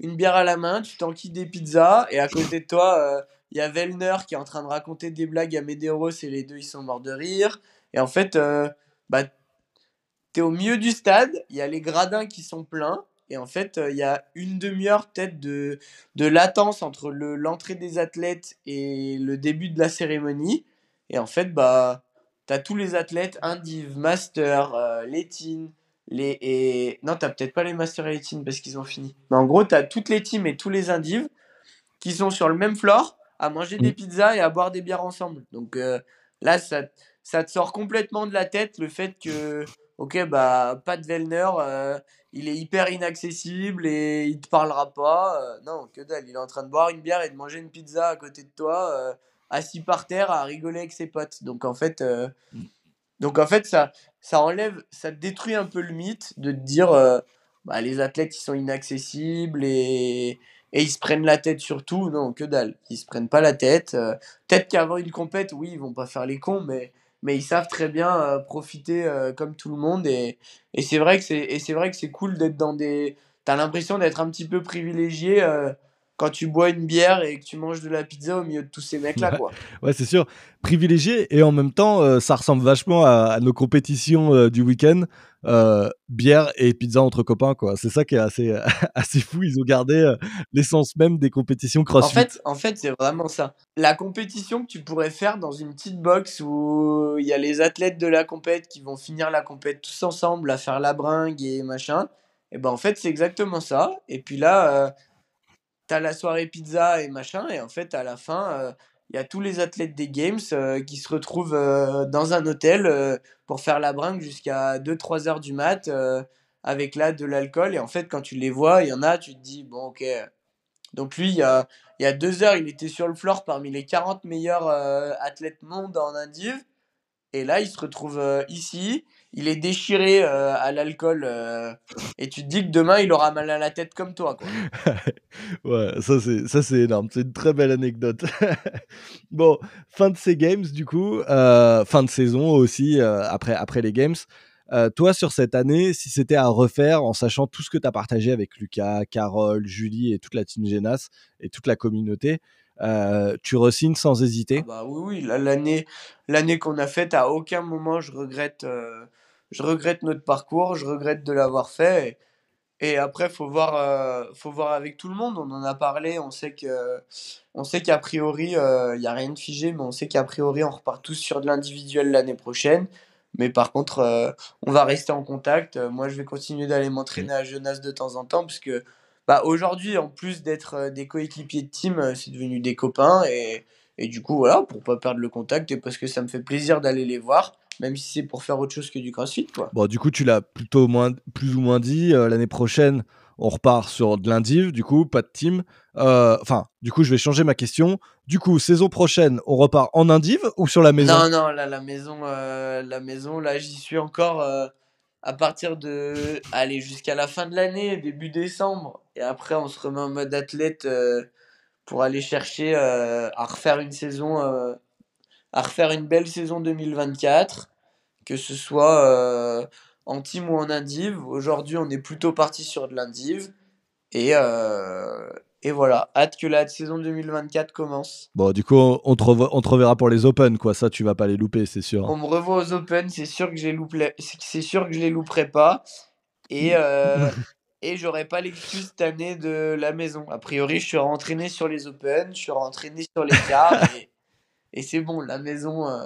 [0.03, 3.21] une bière à la main, tu t'enquilles des pizzas, et à côté de toi, euh,
[3.51, 6.29] il y a Vellner qui est en train de raconter des blagues à Medeiros, et
[6.29, 7.61] les deux, ils sont morts de rire,
[7.93, 8.69] et en fait, euh,
[9.09, 9.23] bah,
[10.33, 13.45] t'es au milieu du stade, il y a les gradins qui sont pleins, et en
[13.45, 15.79] fait, euh, il y a une demi-heure peut-être de,
[16.15, 20.65] de latence entre le- l'entrée des athlètes et le début de la cérémonie.
[21.09, 22.03] Et en fait, bah,
[22.45, 25.05] t'as tous les athlètes, Indiv, Master, euh,
[26.07, 26.99] les et...
[27.03, 29.15] Non, t'as peut-être pas les Master et les teams parce qu'ils ont fini.
[29.31, 31.27] Mais en gros, t'as toutes les teams et tous les Indiv
[31.99, 35.03] qui sont sur le même floor à manger des pizzas et à boire des bières
[35.03, 35.43] ensemble.
[35.51, 35.99] Donc euh,
[36.41, 36.83] là, ça,
[37.23, 39.65] ça te sort complètement de la tête le fait que,
[39.97, 41.99] ok, bah, de Vellner, euh,
[42.31, 45.41] il est hyper inaccessible et il te parlera pas.
[45.41, 47.59] euh, non, que dalle, il est en train de boire une bière et de manger
[47.59, 49.17] une pizza à côté de toi,
[49.53, 51.43] assis par terre à rigoler avec ses potes.
[51.43, 52.27] Donc en fait, euh,
[53.19, 53.91] donc en fait ça,
[54.23, 57.19] ça enlève, ça détruit un peu le mythe de te dire euh,
[57.65, 60.39] bah, les athlètes ils sont inaccessibles et,
[60.73, 62.09] et ils se prennent la tête sur tout.
[62.09, 63.93] Non, que dalle, ils se prennent pas la tête.
[63.95, 64.15] euh,
[64.47, 66.91] Peut-être qu'avant une compète, oui, ils vont pas faire les cons, mais,
[67.23, 70.37] mais ils savent très bien euh, profiter comme tout le monde et,
[70.73, 71.23] et c'est vrai que
[71.93, 75.43] c'est cool d'être dans des t'as l'impression d'être un petit peu privilégié
[76.23, 78.69] quand tu bois une bière et que tu manges de la pizza au milieu de
[78.69, 79.37] tous ces mecs là Ouais.
[79.37, 79.51] quoi.
[79.81, 80.25] Ouais, c'est sûr.
[80.61, 84.61] Privilégié et en même temps, euh, ça ressemble vachement à, à nos compétitions euh, du
[84.61, 85.01] week-end.
[85.45, 87.75] Euh, bière et pizza entre copains, quoi.
[87.75, 88.55] C'est ça qui est assez,
[88.95, 89.43] assez fou.
[89.43, 90.13] Ils ont gardé
[90.53, 92.13] l'essence même des compétitions En CrossFit.
[92.15, 93.53] fait, en fait, c'est vraiment ça.
[93.75, 97.59] La compétition que tu pourrais faire dans une petite box où il y a les
[97.59, 101.41] athlètes de la compète qui vont finir la compète tous ensemble à faire la bringue
[101.41, 102.07] et machin.
[102.53, 103.91] Et ben en fait, c'est exactement ça.
[104.07, 104.93] Et puis là,
[105.87, 107.47] t'as la soirée pizza et machin.
[107.49, 108.71] Et en fait, à la fin, euh,
[109.09, 112.45] il y a tous les athlètes des Games euh, qui se retrouvent euh, dans un
[112.45, 115.89] hôtel pour faire la bringue jusqu'à 2-3 heures du mat
[116.63, 117.75] avec là de l'alcool.
[117.75, 119.87] Et en fait, quand tu les vois, il y en a, tu te dis, bon,
[119.87, 120.03] ok.
[120.93, 121.67] Donc lui, il y a,
[122.13, 126.55] deux heures, il était sur le floor parmi les 40 meilleurs athlètes monde en Indiv.
[127.33, 129.05] Et là, il se retrouve ici.
[129.33, 131.23] Il est déchiré euh, à l'alcool.
[131.25, 131.73] euh,
[132.17, 134.35] et tu te dis que demain, il aura mal à la tête comme toi.
[134.35, 134.47] Quoi.
[135.63, 137.07] Ouais, ça c'est ça c'est énorme.
[137.11, 138.23] C'est une très belle anecdote.
[139.31, 139.57] bon,
[139.89, 144.15] fin de ces games du coup, euh, fin de saison aussi après après les games.
[144.95, 147.91] Toi sur cette année, si c'était à refaire en sachant tout ce que tu as
[147.91, 152.39] partagé avec Lucas, Carole, Julie et toute la team Genas et toute la communauté,
[152.81, 154.63] euh, tu resignes sans Ah hésiter.
[154.63, 155.85] bah oui, oui, l'année,
[156.27, 159.05] l'année qu'on a faite, à aucun moment je regrette, euh,
[159.53, 162.17] je regrette notre parcours, je regrette de l'avoir fait.
[162.79, 165.37] Et, et après, faut voir, euh, faut voir avec tout le monde.
[165.37, 167.01] On en a parlé, on sait que,
[167.53, 170.63] on sait qu'a priori, il n'y a rien de figé, mais on sait qu'a priori,
[170.63, 172.87] on repart tous sur de l'individuel l'année prochaine.
[173.37, 174.31] Mais par contre, euh,
[174.65, 175.77] on va rester en contact.
[175.77, 178.83] Euh, moi, je vais continuer d'aller m'entraîner à Genasse de temps en temps, parce que
[179.27, 183.23] bah, aujourd'hui, en plus d'être euh, des coéquipiers de team, euh, c'est devenu des copains.
[183.29, 183.65] Et,
[183.97, 186.41] et du coup, voilà, pour pas perdre le contact et parce que ça me fait
[186.41, 187.57] plaisir d'aller les voir.
[187.79, 189.47] Même si c'est pour faire autre chose que du crossfit.
[189.47, 189.69] Quoi.
[189.73, 192.13] Bon, du coup, tu l'as plutôt moins, plus ou moins dit.
[192.13, 193.03] euh, L'année prochaine,
[193.37, 195.63] on repart sur de l'indiv, du coup, pas de team.
[195.97, 197.99] Euh, Enfin, du coup, je vais changer ma question.
[198.27, 201.13] Du coup, saison prochaine, on repart en indiv ou sur la maison?
[201.17, 204.41] Non, non, là, la maison, euh, la maison, là, j'y suis encore
[205.21, 206.41] à partir de.
[206.51, 209.01] Allez, jusqu'à la fin de l'année, début décembre.
[209.15, 210.87] Et après, on se remet en mode athlète
[211.85, 214.39] pour aller chercher à refaire une saison,
[215.53, 217.69] à refaire une belle saison 2024.
[218.25, 219.65] Que ce soit euh,
[220.05, 221.25] en team ou en indiv.
[221.27, 223.53] Aujourd'hui, on est plutôt parti sur de l'indiv.
[224.13, 225.29] Et, euh,
[225.61, 228.29] et voilà, hâte que la saison 2024 commence.
[228.35, 230.73] Bon, du coup, on te, revoit- on te reverra pour les Open, quoi.
[230.73, 232.09] Ça, tu vas pas les louper, c'est sûr.
[232.09, 234.99] On me revoit aux Open, c'est sûr que je les louperai, c'est sûr que je
[234.99, 235.83] les louperai pas.
[236.49, 237.29] Et, euh,
[237.81, 240.25] et j'aurai pas l'excuse cette année de la maison.
[240.29, 243.83] A priori, je serai entraîné sur les Open, je serai entraîné sur les quarts.
[243.95, 244.09] et
[244.73, 246.05] et c'est bon, la maison, euh,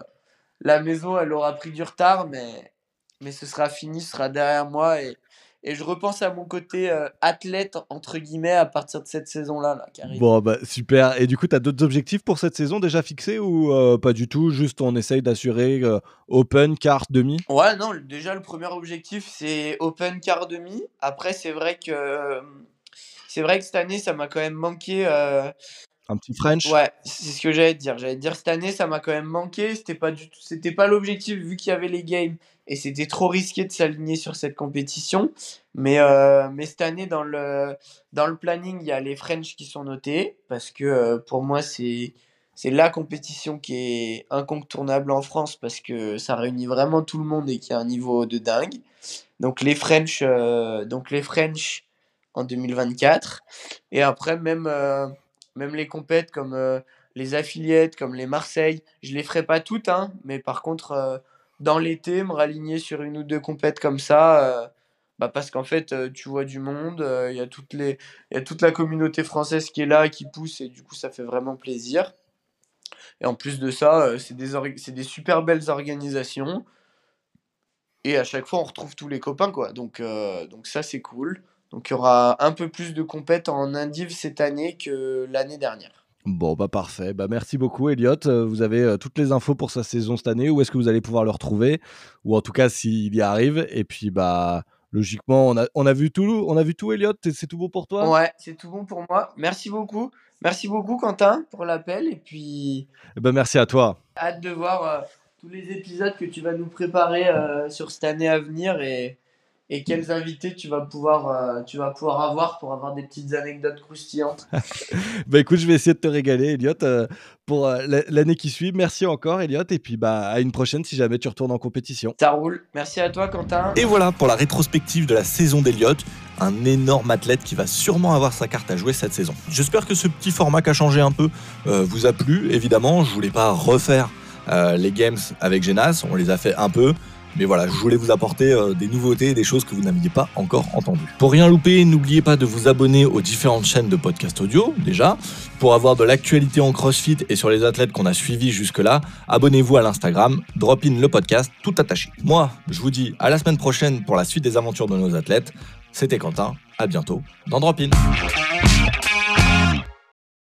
[0.61, 2.72] la maison, elle aura pris du retard, mais,
[3.22, 5.02] mais ce sera fini, ce sera derrière moi.
[5.02, 5.18] Et,
[5.64, 9.76] et je repense à mon côté euh, athlète, entre guillemets, à partir de cette saison-là
[9.76, 10.19] là, qui arrive.
[10.19, 11.19] Bon, bah, super.
[11.19, 14.14] Et du coup, tu as d'autres objectifs pour cette saison déjà fixés ou euh, pas
[14.14, 17.39] du tout Juste on essaye d'assurer euh, Open, carte, demi?
[17.49, 20.84] Ouais, non, déjà le premier objectif c'est Open quart demi.
[20.99, 22.41] Après, c'est vrai que
[23.27, 25.06] c'est vrai que cette année ça m'a quand même manqué.
[26.10, 27.98] Un petit French Ouais, c'est ce que j'allais te dire.
[27.98, 29.76] J'allais te dire cette année ça m'a quand même manqué.
[29.76, 33.08] C'était pas du tout, c'était pas l'objectif vu qu'il y avait les games et c'était
[33.08, 35.32] trop risqué de s'aligner sur cette compétition.
[35.76, 37.76] Mais euh, mais cette année dans le
[38.14, 41.44] dans le planning il y a les French qui sont notés parce que euh, pour
[41.44, 42.14] moi c'est
[42.56, 47.26] c'est la compétition qui est incontournable en France parce que ça réunit vraiment tout le
[47.26, 48.76] monde et qui a un niveau de dingue.
[49.42, 51.84] Donc les French, euh, donc les French
[52.34, 53.44] en 2024.
[53.92, 54.68] Et après, même,
[55.58, 56.80] même les compètes comme euh,
[57.16, 61.18] les affiliates, comme les Marseille, je les ferai pas toutes, hein, mais par contre, euh,
[61.60, 64.64] dans l'été, me raligner sur une ou deux compètes comme ça.
[64.64, 64.68] euh,
[65.20, 67.00] bah parce qu'en fait, tu vois du monde,
[67.32, 67.48] il y a
[68.32, 71.10] y a toute la communauté française qui est là, qui pousse, et du coup, ça
[71.10, 72.14] fait vraiment plaisir.
[73.22, 74.52] Et en plus de ça, c'est des,
[74.92, 76.66] des super belles organisations.
[78.04, 79.74] Et à chaque fois, on retrouve tous les copains, quoi.
[79.74, 80.02] Donc,
[80.50, 81.42] donc ça, c'est cool.
[81.72, 85.57] Donc, il y aura un peu plus de compètes en Indiv cette année que l'année
[85.57, 86.06] dernière.
[86.26, 87.14] Bon, bah parfait.
[87.14, 88.15] Bah merci beaucoup, Elliot.
[88.26, 90.49] Euh, Vous avez euh, toutes les infos pour sa saison cette année.
[90.49, 91.80] Où est-ce que vous allez pouvoir le retrouver?
[92.26, 93.65] Ou en tout cas, s'il y arrive.
[93.69, 96.45] Et puis, bah, logiquement, on a, on a vu tout.
[96.48, 97.14] On a vu tout, Elliot.
[97.26, 98.10] Et C'est tout bon pour toi?
[98.10, 99.34] Ouais, c'est tout bon pour moi.
[99.38, 100.11] Merci beaucoup.
[100.41, 102.07] Merci beaucoup, Quentin, pour l'appel.
[102.11, 103.98] Et puis, Eh ben, merci à toi.
[104.18, 104.99] hâte de voir euh,
[105.39, 109.18] tous les épisodes que tu vas nous préparer euh, sur cette année à venir et,
[109.69, 113.34] et quels invités tu vas, pouvoir, euh, tu vas pouvoir avoir pour avoir des petites
[113.34, 114.48] anecdotes croustillantes.
[115.27, 117.06] Bah écoute, je vais essayer de te régaler, Elliot, euh,
[117.45, 118.72] pour euh, la- l'année qui suit.
[118.73, 119.64] Merci encore, Elliot.
[119.69, 122.14] Et puis, bah, à une prochaine si jamais tu retournes en compétition.
[122.19, 122.65] Ça roule.
[122.73, 123.73] Merci à toi, Quentin.
[123.76, 125.98] Et voilà pour la rétrospective de la saison d'Eliott,
[126.39, 129.34] un énorme athlète qui va sûrement avoir sa carte à jouer cette saison.
[129.49, 131.30] J'espère que ce petit format qui a changé un peu
[131.68, 132.52] euh, vous a plu.
[132.52, 134.10] Évidemment, je voulais pas refaire
[134.49, 136.94] euh, les games avec Genas, on les a fait un peu.
[137.38, 140.30] Mais voilà, je voulais vous apporter euh, des nouveautés, des choses que vous n'aviez pas
[140.36, 141.06] encore entendues.
[141.20, 145.18] Pour rien louper, n'oubliez pas de vous abonner aux différentes chaînes de podcast audio, déjà.
[145.60, 149.78] Pour avoir de l'actualité en CrossFit et sur les athlètes qu'on a suivis jusque-là, abonnez-vous
[149.78, 152.12] à l'Instagram, drop le podcast, tout attaché.
[152.24, 155.16] Moi, je vous dis à la semaine prochaine pour la suite des aventures de nos
[155.16, 155.54] athlètes.
[155.92, 157.90] C'était Quentin, à bientôt dans Drop In.